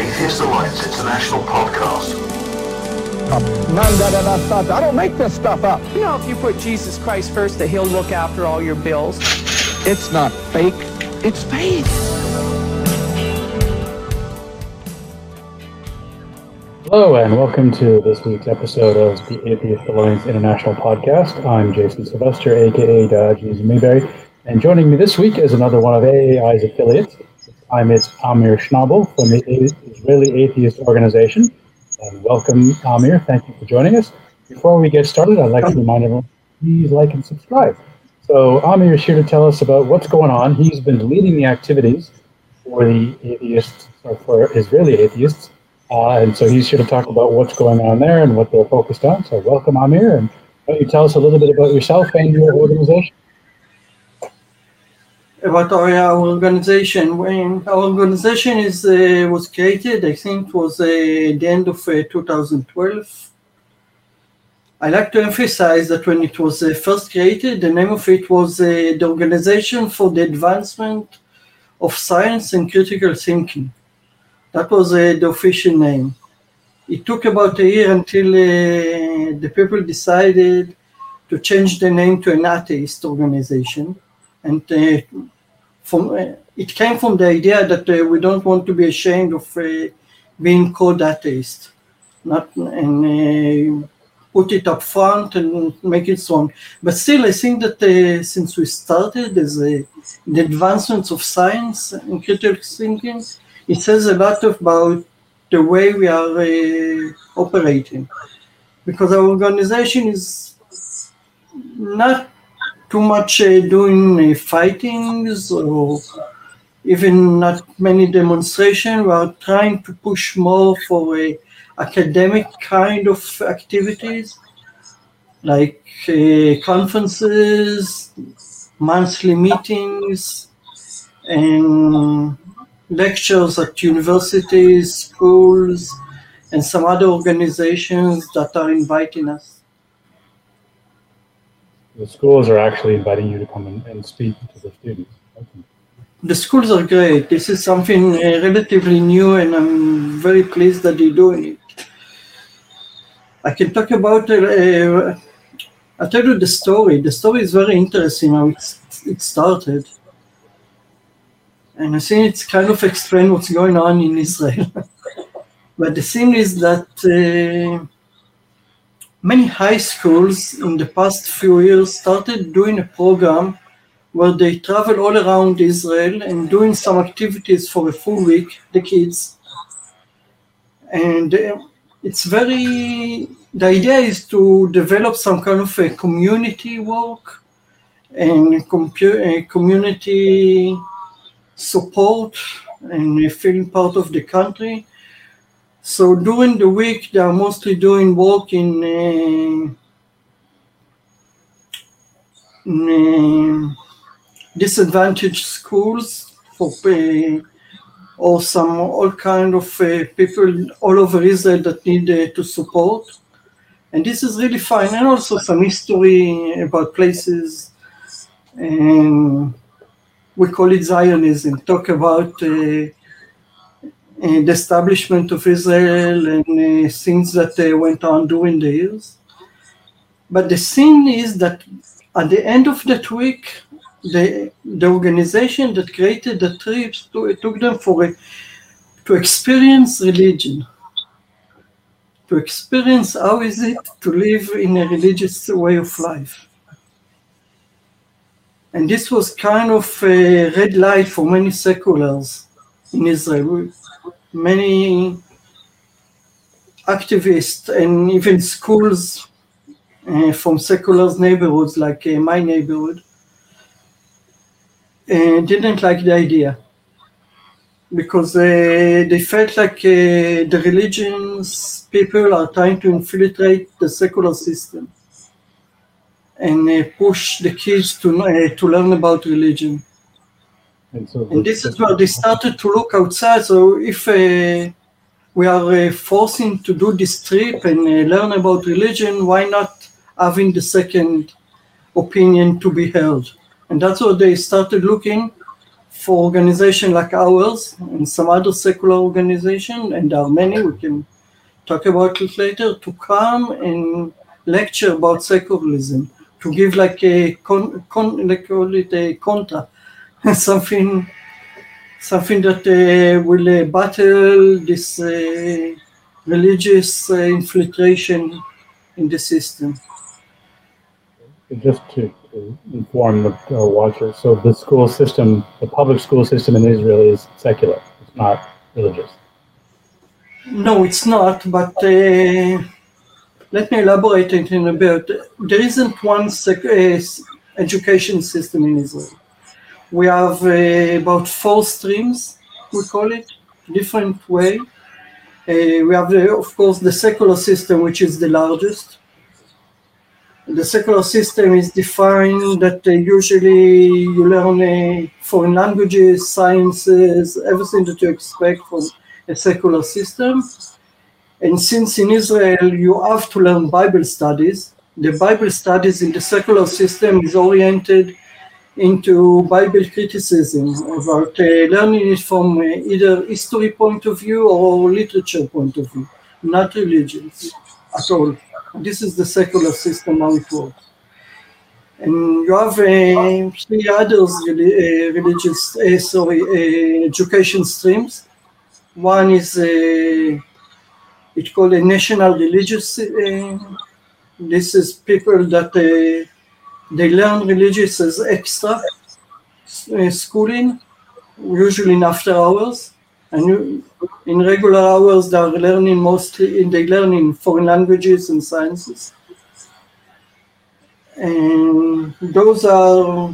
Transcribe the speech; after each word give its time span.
Atheist 0.00 0.40
Alliance 0.40 0.86
International 0.86 1.42
podcast. 1.42 2.16
I 3.30 4.80
don't 4.80 4.96
make 4.96 5.14
this 5.18 5.34
stuff 5.34 5.62
up. 5.62 5.82
You 5.94 6.00
know, 6.00 6.18
if 6.18 6.26
you 6.26 6.34
put 6.36 6.58
Jesus 6.58 6.96
Christ 6.96 7.34
first, 7.34 7.58
that 7.58 7.68
he'll 7.68 7.84
look 7.84 8.10
after 8.10 8.46
all 8.46 8.62
your 8.62 8.76
bills. 8.76 9.18
It's 9.86 10.10
not 10.10 10.32
fake, 10.32 10.72
it's 11.22 11.44
faith. 11.44 11.86
Hello, 16.86 17.16
and 17.16 17.36
welcome 17.36 17.70
to 17.72 18.00
this 18.00 18.24
week's 18.24 18.48
episode 18.48 18.96
of 18.96 19.18
the 19.28 19.46
Atheist 19.46 19.86
Alliance 19.86 20.24
International 20.24 20.74
podcast. 20.76 21.44
I'm 21.44 21.74
Jason 21.74 22.06
Sylvester, 22.06 22.56
aka 22.56 23.06
Diogenes 23.06 23.60
Mayberry, 23.60 24.08
and 24.46 24.62
joining 24.62 24.90
me 24.90 24.96
this 24.96 25.18
week 25.18 25.36
is 25.36 25.52
another 25.52 25.78
one 25.78 25.94
of 25.94 26.02
AAI's 26.02 26.64
affiliates. 26.64 27.18
I'm 27.72 27.90
Amir 27.90 28.56
Schnabel 28.56 29.14
from 29.14 29.30
the 29.30 29.42
Israeli 29.46 30.44
Atheist 30.44 30.78
Organization. 30.80 31.50
And 32.00 32.22
welcome, 32.22 32.72
Amir. 32.84 33.20
Thank 33.20 33.46
you 33.48 33.54
for 33.58 33.64
joining 33.64 33.96
us. 33.96 34.12
Before 34.48 34.80
we 34.80 34.90
get 34.90 35.06
started, 35.06 35.38
I'd 35.38 35.50
like 35.50 35.66
to 35.66 35.74
remind 35.74 36.04
everyone 36.04 36.28
please 36.60 36.90
like 36.90 37.14
and 37.14 37.24
subscribe. 37.24 37.76
So, 38.26 38.60
Amir 38.60 38.94
is 38.94 39.04
here 39.04 39.20
to 39.20 39.28
tell 39.28 39.46
us 39.46 39.62
about 39.62 39.86
what's 39.86 40.06
going 40.06 40.30
on. 40.30 40.54
He's 40.54 40.80
been 40.80 41.08
leading 41.08 41.36
the 41.36 41.44
activities 41.44 42.10
for 42.64 42.84
the 42.84 43.16
atheists, 43.22 43.88
or 44.04 44.16
for 44.16 44.56
Israeli 44.56 44.94
atheists 44.94 45.50
uh, 45.90 46.20
and 46.20 46.36
so 46.36 46.48
he's 46.48 46.68
here 46.68 46.78
to 46.78 46.84
talk 46.84 47.06
about 47.06 47.32
what's 47.32 47.56
going 47.56 47.80
on 47.80 47.98
there 47.98 48.22
and 48.22 48.36
what 48.36 48.52
they're 48.52 48.64
focused 48.64 49.04
on. 49.04 49.24
So 49.24 49.38
welcome, 49.38 49.76
Amir, 49.76 50.18
and 50.18 50.28
why 50.64 50.74
don't 50.74 50.80
you 50.80 50.86
tell 50.86 51.04
us 51.04 51.16
a 51.16 51.18
little 51.18 51.38
bit 51.38 51.50
about 51.50 51.74
yourself 51.74 52.08
and 52.14 52.32
your 52.32 52.54
organization? 52.54 53.12
About 55.42 55.72
our, 55.72 56.18
organization, 56.18 57.16
when 57.16 57.66
our 57.66 57.84
organization 57.84 58.58
is 58.58 58.84
uh, 58.84 59.26
was 59.30 59.48
created, 59.48 60.04
I 60.04 60.14
think 60.14 60.48
it 60.48 60.54
was 60.54 60.78
uh, 60.80 60.84
the 60.84 61.46
end 61.46 61.66
of 61.66 61.78
uh, 61.88 62.02
2012. 62.10 63.30
I 64.82 64.90
like 64.90 65.10
to 65.12 65.22
emphasize 65.22 65.88
that 65.88 66.06
when 66.06 66.22
it 66.22 66.38
was 66.38 66.62
uh, 66.62 66.74
first 66.74 67.10
created, 67.10 67.62
the 67.62 67.72
name 67.72 67.90
of 67.90 68.06
it 68.08 68.28
was 68.28 68.60
uh, 68.60 68.64
the 68.98 69.06
Organization 69.06 69.88
for 69.88 70.10
the 70.10 70.22
Advancement 70.22 71.18
of 71.80 71.96
Science 71.96 72.52
and 72.52 72.70
Critical 72.70 73.14
Thinking 73.14 73.72
that 74.52 74.70
was 74.70 74.92
uh, 74.92 75.16
the 75.18 75.28
official 75.28 75.76
name. 75.78 76.14
It 76.86 77.06
took 77.06 77.24
about 77.24 77.58
a 77.60 77.64
year 77.64 77.92
until 77.92 78.32
the 78.32 79.52
people 79.54 79.80
decided 79.80 80.76
to 81.30 81.38
change 81.38 81.78
the 81.78 81.90
name 81.90 82.20
to 82.22 82.32
an 82.32 82.44
atheist 82.44 83.04
organization. 83.06 83.96
And 84.42 84.62
uh, 84.72 85.00
from, 85.82 86.10
uh, 86.10 86.34
it 86.56 86.74
came 86.74 86.98
from 86.98 87.16
the 87.16 87.26
idea 87.26 87.66
that 87.66 87.88
uh, 87.88 88.04
we 88.04 88.20
don't 88.20 88.44
want 88.44 88.66
to 88.66 88.74
be 88.74 88.86
ashamed 88.86 89.32
of 89.34 89.56
uh, 89.56 89.88
being 90.40 90.72
called 90.72 91.02
atheist, 91.02 91.72
not 92.24 92.54
and 92.56 93.88
put 94.32 94.52
it 94.52 94.66
up 94.68 94.82
front 94.82 95.34
and 95.34 95.74
make 95.82 96.08
it 96.08 96.20
strong. 96.20 96.52
But 96.82 96.94
still, 96.94 97.26
I 97.26 97.32
think 97.32 97.60
that 97.62 98.24
since 98.24 98.56
we 98.56 98.64
started 98.64 99.36
as 99.36 99.56
the 99.58 99.86
advancements 100.26 101.10
of 101.10 101.22
science 101.22 101.92
and 101.92 102.24
critical 102.24 102.62
thinking, 102.62 103.22
it 103.68 103.80
says 103.80 104.06
a 104.06 104.14
lot 104.14 104.42
about 104.44 105.04
the 105.50 105.60
way 105.60 105.92
we 105.92 106.06
are 106.06 106.40
uh, 106.40 107.12
operating 107.36 108.08
because 108.86 109.12
our 109.12 109.26
organization 109.28 110.08
is 110.08 110.54
not 111.76 112.30
too 112.90 113.00
much 113.00 113.40
uh, 113.40 113.60
doing 113.60 114.32
uh, 114.32 114.34
fightings 114.34 115.50
or 115.52 116.00
even 116.84 117.38
not 117.38 117.62
many 117.78 118.10
demonstrations. 118.10 119.06
We 119.06 119.12
are 119.12 119.32
trying 119.40 119.82
to 119.84 119.92
push 119.94 120.36
more 120.36 120.76
for 120.88 121.16
a 121.18 121.38
academic 121.78 122.46
kind 122.60 123.08
of 123.08 123.42
activities 123.42 124.38
like 125.42 125.82
uh, 126.08 126.60
conferences, 126.62 128.12
monthly 128.78 129.34
meetings, 129.34 130.48
and 131.28 132.36
lectures 132.90 133.58
at 133.58 133.82
universities, 133.82 134.94
schools, 134.94 135.94
and 136.52 136.62
some 136.64 136.84
other 136.84 137.06
organizations 137.06 138.28
that 138.34 138.50
are 138.56 138.72
inviting 138.72 139.28
us. 139.28 139.59
The 142.00 142.06
schools 142.06 142.48
are 142.48 142.58
actually 142.58 142.94
inviting 143.00 143.28
you 143.32 143.38
to 143.38 143.46
come 143.46 143.66
and, 143.70 143.80
and 143.86 143.98
speak 144.14 144.34
to 144.52 144.58
the 144.64 144.72
students. 144.78 145.14
The 146.22 146.34
schools 146.34 146.70
are 146.70 146.86
great. 146.94 147.28
This 147.34 147.48
is 147.48 147.62
something 147.70 148.02
uh, 148.16 148.40
relatively 148.48 149.00
new, 149.14 149.28
and 149.36 149.54
I'm 149.54 150.20
very 150.28 150.44
pleased 150.54 150.82
that 150.84 150.98
they're 150.98 151.18
doing 151.24 151.42
it. 151.52 151.86
I 153.44 153.52
can 153.58 153.72
talk 153.76 153.90
about. 153.90 154.24
Uh, 154.30 155.14
I'll 155.98 156.10
tell 156.14 156.24
you 156.24 156.38
the 156.38 156.52
story. 156.60 157.00
The 157.08 157.12
story 157.12 157.40
is 157.42 157.52
very 157.52 157.76
interesting 157.84 158.30
how 158.32 158.48
it, 158.48 158.62
it 159.12 159.20
started 159.22 159.84
and 161.80 161.96
I 161.96 161.98
think 161.98 162.28
it's 162.28 162.44
kind 162.44 162.68
of 162.68 162.82
explain 162.84 163.32
what's 163.32 163.50
going 163.50 163.76
on 163.76 164.00
in 164.02 164.18
Israel. 164.18 164.70
but 165.78 165.94
the 165.94 166.02
thing 166.02 166.34
is 166.34 166.60
that 166.60 166.88
uh, 167.16 167.86
many 169.22 169.46
high 169.46 169.76
schools 169.76 170.54
in 170.54 170.76
the 170.76 170.86
past 170.86 171.28
few 171.28 171.60
years 171.60 171.98
started 171.98 172.52
doing 172.52 172.78
a 172.78 172.84
program 172.84 173.58
where 174.12 174.32
they 174.32 174.58
travel 174.58 175.00
all 175.00 175.16
around 175.16 175.60
Israel 175.60 176.22
and 176.22 176.50
doing 176.50 176.74
some 176.74 176.98
activities 176.98 177.68
for 177.68 177.88
a 177.88 177.92
full 177.92 178.24
week, 178.24 178.60
the 178.72 178.80
kids. 178.80 179.36
And 180.92 181.34
uh, 181.34 181.58
it's 182.02 182.24
very, 182.24 183.28
the 183.54 183.66
idea 183.66 183.98
is 183.98 184.26
to 184.28 184.68
develop 184.72 185.14
some 185.16 185.42
kind 185.42 185.60
of 185.60 185.78
a 185.78 185.90
community 185.90 186.80
work 186.80 187.42
and 188.12 188.68
compu- 188.68 189.48
community 189.48 190.76
support 191.54 192.36
and 192.80 193.32
feeling 193.32 193.70
part 193.70 193.96
of 193.96 194.10
the 194.10 194.22
country. 194.22 194.86
So 195.82 196.14
during 196.14 196.58
the 196.58 196.68
week, 196.68 197.10
they 197.12 197.20
are 197.20 197.32
mostly 197.32 197.74
doing 197.74 198.14
work 198.14 198.52
in, 198.52 198.84
uh, 198.84 199.74
in 202.66 203.70
uh, 203.70 203.74
disadvantaged 204.56 205.46
schools 205.46 206.36
for 206.56 206.70
uh, 206.84 207.40
or 208.18 208.42
some 208.42 208.78
all 208.78 209.10
kind 209.10 209.54
of 209.54 209.80
uh, 209.80 210.04
people 210.14 210.66
all 210.80 210.98
over 210.98 211.22
Israel 211.22 211.62
that 211.62 211.84
need 211.86 212.10
uh, 212.10 212.30
to 212.34 212.44
support. 212.44 213.10
And 213.92 214.04
this 214.04 214.22
is 214.22 214.36
really 214.36 214.58
fine, 214.58 214.94
and 214.94 215.06
also 215.06 215.38
some 215.38 215.62
history 215.62 216.60
about 216.60 216.94
places. 216.94 217.72
And 218.54 219.54
we 220.36 220.48
call 220.48 220.70
it 220.72 220.84
Zionism, 220.84 221.60
talk 221.62 221.88
about 221.88 222.40
uh, 222.42 222.86
the 224.20 224.52
establishment 224.52 225.32
of 225.32 225.46
Israel 225.46 226.28
and 226.28 226.92
things 226.92 227.32
that 227.32 227.54
went 227.78 228.04
on 228.04 228.26
during 228.26 228.58
the 228.58 228.70
years. 228.70 229.16
But 230.30 230.48
the 230.48 230.56
thing 230.56 231.08
is 231.08 231.38
that 231.38 231.64
at 232.14 232.30
the 232.30 232.44
end 232.44 232.66
of 232.68 232.82
that 232.84 233.10
week, 233.10 233.62
the, 234.02 234.52
the 234.64 234.86
organization 234.86 235.74
that 235.74 235.94
created 235.94 236.40
the 236.40 236.56
trips 236.58 237.06
to, 237.12 237.34
took 237.36 237.60
them 237.60 237.78
for 237.78 238.04
a, 238.04 238.14
to 239.04 239.14
experience 239.14 240.00
religion, 240.00 240.66
to 242.28 242.36
experience 242.36 243.14
how 243.14 243.40
is 243.40 243.62
it 243.62 243.78
to 244.00 244.12
live 244.12 244.50
in 244.50 244.76
a 244.76 244.86
religious 244.86 245.48
way 245.48 245.76
of 245.76 245.98
life. 245.98 246.46
And 248.72 248.88
this 248.88 249.10
was 249.10 249.34
kind 249.34 249.70
of 249.72 250.02
a 250.04 250.50
red 250.50 250.74
light 250.74 251.08
for 251.08 251.28
many 251.28 251.50
seculars 251.50 252.46
in 252.92 253.06
Israel. 253.06 253.72
Many 254.32 255.16
activists 256.86 257.68
and 257.68 258.10
even 258.10 258.40
schools 258.40 259.28
uh, 260.08 260.32
from 260.32 260.58
secular 260.58 261.16
neighborhoods, 261.18 261.76
like 261.78 262.06
uh, 262.06 262.20
my 262.20 262.40
neighborhood, 262.40 263.02
uh, 265.10 265.40
didn't 265.40 265.82
like 265.82 266.04
the 266.04 266.12
idea 266.12 266.56
because 267.94 268.36
uh, 268.36 268.40
they 269.10 269.20
felt 269.20 269.56
like 269.56 269.78
uh, 269.78 270.46
the 270.52 270.62
religions 270.64 271.86
people 271.90 272.32
are 272.34 272.46
trying 272.52 272.78
to 272.80 272.88
infiltrate 272.90 273.68
the 273.80 273.88
secular 273.88 274.32
system 274.34 274.88
and 276.38 276.68
uh, 276.68 276.84
push 276.98 277.38
the 277.40 277.54
kids 277.54 277.98
to 278.00 278.10
to 278.56 278.68
learn 278.68 278.92
about 278.92 279.24
religion. 279.24 279.82
And, 280.92 281.08
so 281.08 281.28
and 281.30 281.44
this 281.44 281.64
is 281.64 281.78
where 281.78 281.96
they 281.96 282.06
started 282.06 282.58
to 282.58 282.68
look 282.68 282.92
outside. 282.94 283.44
So 283.44 283.78
if 283.78 284.08
uh, 284.08 284.72
we 285.34 285.46
are 285.46 285.92
forcing 285.92 286.58
to 286.60 286.74
do 286.74 286.92
this 286.92 287.22
trip 287.22 287.64
and 287.64 287.84
learn 287.84 288.32
about 288.32 288.66
religion, 288.66 289.26
why 289.26 289.44
not 289.44 289.88
having 290.18 290.52
the 290.52 290.60
second 290.60 291.34
opinion 291.94 292.58
to 292.60 292.72
be 292.72 292.90
held? 292.90 293.32
And 293.68 293.80
that's 293.80 294.00
what 294.00 294.18
they 294.18 294.34
started 294.34 294.84
looking 294.84 295.30
for 295.90 296.24
organization 296.24 296.92
like 296.92 297.12
ours 297.12 297.76
and 297.78 298.08
some 298.08 298.30
other 298.30 298.52
secular 298.52 298.96
organization, 298.96 299.92
and 299.92 300.10
there 300.10 300.20
are 300.20 300.30
many, 300.30 300.62
we 300.62 300.76
can 300.78 301.04
talk 301.66 301.86
about 301.86 302.20
it 302.20 302.36
later, 302.38 302.74
to 302.74 302.92
come 302.94 303.52
and 303.52 304.12
lecture 304.46 304.94
about 304.94 305.22
secularism, 305.22 306.10
to 306.40 306.52
give 306.52 306.74
like 306.74 307.04
a 307.04 307.34
con, 307.44 307.84
con 307.88 308.26
like 308.26 308.48
call 308.48 308.74
it 308.74 308.92
a 308.94 309.14
contra, 309.14 309.68
something 310.34 311.06
something 312.00 312.40
that 312.42 312.66
uh, 312.66 313.22
will 313.22 313.48
uh, 313.48 313.64
battle 313.64 314.58
this 314.60 315.00
uh, 315.00 315.74
religious 316.26 317.10
uh, 317.10 317.16
infiltration 317.16 318.42
in 318.96 319.08
the 319.08 319.18
system. 319.18 319.78
Just 321.58 321.82
to, 321.94 322.12
inform 322.72 323.24
the 323.24 323.32
uh, 323.50 323.66
watchers, 323.66 324.16
so 324.16 324.36
the 324.36 324.54
school 324.54 324.86
system, 324.86 325.44
the 325.60 325.66
public 325.66 325.98
school 325.98 326.24
system 326.24 326.54
in 326.56 326.64
Israel 326.64 327.00
is 327.12 327.26
secular. 327.36 327.82
It's 328.02 328.14
not 328.14 328.48
religious. 328.76 329.10
No, 330.46 330.84
it's 330.84 331.06
not, 331.06 331.50
but 331.50 331.74
uh, 331.82 332.62
let 333.50 333.70
me 333.70 333.80
elaborate 333.80 334.32
it 334.32 334.52
in 334.52 334.68
a 334.68 334.72
bit. 334.72 335.10
There 335.40 335.60
isn't 335.60 336.02
one 336.04 336.30
sec- 336.30 336.64
uh, 336.64 337.00
education 337.58 338.22
system 338.22 338.64
in 338.64 338.78
Israel. 338.78 339.19
We 339.92 340.06
have 340.06 340.42
uh, 340.44 341.00
about 341.02 341.28
four 341.28 341.64
streams, 341.64 342.38
we 342.72 342.82
call 342.84 343.10
it, 343.12 343.26
different 343.72 344.28
way. 344.28 344.58
Uh, 344.58 345.84
we 345.86 345.94
have, 345.94 346.10
the, 346.10 346.36
of 346.36 346.56
course, 346.56 346.78
the 346.78 346.92
secular 346.92 347.36
system, 347.36 347.80
which 347.80 348.00
is 348.00 348.20
the 348.20 348.28
largest. 348.28 348.98
The 350.46 350.64
secular 350.64 351.02
system 351.02 351.54
is 351.54 351.70
defined 351.70 352.60
that 352.62 352.86
uh, 352.86 352.90
usually 352.90 353.86
you 353.88 354.24
learn 354.28 354.60
uh, 354.62 355.08
foreign 355.20 355.54
languages, 355.54 356.28
sciences, 356.28 357.36
everything 357.36 357.84
that 357.84 358.00
you 358.00 358.10
expect 358.10 358.60
from 358.68 358.82
a 359.26 359.34
secular 359.34 359.82
system. 359.82 360.42
And 361.40 361.60
since 361.60 361.98
in 361.98 362.10
Israel 362.10 362.74
you 362.74 363.02
have 363.02 363.30
to 363.30 363.40
learn 363.40 363.70
Bible 363.70 364.04
studies, 364.04 364.74
the 364.96 365.12
Bible 365.12 365.50
studies 365.50 366.02
in 366.02 366.12
the 366.12 366.20
secular 366.20 366.66
system 366.66 367.20
is 367.24 367.34
oriented 367.34 368.16
into 368.76 369.42
Bible 369.42 369.84
criticism, 369.92 370.68
about 370.92 371.38
uh, 371.38 371.66
learning 371.74 372.12
it 372.12 372.20
from 372.20 372.58
uh, 372.58 372.62
either 372.62 373.26
history 373.26 373.72
point 373.72 374.06
of 374.06 374.20
view 374.20 374.48
or 374.48 374.90
literature 374.90 375.46
point 375.46 375.76
of 375.76 375.90
view, 375.92 376.08
not 376.42 376.74
religions 376.74 377.52
at 377.96 378.10
all. 378.10 378.36
This 378.74 379.02
is 379.02 379.16
the 379.16 379.26
secular 379.26 379.72
system 379.72 380.20
how 380.20 380.34
it. 380.34 380.74
And 381.98 382.46
you 382.46 382.56
have 382.56 382.78
uh, 382.78 383.50
three 383.50 383.88
others 383.88 384.32
uh, 384.48 384.52
religious, 384.52 385.76
uh, 385.76 385.98
sorry, 385.98 386.40
uh, 386.40 387.06
education 387.06 387.64
streams. 387.64 388.26
One 388.94 389.32
is 389.32 389.58
it's 391.36 391.50
called 391.52 391.74
a 391.74 391.84
national 391.84 392.38
religious. 392.38 392.96
this 394.38 394.74
is 394.74 394.92
people 394.94 395.44
that 395.44 395.70
they 396.90 397.10
learn 397.10 397.46
religious 397.46 398.00
as 398.00 398.20
extra 398.20 398.80
uh, 399.96 400.10
schooling, 400.10 400.80
usually 401.38 401.94
in 401.94 402.02
after 402.02 402.34
hours. 402.34 402.92
And 403.32 403.84
in 404.26 404.38
regular 404.42 404.80
hours, 404.80 405.30
they 405.30 405.38
are 405.38 405.48
learning 405.48 405.98
mostly, 405.98 406.64
they 406.64 406.86
learn 406.86 407.12
in 407.12 407.32
foreign 407.32 407.66
languages 407.66 408.28
and 408.30 408.42
sciences. 408.42 409.12
And 411.16 412.14
those 412.20 412.64
are, 412.64 413.32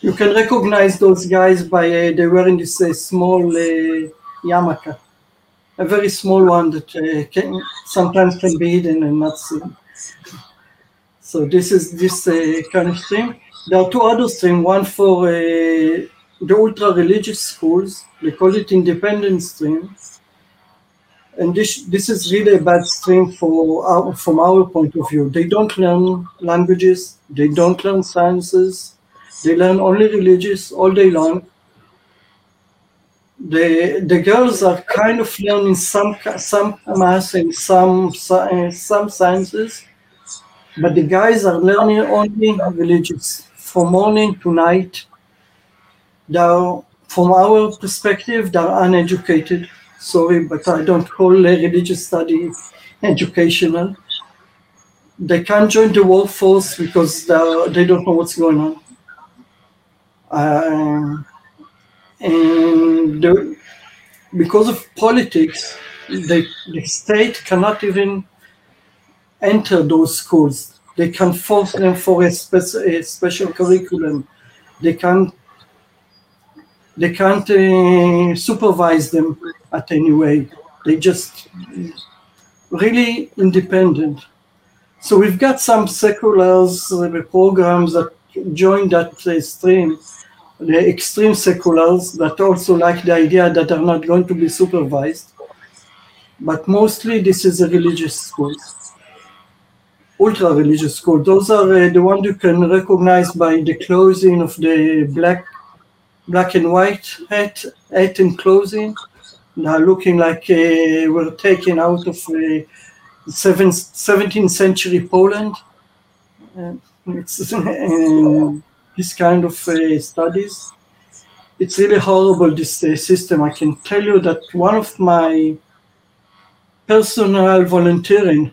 you 0.00 0.12
can 0.14 0.34
recognize 0.34 0.98
those 0.98 1.26
guys 1.26 1.62
by, 1.62 1.86
uh, 1.86 2.12
they 2.12 2.26
were 2.26 2.48
in 2.48 2.56
this 2.56 2.80
uh, 2.80 2.94
small 2.94 3.54
uh, 3.54 4.08
a 5.78 5.84
very 5.84 6.08
small 6.08 6.44
one 6.44 6.70
that 6.70 6.96
uh, 6.96 7.24
can, 7.30 7.60
sometimes 7.86 8.36
can 8.38 8.56
be 8.58 8.70
hidden 8.70 9.02
and 9.04 9.20
not 9.20 9.38
seen. 9.38 9.76
So 11.28 11.44
this 11.44 11.72
is 11.72 11.92
this 11.92 12.26
uh, 12.26 12.62
kind 12.72 12.88
of 12.88 12.98
stream. 12.98 13.36
There 13.68 13.78
are 13.78 13.90
two 13.90 14.00
other 14.00 14.28
streams, 14.28 14.64
one 14.64 14.86
for 14.86 15.28
uh, 15.28 16.06
the 16.40 16.56
ultra-religious 16.56 17.38
schools, 17.38 18.02
they 18.22 18.30
call 18.30 18.54
it 18.54 18.72
independent 18.72 19.42
stream. 19.42 19.94
And 21.36 21.54
this, 21.54 21.82
this 21.82 22.08
is 22.08 22.32
really 22.32 22.54
a 22.54 22.62
bad 22.62 22.86
stream 22.86 23.32
for 23.32 23.86
our, 23.86 24.16
from 24.16 24.40
our 24.40 24.64
point 24.64 24.96
of 24.96 25.10
view. 25.10 25.28
They 25.28 25.44
don't 25.44 25.76
learn 25.76 26.26
languages, 26.40 27.18
they 27.28 27.48
don't 27.48 27.84
learn 27.84 28.02
sciences, 28.02 28.94
they 29.44 29.54
learn 29.54 29.80
only 29.80 30.08
religious 30.08 30.72
all 30.72 30.90
day 30.90 31.10
long. 31.10 31.46
The, 33.38 34.00
the 34.02 34.22
girls 34.22 34.62
are 34.62 34.80
kind 34.80 35.20
of 35.20 35.38
learning 35.40 35.74
some 35.74 36.16
some 36.38 36.80
math 36.86 37.34
and 37.34 37.54
some 37.54 38.14
some 38.14 39.10
sciences, 39.10 39.84
but 40.76 40.94
the 40.94 41.02
guys 41.02 41.44
are 41.44 41.58
learning 41.58 42.00
only 42.00 42.58
religious 42.72 43.48
from 43.56 43.92
morning 43.92 44.38
to 44.40 44.52
night. 44.52 45.04
They're, 46.28 46.82
from 47.08 47.32
our 47.32 47.72
perspective, 47.76 48.52
they're 48.52 48.82
uneducated. 48.82 49.68
Sorry, 49.98 50.44
but 50.44 50.66
I 50.68 50.84
don't 50.84 51.08
call 51.08 51.30
religious 51.30 52.06
study 52.06 52.50
educational. 53.02 53.96
They 55.18 55.42
can't 55.42 55.70
join 55.70 55.92
the 55.92 56.04
workforce 56.04 56.76
because 56.76 57.26
they 57.26 57.84
don't 57.84 58.04
know 58.06 58.12
what's 58.12 58.36
going 58.36 58.60
on. 58.60 58.80
Uh, 60.30 61.22
and 62.20 63.22
the, 63.22 63.56
because 64.36 64.68
of 64.68 64.86
politics, 64.96 65.76
the 66.08 66.46
state 66.84 67.42
cannot 67.44 67.82
even 67.82 68.24
enter 69.40 69.82
those 69.82 70.18
schools. 70.18 70.80
They 70.96 71.10
can 71.10 71.32
force 71.32 71.72
them 71.72 71.94
for 71.94 72.24
a, 72.24 72.30
spe- 72.30 72.74
a 72.84 73.02
special 73.02 73.52
curriculum. 73.52 74.26
They 74.80 74.94
can't 74.94 75.32
they 76.96 77.12
can't 77.12 77.48
uh, 77.48 78.34
supervise 78.34 79.12
them 79.12 79.38
at 79.72 79.92
any 79.92 80.10
way. 80.10 80.48
They 80.84 80.96
just 80.96 81.48
really 82.70 83.30
independent. 83.36 84.26
So 85.00 85.16
we've 85.16 85.38
got 85.38 85.60
some 85.60 85.86
seculars 85.86 86.90
uh, 86.90 87.22
programs 87.30 87.92
that 87.92 88.10
join 88.52 88.88
that 88.88 89.12
uh, 89.28 89.40
stream, 89.40 89.98
the 90.58 90.88
extreme 90.88 91.34
seculars 91.34 92.14
that 92.14 92.40
also 92.40 92.74
like 92.74 93.04
the 93.04 93.12
idea 93.12 93.48
that 93.48 93.68
they're 93.68 93.78
not 93.78 94.04
going 94.04 94.26
to 94.26 94.34
be 94.34 94.48
supervised. 94.48 95.32
But 96.40 96.66
mostly 96.66 97.20
this 97.20 97.44
is 97.44 97.60
a 97.60 97.68
religious 97.68 98.20
school 98.20 98.54
ultra 100.20 100.52
religious 100.52 100.96
school. 100.96 101.22
Those 101.22 101.50
are 101.50 101.72
uh, 101.72 101.88
the 101.88 102.02
ones 102.02 102.24
you 102.24 102.34
can 102.34 102.68
recognize 102.68 103.32
by 103.32 103.60
the 103.60 103.74
clothing 103.74 104.42
of 104.42 104.56
the 104.56 105.08
black, 105.10 105.46
black 106.26 106.54
and 106.54 106.72
white 106.72 107.16
hat, 107.28 107.64
hat 107.90 108.18
and 108.18 108.38
clothing. 108.38 108.94
Are 109.66 109.80
looking 109.80 110.18
like 110.18 110.48
uh, 110.50 111.10
were 111.10 111.32
taken 111.32 111.80
out 111.80 112.06
of 112.06 112.16
uh, 112.28 112.62
17th 113.26 114.50
century 114.50 115.00
Poland. 115.00 115.56
Uh, 116.56 116.74
it's 117.08 117.38
this 118.96 119.14
kind 119.14 119.44
of 119.44 119.54
studies. 119.54 120.72
It's 121.58 121.76
really 121.76 121.98
horrible, 121.98 122.54
this 122.54 122.84
uh, 122.84 122.94
system. 122.94 123.42
I 123.42 123.50
can 123.50 123.74
tell 123.76 124.02
you 124.02 124.20
that 124.20 124.42
one 124.52 124.76
of 124.76 124.96
my 125.00 125.56
personal 126.86 127.64
volunteering 127.64 128.52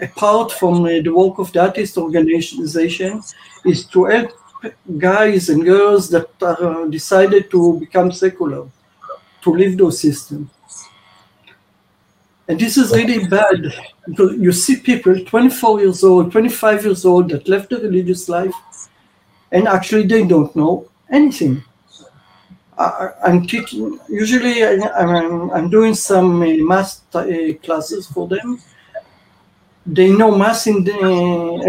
apart 0.00 0.52
from 0.52 0.84
uh, 0.84 1.00
the 1.02 1.10
work 1.10 1.38
of 1.38 1.52
the 1.52 1.64
atheist 1.64 1.98
organization, 1.98 3.22
is 3.64 3.84
to 3.86 4.04
help 4.04 4.30
guys 4.98 5.48
and 5.48 5.64
girls 5.64 6.08
that 6.10 6.30
are 6.42 6.82
uh, 6.82 6.86
decided 6.86 7.50
to 7.50 7.78
become 7.78 8.10
secular, 8.12 8.66
to 9.42 9.50
leave 9.50 9.78
those 9.78 10.00
systems. 10.00 10.48
And 12.48 12.58
this 12.58 12.78
is 12.78 12.92
really 12.92 13.26
bad 13.26 13.74
because 14.06 14.38
you 14.38 14.52
see 14.52 14.76
people 14.76 15.22
24 15.22 15.80
years 15.80 16.02
old, 16.02 16.32
25 16.32 16.84
years 16.84 17.04
old 17.04 17.28
that 17.28 17.46
left 17.46 17.68
the 17.68 17.76
religious 17.76 18.26
life 18.28 18.54
and 19.52 19.68
actually 19.68 20.06
they 20.06 20.26
don't 20.26 20.54
know 20.56 20.88
anything. 21.10 21.62
I, 22.78 23.10
am 23.26 23.46
teaching, 23.46 23.98
usually 24.08 24.64
I, 24.64 25.02
am 25.02 25.50
I'm 25.50 25.68
doing 25.68 25.94
some 25.94 26.40
uh, 26.40 26.54
math 26.58 27.02
classes 27.10 28.06
for 28.06 28.28
them 28.28 28.60
they 29.88 30.10
know 30.10 30.36
mass 30.36 30.66
in 30.66 30.84
the, 30.84 30.98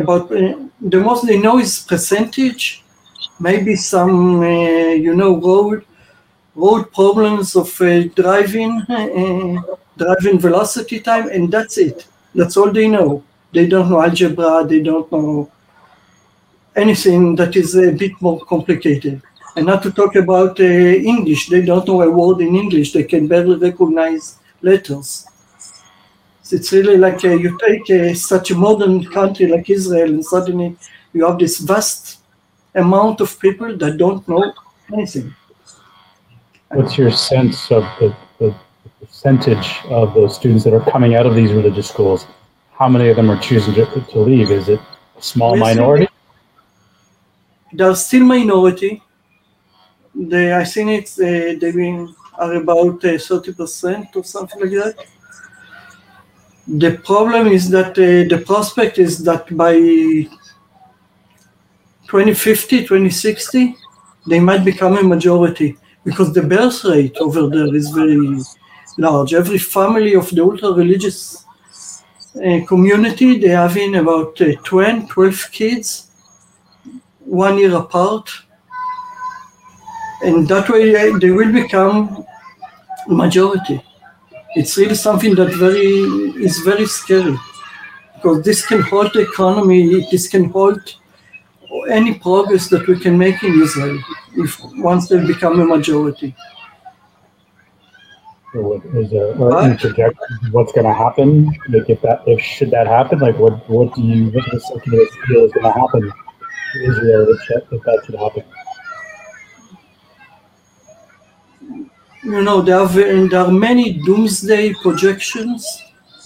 about 0.02 0.32
uh, 0.32 0.60
the 0.82 1.00
most 1.00 1.26
they 1.26 1.40
know 1.40 1.60
is 1.60 1.80
percentage, 1.80 2.84
maybe 3.40 3.76
some 3.76 4.42
uh, 4.42 4.94
you 5.06 5.16
know 5.16 5.40
road 5.40 5.86
road 6.56 6.92
problems 6.92 7.56
of 7.56 7.70
uh, 7.82 8.04
driving 8.22 8.74
driving 9.98 10.40
velocity 10.40 11.00
time, 11.00 11.30
and 11.30 11.52
that's 11.52 11.78
it. 11.78 12.08
That's 12.36 12.58
all 12.58 12.72
they 12.72 12.88
know. 12.88 13.24
They 13.54 13.68
don't 13.68 13.90
know 13.90 14.02
algebra. 14.02 14.66
They 14.68 14.82
don't 14.82 15.12
know 15.12 15.50
anything 16.76 17.36
that 17.36 17.56
is 17.56 17.76
a 17.76 17.92
bit 17.92 18.14
more 18.22 18.40
complicated. 18.46 19.22
And 19.56 19.66
not 19.66 19.82
to 19.84 19.92
talk 19.92 20.16
about 20.16 20.60
uh, 20.60 20.64
English. 20.64 21.50
They 21.50 21.62
don't 21.62 21.88
know 21.88 22.02
a 22.02 22.10
word 22.10 22.42
in 22.42 22.56
English. 22.56 22.94
They 22.94 23.04
can 23.04 23.28
barely 23.28 23.56
recognize 23.56 24.38
letters. 24.62 25.26
It's 26.52 26.72
really 26.72 26.98
like 26.98 27.24
uh, 27.24 27.30
you 27.30 27.58
take 27.60 27.90
uh, 27.90 28.14
such 28.14 28.52
a 28.52 28.56
modern 28.56 29.06
country 29.06 29.48
like 29.48 29.70
Israel, 29.70 30.10
and 30.10 30.26
suddenly 30.26 30.76
you 31.14 31.26
have 31.26 31.38
this 31.38 31.60
vast 31.60 32.20
amount 32.76 33.22
of 33.22 33.40
people 33.40 33.78
that 33.78 33.98
don't 33.98 34.28
know 34.28 34.54
anything. 34.92 35.36
What's 36.72 36.98
your 36.98 37.12
sense 37.12 37.72
of 37.72 37.84
the, 38.00 38.16
the 38.40 38.56
percentage 39.00 39.78
of 39.90 40.14
those 40.14 40.36
students 40.36 40.64
that 40.66 40.74
are 40.74 40.92
coming 40.92 41.16
out 41.16 41.26
of 41.26 41.36
these 41.36 41.52
religious 41.52 41.90
schools? 41.90 42.28
How 42.72 42.88
many 42.88 43.10
of 43.10 43.16
them 43.16 43.30
are 43.30 43.40
choosing 43.40 43.74
to, 43.74 43.86
to 43.86 44.20
leave? 44.20 44.52
Is 44.52 44.70
it 44.70 44.80
a 45.18 45.22
small 45.22 45.58
Yes, 45.58 45.62
minority? 45.62 46.08
They're 47.74 47.96
still 47.96 48.24
minority. 48.24 49.04
They, 50.16 50.54
I 50.54 50.64
think 50.64 50.90
it's 50.92 51.20
uh, 51.20 51.56
they 51.60 52.08
are 52.38 52.54
about 52.56 53.04
uh, 53.06 53.18
thirty 53.18 53.54
percent 53.54 54.16
or 54.16 54.24
something 54.24 54.62
like 54.62 54.72
that. 54.72 55.06
The 56.78 57.00
problem 57.04 57.48
is 57.48 57.72
that 57.72 57.98
uh, 57.98 58.30
the 58.30 58.44
prospect 58.46 59.00
is 59.00 59.24
that 59.24 59.58
by 59.58 59.74
2050, 62.08 62.82
2060, 62.82 63.76
they 64.28 64.40
might 64.40 64.64
become 64.64 64.96
a 64.98 65.02
majority 65.02 65.78
because 66.06 66.32
the 66.32 66.44
birth 66.44 66.84
rate 66.86 67.18
over 67.18 67.48
there 67.48 67.74
is 67.74 67.90
very 67.90 68.40
large. 69.00 69.34
Every 69.34 69.58
family 69.58 70.14
of 70.14 70.30
the 70.30 70.44
ultra 70.44 70.72
religious 70.72 71.44
uh, 72.36 72.60
community, 72.68 73.40
they 73.40 73.48
have 73.48 73.76
in 73.76 73.96
about 73.96 74.40
uh, 74.40 74.54
10, 74.64 75.08
12 75.08 75.52
kids, 75.52 76.12
one 77.22 77.58
year 77.58 77.76
apart. 77.76 78.30
And 80.22 80.48
that 80.50 80.70
way 80.70 80.96
uh, 80.96 81.18
they 81.18 81.32
will 81.32 81.52
become 81.52 82.24
majority. 83.08 83.84
It's 84.56 84.78
really 84.78 84.96
something 84.96 85.36
that 85.36 85.54
very 85.54 85.90
is 86.44 86.60
very 86.60 86.86
scary 86.86 87.38
because 88.16 88.44
this 88.44 88.66
can 88.66 88.82
halt 88.82 89.14
the 89.14 89.22
economy, 89.22 90.08
this 90.12 90.28
can 90.28 90.50
halt 90.50 90.98
any 91.90 92.16
progress 92.16 92.68
that 92.70 92.88
we 92.88 93.00
can 93.00 93.18
make 93.18 93.42
in 93.44 93.62
Israel 93.62 94.00
if 94.36 94.60
once 94.78 95.08
they 95.08 95.26
become 95.26 95.60
a 95.60 95.66
majority. 95.66 96.36
Or 98.56 98.64
what 98.64 98.86
is 98.96 99.12
there 99.12 99.28
or 99.38 99.52
What? 99.52 99.64
any 99.66 100.04
what's 100.52 100.72
going 100.72 100.88
to 100.88 100.94
happen? 100.94 101.46
Like 101.70 101.90
if 101.90 102.02
that, 102.02 102.24
if 102.26 102.42
should 102.42 102.72
that 102.72 102.88
happen, 102.88 103.20
like 103.20 103.38
what, 103.38 103.70
what 103.70 103.94
do 103.94 104.02
you, 104.02 104.30
what 104.32 104.46
does 104.50 104.68
Circular 104.68 105.06
feel 105.28 105.46
is 105.46 105.52
going 105.52 105.72
to 105.72 105.80
happen 105.80 106.02
to 106.02 106.84
Israel 106.84 107.30
if 107.30 107.40
that, 107.50 107.68
if 107.72 107.84
that 107.84 108.02
should 108.06 108.16
happen? 108.16 108.44
You 112.24 112.42
know, 112.42 112.62
there 112.62 112.80
are, 112.80 112.88
there 112.88 113.40
are 113.40 113.52
many 113.52 113.94
doomsday 113.94 114.74
projections 114.82 115.66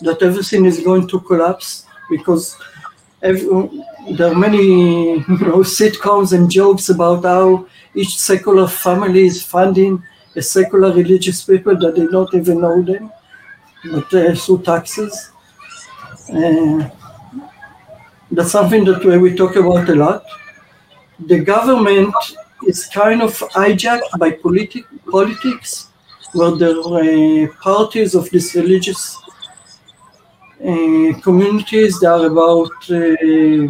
that 0.01 0.21
everything 0.21 0.65
is 0.65 0.79
going 0.79 1.07
to 1.07 1.19
collapse 1.19 1.85
because 2.09 2.57
every, 3.21 3.47
there 4.17 4.31
are 4.31 4.35
many 4.35 5.11
you 5.17 5.37
know, 5.39 5.59
sitcoms 5.59 6.33
and 6.33 6.49
jokes 6.49 6.89
about 6.89 7.23
how 7.23 7.67
each 7.95 8.17
secular 8.17 8.67
family 8.67 9.25
is 9.25 9.43
funding 9.43 10.03
a 10.35 10.41
secular 10.41 10.91
religious 10.91 11.43
people 11.43 11.77
that 11.77 11.95
they 11.95 12.07
don't 12.07 12.33
even 12.33 12.59
know 12.61 12.81
them, 12.81 13.11
but 13.91 14.13
uh, 14.15 14.33
through 14.35 14.63
taxes. 14.63 15.31
Uh, 16.33 16.89
that's 18.31 18.51
something 18.51 18.83
that 18.85 19.03
we 19.05 19.35
talk 19.35 19.55
about 19.55 19.89
a 19.89 19.95
lot. 19.95 20.25
The 21.19 21.39
government 21.39 22.13
is 22.67 22.85
kind 22.87 23.21
of 23.21 23.31
hijacked 23.55 24.17
by 24.17 24.31
politic, 24.31 24.85
politics, 25.09 25.89
where 26.33 26.51
the 26.51 26.71
uh, 26.71 27.63
parties 27.63 28.15
of 28.15 28.29
these 28.29 28.55
religious 28.55 29.17
uh, 30.63 31.13
communities, 31.21 32.03
are 32.03 32.25
about 32.25 32.71
uh, 32.89 33.67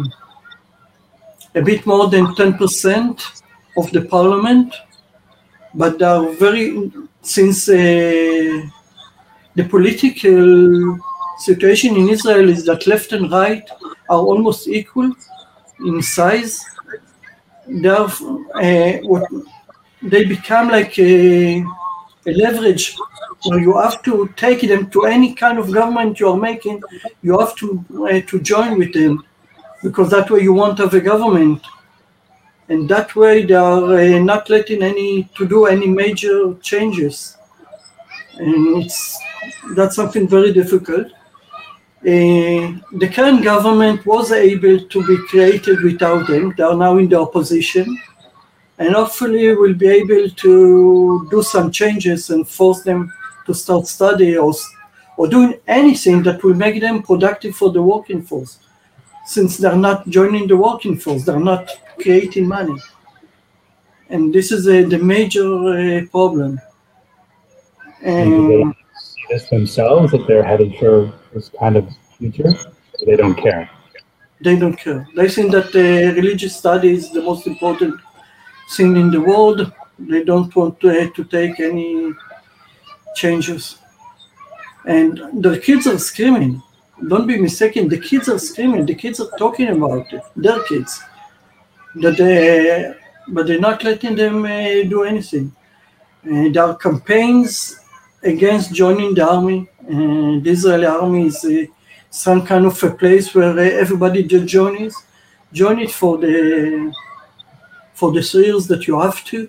a 1.56 1.62
bit 1.62 1.84
more 1.86 2.08
than 2.08 2.26
10% 2.26 3.42
of 3.76 3.90
the 3.92 4.02
parliament, 4.02 4.74
but 5.74 6.00
are 6.02 6.30
very, 6.34 6.92
since 7.22 7.68
uh, 7.68 7.72
the 9.54 9.64
political 9.68 10.98
situation 11.38 11.96
in 11.96 12.08
Israel 12.08 12.48
is 12.48 12.64
that 12.66 12.86
left 12.86 13.12
and 13.12 13.30
right 13.30 13.68
are 14.08 14.18
almost 14.18 14.68
equal 14.68 15.12
in 15.84 16.02
size, 16.02 16.64
they, 17.68 17.88
uh, 17.88 18.98
what, 19.08 19.24
they 20.02 20.24
become 20.24 20.68
like 20.68 20.98
a, 20.98 21.60
a 22.26 22.32
leverage 22.32 22.96
where 23.44 23.60
you 23.60 23.76
have 23.78 24.02
to 24.02 24.28
take 24.36 24.60
them 24.62 24.90
to 24.90 25.04
any 25.04 25.34
kind 25.34 25.58
of 25.58 25.72
government 25.72 26.20
you 26.20 26.28
are 26.28 26.36
making, 26.36 26.82
you 27.22 27.38
have 27.38 27.54
to, 27.56 27.84
uh, 28.10 28.20
to 28.26 28.40
join 28.40 28.78
with 28.78 28.92
them 28.92 29.24
because 29.82 30.10
that 30.10 30.30
way 30.30 30.40
you 30.40 30.52
won't 30.52 30.78
have 30.78 30.94
a 30.94 31.00
government. 31.00 31.62
And 32.68 32.88
that 32.88 33.14
way 33.14 33.44
they 33.44 33.54
are 33.54 33.94
uh, 33.94 34.18
not 34.18 34.48
letting 34.48 34.82
any 34.82 35.24
to 35.36 35.46
do 35.46 35.66
any 35.66 35.86
major 35.86 36.54
changes. 36.62 37.36
And 38.38 38.82
it's 38.82 39.18
that's 39.76 39.96
something 39.96 40.26
very 40.26 40.52
difficult. 40.52 41.08
Uh, 42.04 42.76
the 42.92 43.10
current 43.10 43.42
government 43.42 44.04
was 44.04 44.30
able 44.30 44.78
to 44.78 45.06
be 45.06 45.16
created 45.26 45.80
without 45.80 46.26
them. 46.26 46.52
They 46.54 46.62
are 46.62 46.76
now 46.76 46.98
in 46.98 47.08
the 47.08 47.18
opposition, 47.18 47.98
and 48.76 48.94
hopefully 48.94 49.56
we'll 49.56 49.72
be 49.72 49.88
able 49.88 50.28
to 50.28 51.28
do 51.30 51.42
some 51.42 51.70
changes 51.70 52.28
and 52.28 52.46
force 52.46 52.82
them 52.82 53.10
to 53.46 53.54
start 53.54 53.86
study 53.86 54.36
or 54.36 54.52
or 55.16 55.28
doing 55.28 55.54
anything 55.66 56.22
that 56.24 56.44
will 56.44 56.52
make 56.54 56.78
them 56.78 57.02
productive 57.02 57.56
for 57.56 57.70
the 57.70 57.80
working 57.80 58.20
force. 58.20 58.58
Since 59.24 59.56
they're 59.56 59.74
not 59.74 60.06
joining 60.06 60.46
the 60.46 60.58
working 60.58 60.98
force, 60.98 61.24
they're 61.24 61.40
not 61.40 61.70
creating 62.02 62.46
money, 62.46 62.78
and 64.10 64.30
this 64.30 64.52
is 64.52 64.68
uh, 64.68 64.86
the 64.90 64.98
major 64.98 65.48
uh, 65.72 66.06
problem. 66.10 66.60
And 68.02 68.30
do 68.30 68.64
they 68.64 69.00
see 69.00 69.22
this 69.30 69.48
themselves 69.48 70.12
that 70.12 70.26
they're 70.26 70.44
headed 70.44 70.76
for 70.78 71.10
this 71.34 71.50
kind 71.58 71.76
of 71.76 71.88
future? 72.18 72.52
They 73.04 73.16
don't 73.16 73.34
care. 73.34 73.68
they 74.40 74.56
don't 74.56 74.76
care. 74.76 75.06
They 75.16 75.28
think 75.28 75.52
that 75.52 75.74
uh, 75.74 76.14
religious 76.14 76.56
study 76.56 76.92
is 76.92 77.10
the 77.10 77.22
most 77.22 77.46
important 77.46 78.00
thing 78.70 78.96
in 78.96 79.10
the 79.10 79.20
world. 79.20 79.72
They 79.98 80.24
don't 80.24 80.54
want 80.54 80.80
to, 80.80 81.10
to 81.10 81.24
take 81.24 81.60
any 81.60 82.12
changes. 83.14 83.78
And 84.86 85.42
the 85.42 85.58
kids 85.58 85.86
are 85.86 85.98
screaming. 85.98 86.62
Don't 87.08 87.26
be 87.26 87.38
mistaken. 87.38 87.88
The 87.88 87.98
kids 87.98 88.28
are 88.28 88.38
screaming. 88.38 88.86
The 88.86 88.94
kids 88.94 89.20
are 89.20 89.30
talking 89.38 89.68
about 89.68 90.12
it. 90.12 90.22
Their 90.36 90.62
kids. 90.64 91.00
That 91.96 92.16
they, 92.16 92.94
but 93.28 93.46
they're 93.46 93.60
not 93.60 93.82
letting 93.82 94.16
them 94.16 94.44
uh, 94.44 94.88
do 94.88 95.04
anything. 95.04 95.54
Uh, 96.26 96.48
there 96.52 96.64
are 96.64 96.76
campaigns 96.76 97.80
against 98.22 98.74
joining 98.74 99.14
the 99.14 99.28
army. 99.28 99.68
Uh, 99.86 100.40
the 100.42 100.50
Israeli 100.50 100.86
army 100.86 101.26
is 101.26 101.44
uh, 101.44 101.66
some 102.10 102.46
kind 102.46 102.64
of 102.66 102.82
a 102.82 102.90
place 102.90 103.34
where 103.34 103.52
uh, 103.58 103.62
everybody 103.62 104.22
just 104.22 104.46
joins. 104.46 104.94
Join 105.52 105.78
it 105.80 105.90
for 105.90 106.18
the 106.18 106.92
for 107.94 108.10
the 108.12 108.22
three 108.22 108.50
that 108.68 108.86
you 108.88 109.00
have 109.00 109.22
to. 109.24 109.48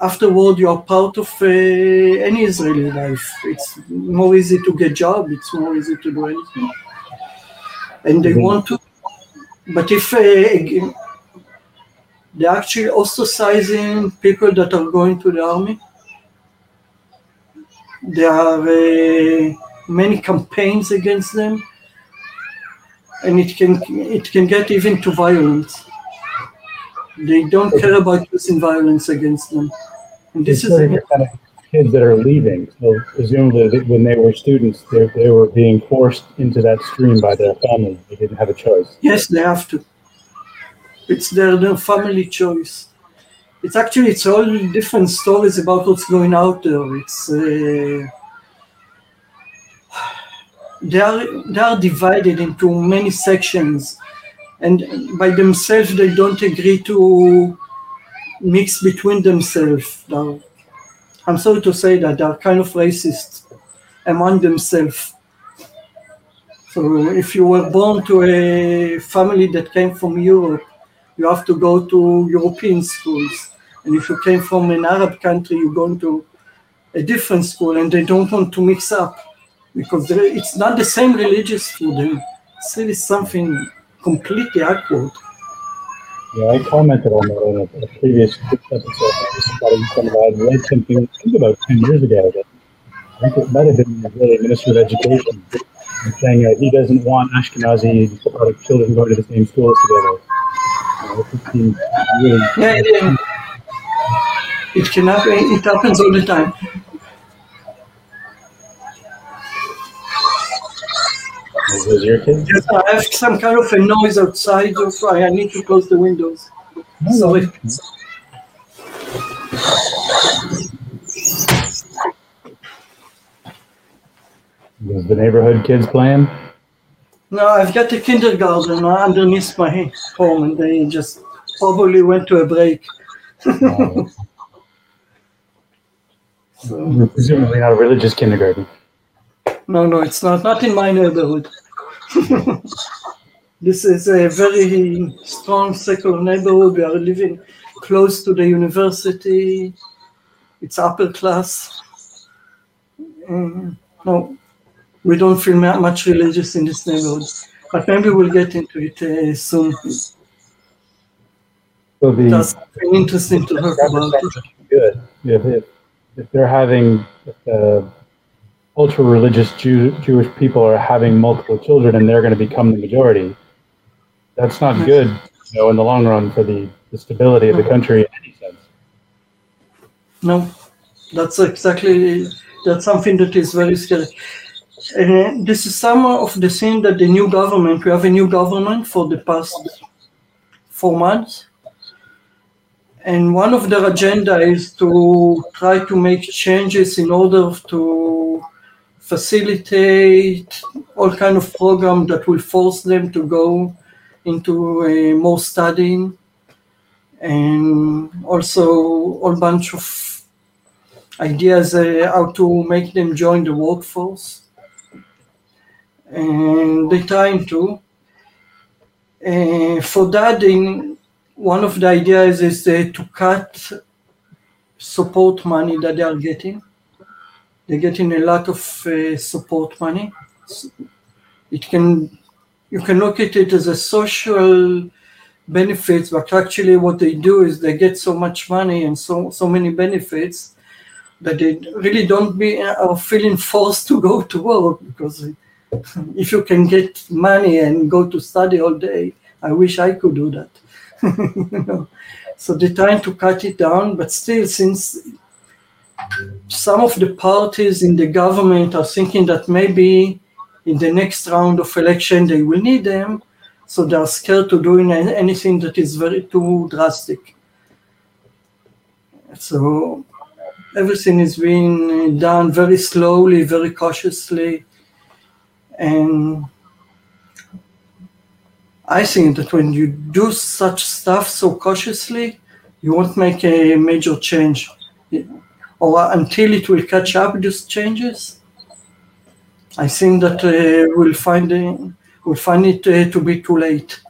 Afterward, 0.00 0.58
you 0.58 0.68
are 0.68 0.82
part 0.82 1.16
of 1.18 1.28
uh, 1.40 1.46
any 1.46 2.44
Israeli 2.44 2.90
life. 2.90 3.26
It's 3.44 3.78
more 3.88 4.34
easy 4.36 4.58
to 4.64 4.72
get 4.76 4.94
job. 4.94 5.30
It's 5.30 5.52
more 5.54 5.76
easy 5.76 5.96
to 5.96 6.10
do 6.12 6.26
anything. 6.26 6.70
And 8.04 8.24
they 8.24 8.32
Mhm. 8.34 8.42
want 8.42 8.66
to, 8.68 8.78
but 9.74 9.90
if 9.90 10.12
uh, 10.14 10.18
again, 10.18 10.94
they're 12.34 12.56
actually 12.56 12.90
ostracizing 12.90 14.10
people 14.20 14.52
that 14.52 14.72
are 14.74 14.90
going 14.90 15.18
to 15.20 15.30
the 15.32 15.42
army. 15.42 15.78
There 18.06 18.30
are 18.30 18.60
uh, 18.60 19.52
many 19.88 20.20
campaigns 20.20 20.92
against 20.92 21.34
them, 21.34 21.62
and 23.24 23.40
it 23.40 23.56
can 23.56 23.82
it 23.88 24.30
can 24.30 24.46
get 24.46 24.70
even 24.70 25.02
to 25.02 25.10
violence. 25.12 25.84
They 27.18 27.44
don't 27.44 27.76
care 27.80 27.94
about 27.94 28.30
using 28.32 28.60
violence 28.60 29.08
against 29.08 29.50
them. 29.50 29.70
And 30.34 30.44
this 30.44 30.64
is 30.64 30.70
kind 30.70 31.22
of 31.22 31.28
kids 31.70 31.92
that 31.92 32.02
are 32.02 32.16
leaving. 32.16 32.70
So 32.80 33.00
presumably, 33.08 33.82
when 33.84 34.04
they 34.04 34.16
were 34.16 34.32
students, 34.34 34.82
they, 34.92 35.06
they 35.14 35.30
were 35.30 35.46
being 35.46 35.80
forced 35.80 36.24
into 36.38 36.62
that 36.62 36.80
stream 36.92 37.20
by 37.20 37.34
their 37.34 37.54
family. 37.54 37.98
They 38.08 38.16
didn't 38.16 38.36
have 38.36 38.50
a 38.50 38.54
choice. 38.54 38.98
yes, 39.00 39.26
they 39.28 39.40
have 39.40 39.66
to. 39.68 39.84
It's 41.08 41.30
their, 41.30 41.56
their 41.56 41.76
family 41.76 42.26
choice. 42.26 42.88
It's 43.66 43.76
actually 43.76 44.10
it's 44.12 44.24
all 44.26 44.46
different 44.78 45.10
stories 45.10 45.58
about 45.58 45.86
what's 45.86 46.08
going 46.08 46.32
out 46.34 46.62
there. 46.62 46.96
It's 46.96 47.28
uh, 47.30 48.06
they 50.82 51.00
are 51.00 51.24
they 51.52 51.60
are 51.60 51.78
divided 51.80 52.38
into 52.40 52.70
many 52.82 53.10
sections, 53.10 53.96
and 54.60 54.84
by 55.18 55.30
themselves 55.30 55.96
they 55.96 56.14
don't 56.14 56.40
agree 56.42 56.78
to 56.82 57.58
mix 58.40 58.82
between 58.82 59.22
themselves. 59.22 60.04
They're- 60.08 60.40
I'm 61.26 61.38
sorry 61.38 61.62
to 61.62 61.74
say 61.74 61.98
that 62.00 62.18
they're 62.18 62.36
kind 62.36 62.60
of 62.60 62.72
racist 62.74 63.44
among 64.06 64.40
themselves. 64.40 65.14
So 66.72 67.08
if 67.08 67.34
you 67.34 67.44
were 67.46 67.68
born 67.70 68.04
to 68.06 68.22
a 68.22 68.98
family 69.00 69.46
that 69.48 69.72
came 69.72 69.94
from 69.96 70.18
Europe, 70.18 70.62
you 71.16 71.28
have 71.28 71.44
to 71.46 71.56
go 71.58 71.84
to 71.86 72.28
European 72.30 72.82
schools. 72.82 73.50
And 73.86 73.94
if 73.94 74.08
you 74.08 74.20
came 74.22 74.40
from 74.40 74.70
an 74.72 74.84
Arab 74.84 75.20
country, 75.20 75.56
you 75.56 75.72
go 75.72 75.94
to 75.94 76.26
a 76.94 77.02
different 77.02 77.44
school 77.44 77.76
and 77.76 77.90
they 77.90 78.04
don't 78.04 78.30
want 78.30 78.52
to 78.54 78.60
mix 78.60 78.90
up 78.90 79.16
because 79.74 80.10
it's 80.10 80.56
not 80.56 80.76
the 80.76 80.84
same 80.84 81.14
religious 81.14 81.70
for 81.70 81.94
them. 81.94 82.20
It's 82.58 82.76
really 82.76 82.94
something 82.94 83.70
completely 84.02 84.62
awkward. 84.62 85.10
Yeah, 86.36 86.46
I 86.48 86.58
commented 86.64 87.12
on 87.12 87.28
that 87.28 87.42
in 87.48 87.82
a, 87.82 87.84
a 87.84 87.98
previous 88.00 88.38
episode. 88.52 88.82
I 88.82 89.30
was 89.34 89.44
studying 89.56 90.08
of. 90.08 90.16
I 90.16 90.44
read 90.44 90.60
something, 90.64 91.08
I 91.08 91.22
think 91.22 91.36
about 91.36 91.58
10 91.68 91.78
years 91.78 92.02
ago, 92.02 92.32
that 92.34 92.44
I 93.22 93.30
think 93.30 93.46
it 93.46 93.52
might 93.52 93.66
have 93.66 93.76
been 93.76 94.02
the 94.02 94.08
Israeli 94.08 94.38
Minister 94.38 94.70
of 94.72 94.76
Education 94.78 95.44
saying 96.20 96.42
that 96.42 96.56
he 96.58 96.70
doesn't 96.70 97.04
want 97.04 97.32
Ashkenazi 97.32 98.22
Sephardic 98.22 98.60
children 98.62 98.94
going 98.94 99.14
to 99.14 99.22
the 99.22 99.22
same 99.22 99.46
schools 99.46 99.76
together. 99.82 100.20
Uh, 101.02 101.22
it 101.32 101.52
seems 101.52 101.76
really 102.22 102.40
Yeah, 102.58 102.82
yeah. 102.84 103.16
It 104.76 104.90
can 104.90 105.06
happen. 105.06 105.32
It 105.32 105.64
happens 105.64 106.00
all 106.00 106.12
the 106.12 106.24
time. 106.26 106.52
Is 111.74 111.84
those 111.86 112.04
your 112.04 112.20
kids? 112.20 112.48
Yes, 112.52 112.66
I 112.68 112.90
have 112.92 113.04
some 113.06 113.38
kind 113.38 113.58
of 113.58 113.72
a 113.72 113.78
noise 113.78 114.18
outside, 114.18 114.74
so 114.90 115.10
I 115.10 115.30
need 115.30 115.50
to 115.52 115.62
close 115.62 115.88
the 115.88 115.96
windows. 115.96 116.50
Sorry. 117.10 117.48
Is 124.88 125.06
the 125.08 125.14
neighborhood 125.16 125.64
kids 125.64 125.86
playing? 125.86 126.28
No, 127.30 127.48
I've 127.48 127.72
got 127.72 127.90
a 127.92 128.00
kindergarten 128.00 128.84
underneath 128.84 129.56
my 129.56 129.90
home, 130.18 130.42
and 130.42 130.58
they 130.58 130.84
just 130.84 131.22
probably 131.58 132.02
went 132.02 132.28
to 132.28 132.38
a 132.38 132.46
break. 132.46 132.84
Uh, 133.46 134.04
So, 136.68 137.06
presumably 137.14 137.60
not 137.60 137.72
a 137.72 137.74
religious 137.76 138.12
kindergarten. 138.12 138.66
no, 139.68 139.86
no, 139.86 140.00
it's 140.02 140.22
not. 140.22 140.42
Not 140.42 140.64
in 140.64 140.74
my 140.74 140.90
neighborhood. 140.90 141.48
this 143.60 143.84
is 143.84 144.08
a 144.08 144.28
very 144.28 145.14
strong 145.22 145.74
secular 145.74 146.20
neighborhood. 146.20 146.76
We 146.76 146.82
are 146.82 146.98
living 146.98 147.40
close 147.76 148.24
to 148.24 148.34
the 148.34 148.48
university. 148.48 149.74
It's 150.60 150.78
upper 150.78 151.12
class. 151.12 151.82
Mm, 153.30 153.76
no, 154.04 154.36
we 155.04 155.16
don't 155.16 155.38
feel 155.38 155.56
much 155.56 156.06
religious 156.06 156.56
in 156.56 156.64
this 156.64 156.84
neighborhood. 156.84 157.22
But 157.70 157.86
maybe 157.86 158.10
we'll 158.10 158.30
get 158.30 158.56
into 158.56 158.80
it 158.80 159.00
uh, 159.02 159.34
soon. 159.34 159.72
So 162.00 162.10
the 162.12 162.28
That's 162.28 162.56
interesting 162.92 163.46
to 163.46 163.54
talk 163.54 163.78
about. 163.88 164.12
good. 164.68 165.00
If, 165.24 165.44
if, 165.44 165.64
if 166.16 166.30
they're 166.30 166.48
having, 166.48 167.00
uh, 167.26 167.32
the 167.44 167.90
ultra 168.76 169.04
religious 169.04 169.52
Jew, 169.52 169.92
Jewish 170.00 170.28
people 170.36 170.62
are 170.62 170.76
having 170.76 171.18
multiple 171.18 171.58
children 171.58 171.96
and 171.96 172.08
they're 172.08 172.22
going 172.22 172.36
to 172.36 172.44
become 172.48 172.72
the 172.72 172.78
majority, 172.78 173.36
that's 174.34 174.60
not 174.60 174.84
good, 174.84 175.08
you 175.52 175.60
know, 175.60 175.70
in 175.70 175.76
the 175.76 175.84
long 175.84 176.06
run 176.06 176.30
for 176.30 176.42
the, 176.42 176.68
the 176.92 176.98
stability 176.98 177.48
of 177.48 177.56
the 177.56 177.62
country 177.62 178.00
in 178.00 178.06
any 178.22 178.34
sense. 178.34 178.56
No, 180.22 180.50
that's 181.12 181.38
exactly 181.38 182.26
that's 182.64 182.84
something 182.84 183.16
that 183.18 183.34
is 183.36 183.54
very 183.54 183.76
scary. 183.76 184.06
And 184.96 185.10
uh, 185.12 185.44
this 185.44 185.66
is 185.66 185.74
some 185.74 186.04
of 186.04 186.38
the 186.40 186.50
thing 186.50 186.82
that 186.82 186.98
the 186.98 187.08
new 187.08 187.30
government. 187.30 187.84
We 187.84 187.90
have 187.90 188.04
a 188.04 188.10
new 188.10 188.28
government 188.28 188.86
for 188.86 189.08
the 189.08 189.18
past 189.18 189.54
four 190.68 190.96
months, 190.98 191.46
and 193.06 193.32
one 193.32 193.54
of 193.54 193.70
their 193.70 193.86
agenda 193.86 194.40
is 194.40 194.72
to 194.72 195.44
try 195.54 195.78
to 195.84 195.94
make 195.94 196.22
changes 196.22 196.98
in 196.98 197.12
order 197.12 197.54
to 197.68 198.44
facilitate 198.98 200.60
all 200.96 201.16
kind 201.16 201.36
of 201.36 201.54
program 201.54 202.04
that 202.08 202.26
will 202.26 202.40
force 202.40 202.82
them 202.82 203.12
to 203.12 203.22
go 203.22 203.72
into 204.24 204.82
uh, 204.82 205.16
more 205.16 205.38
studying 205.38 206.18
and 207.20 208.10
also 208.24 209.22
a 209.22 209.36
bunch 209.36 209.72
of 209.72 210.24
ideas 211.20 211.76
uh, 211.76 212.10
how 212.12 212.32
to 212.32 212.64
make 212.64 212.92
them 212.92 213.14
join 213.14 213.44
the 213.44 213.54
workforce. 213.54 214.42
And 216.10 216.90
they're 216.90 217.06
trying 217.06 217.46
to. 217.46 217.80
Uh, 219.24 219.80
for 219.80 220.10
that, 220.10 220.42
in, 220.42 220.98
one 221.36 221.64
of 221.64 221.78
the 221.78 221.86
ideas 221.86 222.40
is 222.40 222.66
uh, 222.66 222.90
to 222.94 223.04
cut 223.12 223.70
support 224.78 225.44
money 225.44 225.76
that 225.78 225.96
they 225.96 226.02
are 226.02 226.16
getting. 226.16 226.62
They're 227.66 227.78
getting 227.78 228.12
a 228.12 228.18
lot 228.18 228.48
of 228.48 228.86
uh, 228.86 229.16
support 229.16 229.78
money. 229.80 230.12
It 231.50 231.62
can 231.68 232.18
you 232.70 232.80
can 232.80 232.98
look 232.98 233.20
at 233.20 233.36
it 233.36 233.52
as 233.52 233.66
a 233.66 233.76
social 233.76 234.90
benefits, 235.46 236.10
but 236.10 236.32
actually 236.32 236.76
what 236.76 236.98
they 236.98 237.14
do 237.14 237.42
is 237.42 237.60
they 237.60 237.76
get 237.76 237.98
so 237.98 238.14
much 238.14 238.50
money 238.50 238.84
and 238.84 238.98
so 238.98 239.30
so 239.30 239.46
many 239.48 239.70
benefits 239.70 240.56
that 241.20 241.38
they 241.38 241.54
really 241.74 242.06
don't 242.06 242.38
be 242.38 242.60
are 242.62 242.96
feeling 242.96 243.36
forced 243.36 243.88
to 243.88 244.00
go 244.00 244.22
to 244.22 244.42
work 244.42 244.78
because 244.86 245.28
if 246.16 246.32
you 246.32 246.42
can 246.42 246.66
get 246.66 247.04
money 247.10 247.58
and 247.58 247.90
go 247.90 248.06
to 248.08 248.20
study 248.20 248.60
all 248.60 248.74
day, 248.74 249.14
I 249.42 249.52
wish 249.52 249.78
I 249.78 249.92
could 249.92 250.14
do 250.14 250.30
that. 250.30 250.50
You 251.02 251.64
know? 251.66 251.88
So 252.36 252.54
they're 252.54 252.74
trying 252.74 253.00
to 253.02 253.14
cut 253.14 253.44
it 253.44 253.56
down, 253.56 253.96
but 253.96 254.12
still, 254.12 254.46
since 254.46 254.98
some 256.48 256.80
of 256.80 256.94
the 256.96 257.14
parties 257.14 257.82
in 257.82 257.96
the 257.96 258.06
government 258.06 258.74
are 258.74 258.84
thinking 258.84 259.26
that 259.26 259.48
maybe 259.48 260.20
in 260.66 260.78
the 260.78 260.92
next 260.92 261.26
round 261.28 261.60
of 261.60 261.76
election 261.76 262.26
they 262.26 262.42
will 262.42 262.60
need 262.60 262.84
them, 262.84 263.22
so 263.66 263.84
they 263.84 263.96
are 263.96 264.06
scared 264.06 264.50
to 264.50 264.62
doing 264.62 264.92
anything 264.92 265.58
that 265.60 265.78
is 265.78 265.96
very 265.96 266.22
too 266.24 266.68
drastic. 266.70 267.34
So 269.34 270.04
everything 270.76 271.20
is 271.20 271.36
being 271.36 272.18
done 272.18 272.52
very 272.52 272.76
slowly, 272.76 273.42
very 273.42 273.70
cautiously, 273.70 274.64
and 275.78 276.44
I 278.88 279.04
think 279.04 279.36
that 279.36 279.52
when 279.52 279.72
you 279.72 279.88
do 279.88 280.30
such 280.30 280.84
stuff 280.84 281.28
so 281.28 281.56
cautiously, 281.56 282.38
you 282.82 282.94
won't 282.94 283.16
make 283.16 283.42
a 283.44 283.74
major 283.76 284.16
change, 284.16 284.70
or 285.80 286.12
until 286.12 286.52
it 286.52 286.68
will 286.68 286.82
catch 286.84 287.16
up 287.16 287.40
these 287.40 287.64
changes. 287.64 288.40
I 289.76 289.88
think 289.88 290.20
that 290.22 290.44
uh, 290.44 290.92
we'll 290.96 291.14
find 291.14 291.52
uh, 291.52 291.76
we'll 292.24 292.36
find 292.36 292.64
it 292.64 292.86
uh, 292.86 293.10
to 293.10 293.20
be 293.20 293.42
too 293.42 293.58
late. 293.58 294.00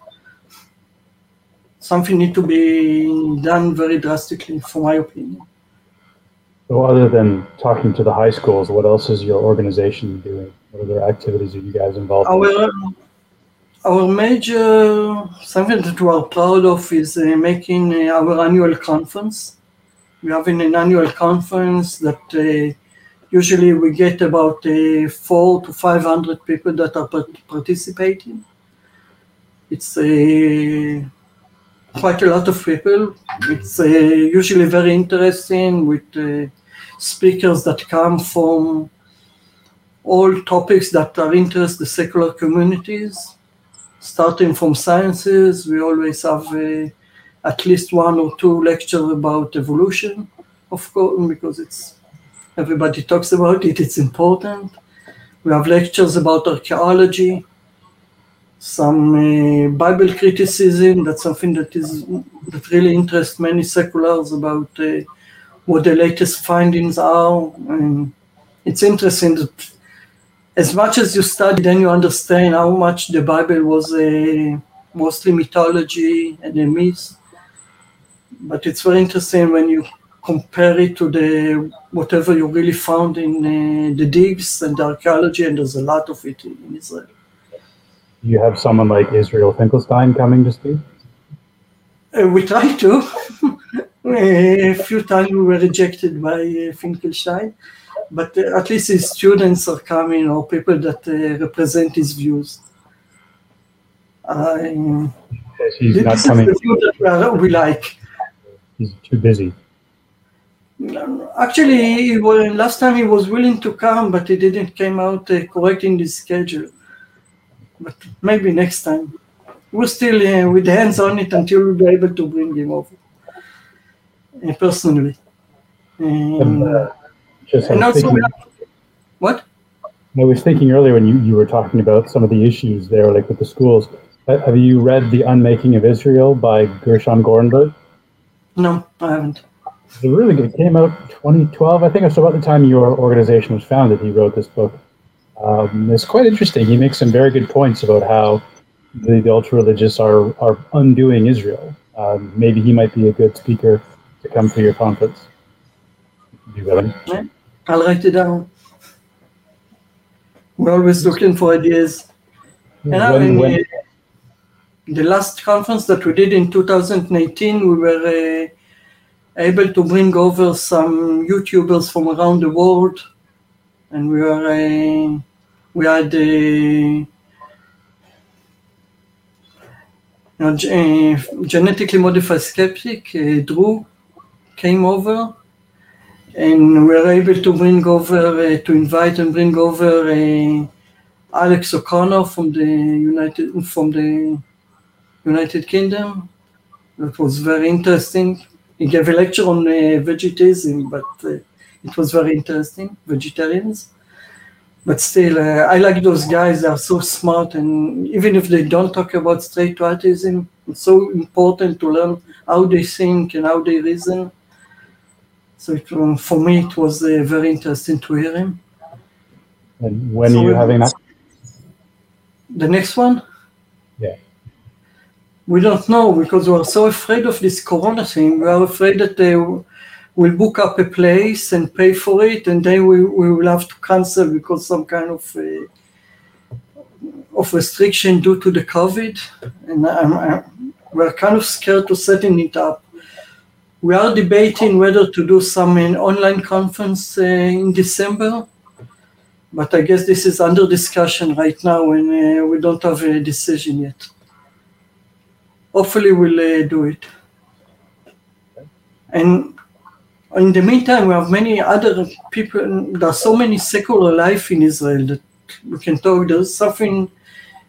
Something 1.81 2.19
need 2.19 2.35
to 2.35 2.43
be 2.43 3.41
done 3.41 3.75
very 3.75 3.99
drastically, 3.99 4.61
for 4.61 4.83
my 4.83 4.95
opinion. 4.95 5.41
So 6.69 6.83
other 6.83 7.09
than 7.09 7.47
talking 7.59 7.95
to 7.95 8.03
the 8.03 8.13
high 8.13 8.31
schools, 8.31 8.71
what 8.71 8.85
else 8.85 9.09
is 9.09 9.23
your 9.23 9.41
organization 9.41 10.21
doing? 10.21 10.53
What 10.73 10.83
other 10.83 11.03
activities 11.09 11.55
are 11.55 11.61
you 11.61 11.73
guys 11.73 11.97
involved 11.97 12.29
in? 12.29 13.06
Our 13.87 14.09
major 14.09 15.29
something 15.45 15.81
that 15.81 16.01
we 16.01 16.09
are 16.09 16.25
proud 16.25 16.65
of 16.65 16.93
is 16.93 17.17
uh, 17.17 17.37
making 17.37 17.95
our 18.11 18.45
annual 18.45 18.75
conference. 18.75 19.59
We 20.25 20.33
have 20.33 20.49
an 20.49 20.75
annual 20.75 21.13
conference 21.13 21.99
that 21.99 22.21
uh, 22.35 22.75
usually 23.31 23.75
we 23.75 23.93
get 23.93 24.23
about 24.23 24.67
uh, 24.67 25.09
four 25.09 25.63
to 25.63 25.73
five 25.73 26.03
hundred 26.03 26.45
people 26.45 26.73
that 26.73 26.97
are 26.97 27.07
part- 27.07 27.47
participating. 27.47 28.45
It's 29.71 29.97
uh, 29.97 31.05
quite 32.01 32.23
a 32.23 32.27
lot 32.27 32.49
of 32.49 32.65
people. 32.65 33.15
It's 33.43 33.79
uh, 33.79 33.85
usually 33.85 34.65
very 34.65 34.95
interesting 34.95 35.87
with 35.87 36.09
uh, 36.17 36.51
speakers 36.99 37.63
that 37.63 37.89
come 37.89 38.19
from 38.19 38.91
all 40.03 40.43
topics 40.43 40.91
that 40.91 41.17
are 41.21 41.33
interest 41.33 41.79
the 41.79 41.87
secular 41.87 42.33
communities 42.33 43.36
starting 44.07 44.55
from 44.55 44.75
sciences, 44.75 45.67
we 45.67 45.81
always 45.81 46.23
have 46.23 46.47
uh, 46.55 46.89
at 47.45 47.67
least 47.67 47.93
one 47.93 48.19
or 48.19 48.37
two 48.37 48.63
lectures 48.63 49.11
about 49.11 49.57
evolution, 49.57 50.29
of 50.71 50.93
course, 50.93 51.29
because 51.29 51.59
it's 51.59 51.95
everybody 52.57 53.03
talks 53.03 53.33
about 53.33 53.65
it. 53.65 53.81
It's 53.81 53.99
important. 53.99 54.73
We 55.45 55.53
have 55.53 55.67
lectures 55.67 56.17
about 56.17 56.47
archaeology. 56.47 57.45
some 58.59 59.15
uh, 59.15 59.69
Bible 59.69 60.13
criticism. 60.15 61.05
That's 61.05 61.23
something 61.23 61.55
that 61.55 61.77
is 61.77 62.05
that 62.49 62.71
really 62.71 62.95
interests 62.95 63.39
many 63.39 63.63
seculars 63.63 64.33
about 64.33 64.69
uh, 64.79 65.01
what 65.67 65.85
the 65.85 65.95
latest 65.95 66.45
findings 66.45 66.99
are. 66.99 67.53
And 67.69 68.13
it's 68.65 68.83
interesting 68.83 69.35
that 69.37 69.71
as 70.57 70.75
much 70.75 70.99
as 70.99 71.15
you 71.15 71.23
study, 71.23 71.63
then 71.63 71.81
you 71.81 71.91
understand 71.91 72.55
how 72.55 72.71
much 72.71 73.09
the 73.09 73.23
Bible 73.23 73.63
was 73.63 73.93
uh, 73.93 74.59
mostly 74.95 75.33
mythology 75.33 76.39
and 76.43 76.59
a 76.59 76.67
myth. 76.67 77.17
But 78.41 78.67
it's 78.67 78.83
very 78.83 79.01
interesting 79.01 79.53
when 79.53 79.69
you 79.69 79.85
compare 80.25 80.79
it 80.81 80.97
to 80.97 81.11
the 81.11 81.71
whatever 81.91 82.37
you 82.37 82.47
really 82.47 82.73
found 82.73 83.19
in 83.19 83.33
uh, 83.45 83.97
the 83.97 84.07
digs 84.07 84.63
and 84.63 84.77
the 84.77 84.85
archaeology, 84.85 85.45
and 85.45 85.59
there's 85.59 85.77
a 85.77 85.83
lot 85.83 86.09
of 86.09 86.25
it 86.25 86.45
in 86.45 86.75
Israel. 86.77 87.07
You 88.23 88.41
have 88.41 88.59
someone 88.59 88.89
like 88.89 89.13
Israel 89.13 89.53
Finkelstein 89.53 90.15
coming 90.15 90.43
to 90.45 90.53
speak. 90.53 90.79
Uh, 92.19 92.27
we 92.29 92.45
tried 92.45 92.77
to. 92.79 93.03
a 94.05 94.75
few 94.75 95.03
times 95.03 95.31
we 95.31 95.37
were 95.37 95.59
rejected 95.59 96.23
by 96.23 96.41
uh, 96.41 96.73
Finkelstein, 96.73 97.55
but 98.11 98.37
at 98.39 98.71
least 98.71 98.89
his 98.89 99.11
students 99.11 99.69
are 99.69 99.79
coming 99.79 100.29
or 100.29 100.47
people 100.47 100.79
that 100.79 101.07
uh, 101.09 101.45
represent 101.45 101.95
his 101.95 102.13
views. 102.13 102.61
I, 104.29 105.09
He's 105.79 106.03
not 106.03 106.19
coming. 106.19 106.47
the 106.47 106.55
view 106.55 106.79
that 106.81 106.95
we, 107.01 107.07
are, 107.07 107.35
we 107.35 107.49
like. 107.49 107.97
He's 108.79 108.93
too 109.03 109.19
busy. 109.19 109.53
Actually, 111.39 111.95
he 112.03 112.19
was, 112.19 112.53
last 112.55 112.79
time 112.81 112.97
he 112.97 113.05
was 113.05 113.29
willing 113.29 113.61
to 113.61 113.73
come, 113.73 114.11
but 114.11 114.29
he 114.29 114.37
didn't 114.37 114.77
came 114.77 115.01
out 115.01 115.31
uh, 115.31 115.47
correct 115.47 115.85
in 115.85 115.97
the 115.97 116.07
schedule. 116.07 116.69
But 117.81 117.97
maybe 118.23 118.53
next 118.53 118.83
time. 118.83 119.19
We're 119.73 119.89
still 119.89 120.27
uh, 120.27 120.51
with 120.51 120.67
hands 120.67 121.01
on 121.01 121.19
it 121.19 121.33
until 121.33 121.65
we'll 121.65 121.75
be 121.75 121.87
able 121.87 122.15
to 122.15 122.27
bring 122.27 122.55
him 122.57 122.71
over 122.71 122.95
uh, 124.49 124.53
personally. 124.55 125.19
And, 125.99 126.43
Um, 126.43 126.63
uh, 126.63 126.89
just 127.47 127.71
and 127.71 127.83
also, 127.83 128.01
thinking, 128.01 128.23
what? 129.19 129.45
I 130.19 130.25
was 130.25 130.43
thinking 130.43 130.73
earlier 130.73 130.95
when 130.95 131.07
you, 131.07 131.19
you 131.21 131.37
were 131.37 131.47
talking 131.47 131.81
about 131.81 132.11
some 132.11 132.25
of 132.25 132.31
the 132.31 132.45
issues 132.45 132.89
there, 132.89 133.13
like 133.13 133.29
with 133.29 133.39
the 133.39 133.45
schools. 133.45 133.89
Have 134.27 134.57
you 134.57 134.81
read 134.81 135.11
The 135.11 135.23
Unmaking 135.23 135.77
of 135.77 135.85
Israel 135.85 136.35
by 136.35 136.67
Gershom 136.67 137.23
Gorenberg? 137.23 137.75
No, 138.57 138.87
I 139.01 139.13
haven't. 139.13 139.43
It's 139.85 140.03
really 140.03 140.35
good. 140.35 140.47
It 140.47 140.57
came 140.57 140.77
out 140.77 141.11
2012, 141.11 141.83
I 141.83 141.89
think. 141.91 142.05
It's 142.05 142.17
about 142.17 142.33
the 142.33 142.41
time 142.41 142.65
your 142.65 142.99
organization 142.99 143.55
was 143.55 143.65
founded. 143.65 144.01
He 144.01 144.11
wrote 144.11 144.35
this 144.35 144.49
book. 144.49 144.77
Um, 145.43 145.91
it's 145.91 146.05
quite 146.05 146.27
interesting. 146.27 146.67
He 146.67 146.77
makes 146.77 146.99
some 146.99 147.13
very 147.13 147.31
good 147.31 147.49
points 147.49 147.83
about 147.83 148.03
how 148.03 148.43
the, 148.95 149.21
the 149.21 149.31
ultra 149.31 149.59
religious 149.59 150.01
are, 150.01 150.35
are 150.41 150.59
undoing 150.73 151.27
Israel. 151.27 151.77
Um, 151.97 152.33
maybe 152.35 152.61
he 152.61 152.73
might 152.73 152.95
be 152.95 153.09
a 153.09 153.13
good 153.13 153.37
speaker 153.37 153.83
to 154.23 154.29
come 154.29 154.51
to 154.51 154.63
your 154.63 154.75
conference. 154.75 155.27
Be 156.55 156.63
willing. 156.63 156.93
I'll 157.69 157.83
write 157.85 158.05
it 158.05 158.13
down. 158.13 158.51
We're 160.57 160.73
always 160.73 161.05
looking 161.05 161.37
for 161.37 161.55
ideas. 161.55 162.09
And 162.85 162.93
When- 162.93 163.23
in 163.23 163.39
when- 163.39 163.61
uh, 163.61 163.65
the 164.89 165.03
last 165.03 165.43
conference 165.45 165.87
that 165.87 166.05
we 166.05 166.13
did 166.13 166.33
in 166.33 166.51
2018, 166.51 167.69
we 167.69 167.75
were 167.77 168.07
uh, 168.07 168.47
able 169.37 169.73
to 169.73 169.83
bring 169.85 170.15
over 170.17 170.55
some 170.55 171.27
YouTubers 171.29 171.91
from 171.93 172.09
around 172.09 172.41
the 172.41 172.49
world, 172.51 173.01
and 173.91 174.09
we 174.09 174.21
were 174.21 174.47
uh, 174.47 175.19
we 175.75 175.85
had 175.87 176.15
uh, 176.15 176.19
you 176.19 177.07
know, 180.39 180.55
uh, 180.55 181.45
genetically 181.47 181.99
modified 181.99 182.41
skeptic 182.43 183.09
uh, 183.15 183.41
Drew 183.45 183.85
came 184.57 184.85
over, 184.85 185.35
and 186.37 186.87
we 186.87 186.95
were 186.95 187.11
able 187.11 187.41
to 187.43 187.53
bring 187.53 187.87
over 187.87 188.41
uh, 188.41 188.59
to 188.59 188.73
invite 188.73 189.19
and 189.19 189.33
bring 189.33 189.57
over 189.57 190.11
uh, 190.11 190.67
Alex 191.33 191.73
O'Connor 191.73 192.25
from 192.25 192.53
the 192.53 192.65
United 192.65 193.67
from 193.67 193.91
the 193.91 194.39
United 195.25 195.67
Kingdom. 195.67 196.29
That 196.99 197.19
was 197.19 197.39
very 197.39 197.69
interesting. 197.69 198.45
He 198.79 198.87
gave 198.87 199.09
a 199.09 199.13
lecture 199.13 199.47
on 199.47 199.67
uh, 199.67 200.01
vegetation, 200.03 200.89
but 200.91 201.05
uh, 201.25 201.39
it 201.85 201.97
was 201.97 202.13
very 202.13 202.37
interesting. 202.37 202.97
Vegetarians, 203.07 203.89
but 204.85 205.01
still, 205.01 205.39
uh, 205.39 205.65
I 205.75 205.79
like 205.79 206.03
those 206.03 206.27
guys. 206.27 206.63
They 206.63 206.69
are 206.69 206.79
so 206.79 207.01
smart, 207.01 207.55
and 207.55 208.07
even 208.09 208.37
if 208.37 208.49
they 208.49 208.63
don't 208.63 208.93
talk 208.93 209.15
about 209.15 209.43
straight 209.43 209.81
atheism, 209.81 210.49
it's 210.69 210.83
so 210.83 211.11
important 211.13 211.81
to 211.81 211.91
learn 211.91 212.23
how 212.47 212.67
they 212.67 212.85
think 212.85 213.35
and 213.35 213.47
how 213.47 213.63
they 213.63 213.81
reason. 213.81 214.31
So 215.59 215.73
it, 215.73 215.91
um, 215.93 216.17
for 216.17 216.39
me, 216.39 216.61
it 216.61 216.77
was 216.77 217.03
uh, 217.03 217.23
very 217.25 217.51
interesting 217.51 217.99
to 218.01 218.15
hear 218.15 218.37
him. 218.37 218.61
And 219.81 220.15
when 220.15 220.33
So 220.33 220.41
are 220.41 220.43
you 220.43 220.55
having 220.55 220.81
that? 220.81 220.93
The 222.51 222.69
next 222.69 222.97
one? 222.97 223.23
Yeah. 223.99 224.17
We 225.47 225.61
don't 225.61 225.89
know 225.89 226.13
because 226.13 226.49
we 226.49 226.57
are 226.57 226.65
so 226.65 226.87
afraid 226.87 227.27
of 227.27 227.39
this 227.41 227.63
corona 227.63 228.05
thing. 228.05 228.41
We 228.41 228.49
are 228.49 228.63
afraid 228.63 228.99
that 229.01 229.17
they 229.17 229.37
will 229.37 230.37
book 230.37 230.59
up 230.59 230.79
a 230.79 230.85
place 230.85 231.53
and 231.53 231.73
pay 231.75 231.93
for 231.95 232.25
it, 232.25 232.47
and 232.47 232.65
then 232.65 232.87
we, 232.87 233.05
we 233.05 233.33
will 233.33 233.47
have 233.47 233.69
to 233.69 233.75
cancel 233.77 234.31
because 234.33 234.67
some 234.67 234.85
kind 234.85 235.11
of 235.11 235.37
uh, 235.37 235.67
of 237.37 237.53
restriction 237.53 238.21
due 238.21 238.41
to 238.41 238.51
the 238.51 238.65
COVID. 238.65 239.21
And 239.69 239.87
I'm, 239.87 240.13
I'm, 240.15 240.75
we're 240.93 241.13
kind 241.13 241.37
of 241.37 241.45
scared 241.45 241.87
to 241.89 241.95
setting 241.95 242.41
it 242.41 242.57
up. 242.57 242.83
We 243.87 243.95
are 243.95 244.15
debating 244.15 244.79
whether 244.79 245.05
to 245.11 245.27
do 245.27 245.41
some 245.41 245.79
online 245.79 246.41
conference 246.43 247.17
uh, 247.19 247.23
in 247.23 247.73
December 247.73 248.47
but 249.53 249.73
I 249.73 249.81
guess 249.81 250.07
this 250.07 250.27
is 250.27 250.41
under 250.41 250.67
discussion 250.67 251.35
right 251.35 251.63
now 251.65 251.93
and 251.93 252.11
uh, 252.11 252.45
we 252.47 252.61
don't 252.61 252.83
have 252.83 253.03
a 253.03 253.21
decision 253.21 253.79
yet. 253.79 254.09
Hopefully 255.73 256.13
we'll 256.13 256.41
uh, 256.41 256.67
do 256.69 256.85
it. 256.85 257.07
And 259.11 259.59
in 260.37 260.53
the 260.53 260.63
meantime, 260.63 261.09
we 261.09 261.15
have 261.15 261.31
many 261.31 261.61
other 261.61 262.07
people, 262.31 262.93
there 262.93 263.09
are 263.09 263.15
so 263.15 263.35
many 263.35 263.57
secular 263.57 264.13
life 264.13 264.51
in 264.51 264.63
Israel 264.63 265.07
that 265.07 265.23
we 265.71 265.79
can 265.79 265.97
talk. 265.97 266.29
There's 266.29 266.55
something, 266.55 267.11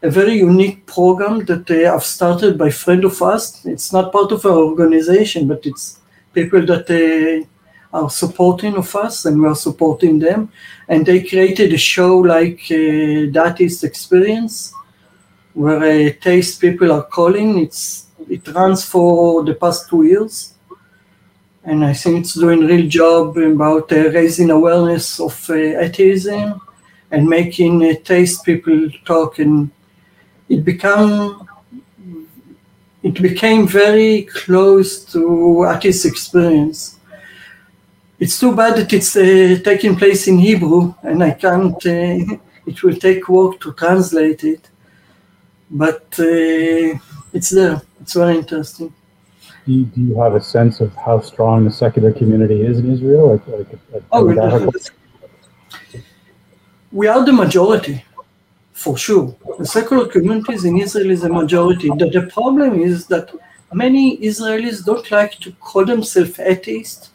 a 0.02 0.10
very 0.10 0.40
unique 0.40 0.86
program 0.88 1.46
that 1.46 1.68
they 1.68 1.84
have 1.84 2.04
started 2.04 2.58
by 2.58 2.70
friend 2.70 3.06
of 3.06 3.22
us. 3.22 3.66
It's 3.66 3.94
not 3.94 4.12
part 4.12 4.32
of 4.32 4.46
our 4.46 4.58
organization, 4.58 5.48
but 5.48 5.66
it's 5.66 6.00
people 6.40 6.64
that 6.72 6.86
uh, 6.90 7.98
are 7.98 8.10
supporting 8.10 8.76
of 8.76 8.90
us 8.96 9.26
and 9.26 9.42
we 9.42 9.48
are 9.48 9.62
supporting 9.68 10.20
them. 10.20 10.50
And 10.88 11.06
they 11.06 11.20
created 11.32 11.74
a 11.74 11.78
show 11.94 12.14
like 12.36 12.62
uh, 12.70 13.48
Atheist 13.48 13.84
Experience, 13.84 14.56
where 15.54 15.82
uh, 16.10 16.14
theist 16.22 16.62
people 16.62 16.92
are 16.98 17.08
calling. 17.18 17.50
It's 17.66 18.06
It 18.30 18.48
runs 18.60 18.82
for 18.94 19.44
the 19.48 19.56
past 19.64 19.90
two 19.90 20.04
years. 20.12 20.54
And 21.70 21.80
I 21.92 21.94
think 22.02 22.14
it's 22.20 22.36
doing 22.44 22.68
real 22.72 22.88
job 23.02 23.38
about 23.38 23.92
uh, 23.92 24.10
raising 24.20 24.52
awareness 24.52 25.20
of 25.20 25.36
uh, 25.50 25.86
atheism 25.86 26.62
and 27.12 27.34
making 27.38 27.74
uh, 27.84 27.94
theist 28.06 28.46
people 28.50 28.80
talk. 29.06 29.40
And 29.40 29.70
it 30.54 30.62
become 30.64 31.48
it 33.08 33.18
became 33.30 33.62
very 33.84 34.12
close 34.40 34.90
to 35.14 35.22
atheist 35.72 36.06
experience 36.14 36.80
it's 38.20 38.40
too 38.40 38.56
bad 38.56 38.76
that 38.78 38.92
it's 38.94 39.16
uh, 39.16 39.60
taking 39.64 39.96
place 39.96 40.28
in 40.28 40.40
Hebrew, 40.40 40.94
and 41.04 41.24
I 41.24 41.32
can't. 41.32 41.76
Uh, 41.86 42.38
it 42.66 42.82
will 42.84 42.96
take 42.96 43.30
work 43.30 43.60
to 43.62 43.74
translate 43.74 44.44
it, 44.44 44.70
but 45.70 46.06
uh, 46.20 46.98
it's 47.34 47.52
there. 47.52 47.82
It's 48.02 48.14
very 48.14 48.38
interesting. 48.38 48.94
Do 49.66 49.72
you, 49.72 49.86
do 49.86 50.02
you 50.02 50.16
have 50.22 50.34
a 50.34 50.42
sense 50.42 50.80
of 50.80 50.96
how 50.96 51.22
strong 51.22 51.66
the 51.66 51.72
secular 51.72 52.12
community 52.12 52.66
is 52.66 52.80
in 52.80 52.92
Israel? 52.92 53.34
Like, 53.34 53.48
like, 53.48 53.80
like 53.94 54.04
Oh, 54.12 54.26
would 54.26 54.38
that 54.38 54.52
have- 54.52 54.74
we 56.92 57.06
are 57.08 57.24
the 57.24 57.34
majority, 57.34 58.04
for 58.78 58.96
sure. 58.96 59.36
The 59.58 59.66
secular 59.66 60.08
communities 60.08 60.64
in 60.64 60.80
Israel 60.80 61.10
is 61.10 61.24
a 61.24 61.30
majority. 61.30 61.90
The, 61.98 62.10
the 62.18 62.28
problem 62.28 62.80
is 62.80 63.08
that 63.08 63.32
many 63.74 64.20
Israelis 64.20 64.86
don't 64.86 65.10
like 65.10 65.34
to 65.40 65.52
call 65.54 65.84
themselves 65.84 66.38
atheists. 66.40 67.10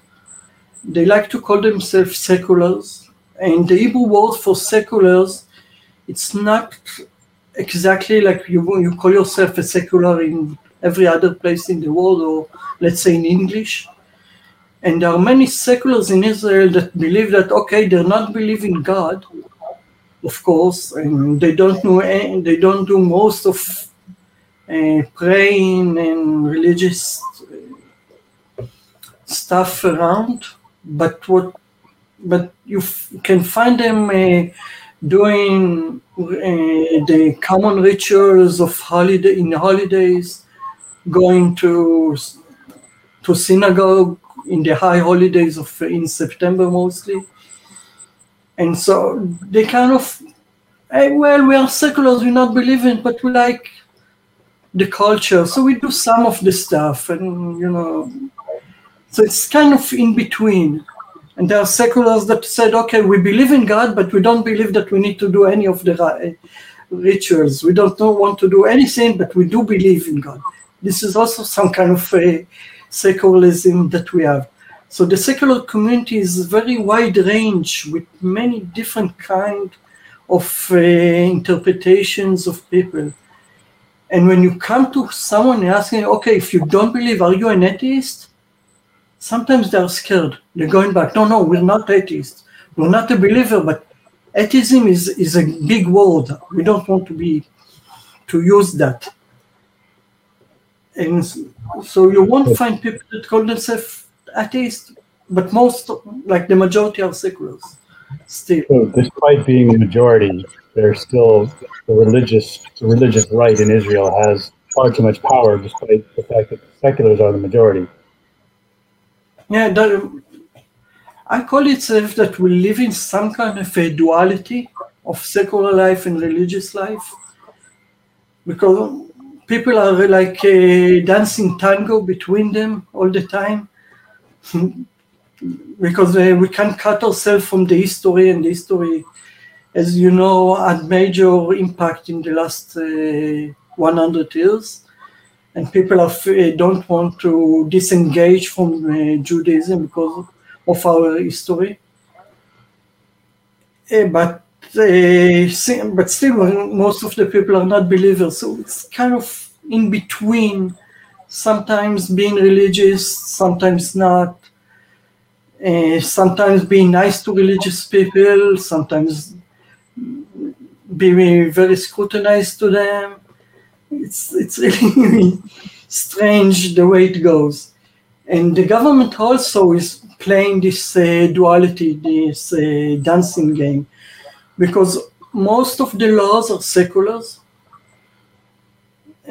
They 0.82 1.04
like 1.04 1.30
to 1.30 1.40
call 1.40 1.60
themselves 1.60 2.18
seculars. 2.18 3.08
And 3.40 3.68
the 3.68 3.76
Hebrew 3.76 4.06
word 4.14 4.38
for 4.38 4.56
seculars, 4.56 5.44
it's 6.08 6.34
not 6.34 6.74
exactly 7.54 8.20
like 8.20 8.48
you, 8.48 8.60
you 8.80 8.96
call 8.96 9.12
yourself 9.12 9.56
a 9.56 9.62
secular 9.62 10.20
in 10.22 10.58
every 10.82 11.06
other 11.06 11.32
place 11.32 11.68
in 11.68 11.80
the 11.80 11.92
world, 11.92 12.22
or 12.22 12.48
let's 12.80 13.02
say 13.02 13.14
in 13.14 13.24
English. 13.24 13.86
And 14.82 15.00
there 15.00 15.10
are 15.10 15.18
many 15.18 15.46
seculars 15.46 16.10
in 16.10 16.24
Israel 16.24 16.70
that 16.70 16.98
believe 16.98 17.30
that, 17.30 17.52
okay, 17.52 17.86
they're 17.86 18.02
not 18.02 18.32
believing 18.32 18.82
God, 18.82 19.24
of 20.24 20.42
course, 20.42 20.92
and 20.92 21.40
they 21.40 21.54
don't 21.54 21.82
know. 21.84 22.00
They 22.42 22.56
don't 22.56 22.86
do 22.86 22.98
most 22.98 23.46
of 23.46 23.58
uh, 24.68 25.02
praying 25.14 25.98
and 25.98 26.46
religious 26.46 27.22
uh, 28.58 28.64
stuff 29.26 29.84
around. 29.84 30.44
But 30.84 31.26
what? 31.28 31.54
But 32.24 32.52
you 32.66 32.78
f- 32.78 33.12
can 33.24 33.42
find 33.44 33.78
them 33.80 34.10
uh, 34.10 34.52
doing 35.06 36.00
uh, 36.18 36.24
the 37.10 37.36
common 37.40 37.82
rituals 37.82 38.60
of 38.60 38.78
holiday 38.78 39.38
in 39.38 39.52
holidays, 39.52 40.44
going 41.10 41.54
to 41.56 42.16
to 43.24 43.34
synagogue 43.34 44.18
in 44.46 44.62
the 44.62 44.74
high 44.74 44.98
holidays 44.98 45.58
of 45.58 45.82
in 45.82 46.06
September 46.08 46.70
mostly, 46.70 47.24
and 48.58 48.76
so 48.76 49.26
they 49.50 49.64
kind 49.64 49.92
of 49.92 50.22
hey, 50.90 51.12
well 51.12 51.46
we 51.46 51.54
are 51.54 51.68
seculars, 51.68 52.22
we 52.22 52.30
not 52.30 52.54
believing, 52.54 53.02
but 53.02 53.22
we 53.22 53.30
like 53.30 53.70
the 54.74 54.86
culture, 54.86 55.44
so 55.46 55.62
we 55.62 55.74
do 55.74 55.90
some 55.90 56.26
of 56.26 56.40
the 56.40 56.52
stuff, 56.52 57.10
and 57.10 57.58
you 57.58 57.70
know, 57.70 58.10
so 59.10 59.22
it's 59.22 59.46
kind 59.48 59.74
of 59.74 59.92
in 59.92 60.14
between. 60.14 60.84
And 61.36 61.48
there 61.48 61.58
are 61.58 61.66
seculars 61.66 62.26
that 62.26 62.44
said, 62.44 62.74
okay, 62.74 63.00
we 63.00 63.18
believe 63.18 63.52
in 63.52 63.64
God, 63.64 63.96
but 63.96 64.12
we 64.12 64.20
don't 64.20 64.44
believe 64.44 64.74
that 64.74 64.90
we 64.90 64.98
need 64.98 65.18
to 65.18 65.32
do 65.32 65.44
any 65.46 65.66
of 65.66 65.82
the 65.82 65.94
ri- 65.96 66.38
rituals. 66.90 67.64
We 67.64 67.72
don't 67.72 67.98
want 67.98 68.38
to 68.40 68.50
do 68.50 68.64
anything, 68.64 69.16
but 69.16 69.34
we 69.34 69.46
do 69.46 69.62
believe 69.62 70.08
in 70.08 70.20
God. 70.20 70.42
This 70.82 71.02
is 71.02 71.16
also 71.16 71.42
some 71.42 71.72
kind 71.72 71.92
of 71.92 72.14
a 72.14 72.46
secularism 72.90 73.88
that 73.90 74.12
we 74.12 74.24
have. 74.24 74.48
So 74.92 75.06
the 75.06 75.16
secular 75.16 75.62
community 75.62 76.18
is 76.18 76.38
a 76.38 76.46
very 76.46 76.76
wide 76.76 77.16
range 77.16 77.86
with 77.86 78.04
many 78.20 78.60
different 78.60 79.16
kind 79.16 79.70
of 80.28 80.68
uh, 80.70 80.76
interpretations 80.76 82.46
of 82.46 82.68
people. 82.70 83.10
And 84.10 84.28
when 84.28 84.42
you 84.42 84.58
come 84.58 84.92
to 84.92 85.10
someone 85.10 85.64
asking, 85.64 86.04
okay, 86.04 86.36
if 86.36 86.52
you 86.52 86.66
don't 86.66 86.92
believe, 86.92 87.22
are 87.22 87.32
you 87.32 87.48
an 87.48 87.62
atheist? 87.62 88.28
Sometimes 89.18 89.70
they're 89.70 89.88
scared. 89.88 90.36
They're 90.54 90.68
going 90.68 90.92
back. 90.92 91.14
No, 91.14 91.24
no, 91.24 91.42
we're 91.42 91.62
not 91.62 91.88
atheists. 91.88 92.44
We're 92.76 92.90
not 92.90 93.10
a 93.10 93.16
believer, 93.16 93.62
but 93.62 93.86
atheism 94.34 94.88
is, 94.88 95.08
is 95.08 95.36
a 95.36 95.46
big 95.66 95.86
word. 95.86 96.28
We 96.50 96.64
don't 96.64 96.86
want 96.86 97.06
to 97.06 97.14
be 97.14 97.46
to 98.26 98.42
use 98.42 98.74
that. 98.74 99.08
And 100.96 101.24
so 101.82 102.10
you 102.10 102.24
won't 102.24 102.58
find 102.58 102.82
people 102.82 103.00
that 103.10 103.26
call 103.26 103.46
themselves 103.46 104.01
atheists, 104.36 104.92
but 105.30 105.52
most, 105.52 105.90
like 106.26 106.48
the 106.48 106.56
majority, 106.56 107.02
are 107.02 107.12
seculars 107.12 107.62
still. 108.26 108.64
So 108.68 108.86
despite 108.86 109.46
being 109.46 109.72
the 109.72 109.78
majority, 109.78 110.44
there's 110.74 111.00
still 111.00 111.52
the 111.86 111.94
religious 111.94 112.64
the 112.78 112.86
religious 112.86 113.30
right 113.32 113.58
in 113.58 113.70
Israel 113.70 114.10
has 114.26 114.52
far 114.74 114.90
too 114.90 115.02
much 115.02 115.22
power, 115.22 115.58
despite 115.58 116.16
the 116.16 116.22
fact 116.22 116.50
that 116.50 116.60
seculars 116.80 117.20
are 117.20 117.32
the 117.32 117.38
majority. 117.38 117.86
Yeah, 119.48 119.68
that, 119.68 120.22
I 121.26 121.44
call 121.44 121.66
it 121.66 121.82
safe 121.82 122.14
that 122.16 122.38
we 122.38 122.50
live 122.50 122.78
in 122.78 122.92
some 122.92 123.34
kind 123.34 123.58
of 123.58 123.76
a 123.76 123.90
duality 123.90 124.70
of 125.04 125.18
secular 125.18 125.72
life 125.72 126.06
and 126.06 126.20
religious 126.20 126.74
life, 126.74 127.14
because 128.46 129.10
people 129.46 129.78
are 129.78 130.08
like 130.08 130.42
uh, 130.44 131.04
dancing 131.04 131.58
tango 131.58 132.00
between 132.00 132.52
them 132.52 132.86
all 132.94 133.10
the 133.10 133.26
time, 133.26 133.68
because 135.80 136.16
uh, 136.16 136.36
we 136.40 136.48
can't 136.48 136.78
cut 136.78 137.02
ourselves 137.02 137.46
from 137.46 137.66
the 137.66 137.80
history, 137.80 138.30
and 138.30 138.44
the 138.44 138.50
history, 138.50 139.04
as 139.74 139.98
you 139.98 140.10
know, 140.10 140.54
had 140.54 140.88
major 140.88 141.52
impact 141.54 142.08
in 142.08 142.22
the 142.22 142.30
last 142.30 142.76
uh, 142.76 143.52
100 143.76 144.34
years 144.34 144.82
and 145.54 145.72
people 145.72 146.00
are, 146.00 146.10
uh, 146.10 146.50
don't 146.56 146.88
want 146.88 147.18
to 147.20 147.68
disengage 147.68 148.48
from 148.48 148.84
uh, 148.90 149.22
Judaism 149.22 149.86
because 149.86 150.26
of 150.66 150.86
our 150.86 151.18
history. 151.18 151.78
Uh, 153.90 154.06
but 154.06 154.42
but 154.74 156.10
still, 156.10 156.66
most 156.66 157.02
of 157.02 157.14
the 157.14 157.26
people 157.26 157.56
are 157.56 157.66
not 157.66 157.90
believers, 157.90 158.38
so 158.38 158.56
it's 158.58 158.84
kind 158.88 159.12
of 159.12 159.50
in 159.68 159.90
between. 159.90 160.74
Sometimes 161.34 162.10
being 162.10 162.34
religious, 162.36 163.08
sometimes 163.18 163.96
not. 163.96 164.38
sometimes 166.00 166.64
being 166.64 166.90
nice 166.90 167.22
to 167.22 167.32
religious 167.32 167.86
people, 167.86 168.56
sometimes 168.58 169.34
being 170.96 171.50
very 171.50 171.76
scrutinized 171.76 172.58
to 172.58 172.70
them. 172.70 173.20
It's 173.90 174.34
it's 174.34 174.58
really 174.96 175.38
strange 175.88 176.74
the 176.74 176.86
way 176.86 177.06
it 177.06 177.20
goes. 177.22 177.72
And 178.26 178.56
the 178.56 178.66
government 178.66 179.18
also 179.20 179.72
is 179.72 180.02
playing 180.18 180.60
this 180.62 180.96
uh, 180.96 181.28
duality 181.32 181.94
this 181.94 182.52
uh, 182.52 182.96
dancing 183.02 183.54
game. 183.54 183.86
Because 184.58 184.98
most 185.32 185.80
of 185.80 185.98
the 185.98 186.08
laws 186.08 186.50
are 186.50 186.62
seculars 186.62 187.40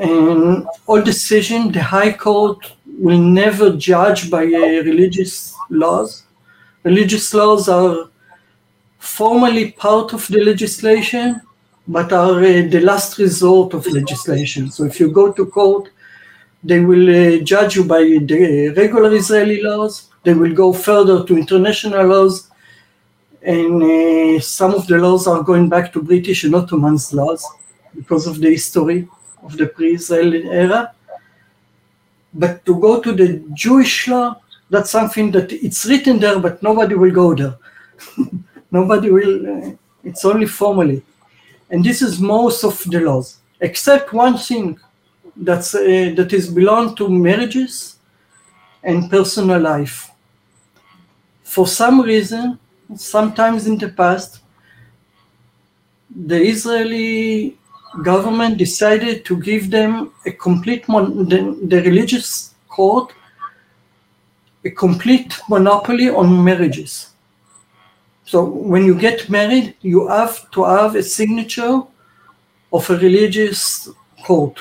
and 0.02 0.66
all 0.88 1.02
decision 1.02 1.72
the 1.72 1.84
high 1.84 2.12
court 2.12 2.74
will 3.00 3.20
never 3.20 3.76
judge 3.90 4.30
by 4.30 4.44
uh, 4.44 4.84
religious 4.90 5.56
laws 5.70 6.24
religious 6.84 7.34
laws 7.34 7.70
are 7.70 8.10
formally 9.00 9.72
part 9.72 10.14
of 10.14 10.28
the 10.28 10.44
legislation 10.44 11.42
but 11.88 12.14
are 12.14 12.40
uh, 12.40 12.68
the 12.70 12.82
last 12.82 13.18
resort 13.18 13.74
of 13.74 13.86
legislation. 13.88 14.70
So 14.72 14.86
if 14.86 15.00
you 15.00 15.12
go 15.12 15.32
to 15.32 15.46
court, 15.46 15.90
they 16.64 16.80
will 16.80 17.10
uh, 17.10 17.44
judge 17.44 17.76
you 17.76 17.84
by 17.84 18.02
the 18.04 18.74
regular 18.78 19.14
Israeli 19.14 19.62
laws. 19.62 20.10
They 20.24 20.34
will 20.34 20.54
go 20.54 20.74
further 20.74 21.26
to 21.26 21.38
international 21.38 22.06
laws. 22.06 22.50
And 23.42 23.82
uh, 23.82 24.40
some 24.40 24.76
of 24.76 24.86
the 24.86 24.98
laws 24.98 25.26
are 25.26 25.42
going 25.42 25.70
back 25.70 25.92
to 25.94 26.04
British 26.04 26.44
and 26.44 26.54
Ottoman's 26.54 27.12
laws 27.12 27.44
because 27.96 28.28
of 28.28 28.40
the 28.40 28.52
history 28.52 29.08
of 29.44 29.58
the 29.58 29.68
pre-Israel 29.68 30.34
era. 30.34 30.94
But 32.34 32.66
to 32.66 32.80
go 32.80 33.02
to 33.02 33.12
the 33.12 33.44
Jewish 33.54 34.08
law, 34.08 34.42
that's 34.70 34.90
something 34.90 35.32
that 35.32 35.52
it's 35.52 35.86
written 35.86 36.20
there, 36.20 36.40
but 36.40 36.64
nobody 36.64 36.96
will 36.96 37.12
go 37.12 37.36
there. 37.36 37.56
nobody 38.72 39.12
will, 39.12 39.78
it's 40.04 40.24
only 40.24 40.48
formally 40.48 41.04
and 41.72 41.84
this 41.84 42.02
is 42.02 42.20
most 42.20 42.64
of 42.64 42.84
the 42.84 43.00
laws, 43.00 43.38
except 43.62 44.12
one 44.14 44.38
thing 44.38 44.78
that's 45.36 45.74
uh, 45.74 46.12
that 46.18 46.34
is 46.34 46.50
belong 46.50 46.96
to 46.96 47.08
marriages 47.08 47.96
and 48.84 49.10
personal 49.10 49.60
life. 49.60 50.12
For 51.44 51.66
some 51.66 52.02
reason, 52.02 52.60
sometimes 52.96 53.68
in 53.68 53.78
the 53.78 53.90
past, 53.90 54.42
the 56.14 56.40
Israeli 56.42 57.58
government 58.04 58.58
decided 58.58 59.26
to 59.26 59.38
give 59.42 59.70
them 59.70 60.12
a 60.26 60.32
complete 60.32 60.88
mon- 60.88 61.28
the, 61.28 61.58
the 61.68 61.82
religious 61.82 62.54
court 62.70 63.14
a 64.64 64.70
complete 64.70 65.40
monopoly 65.50 66.10
on 66.10 66.44
marriages. 66.44 67.10
So 68.26 68.44
when 68.46 68.86
you 68.86 68.96
get 68.96 69.30
married, 69.30 69.76
you 69.82 70.08
have 70.08 70.50
to 70.52 70.64
have 70.64 70.96
a 70.96 71.04
signature 71.04 71.82
of 72.72 72.90
a 72.90 72.98
religious 72.98 73.90
court. 74.24 74.60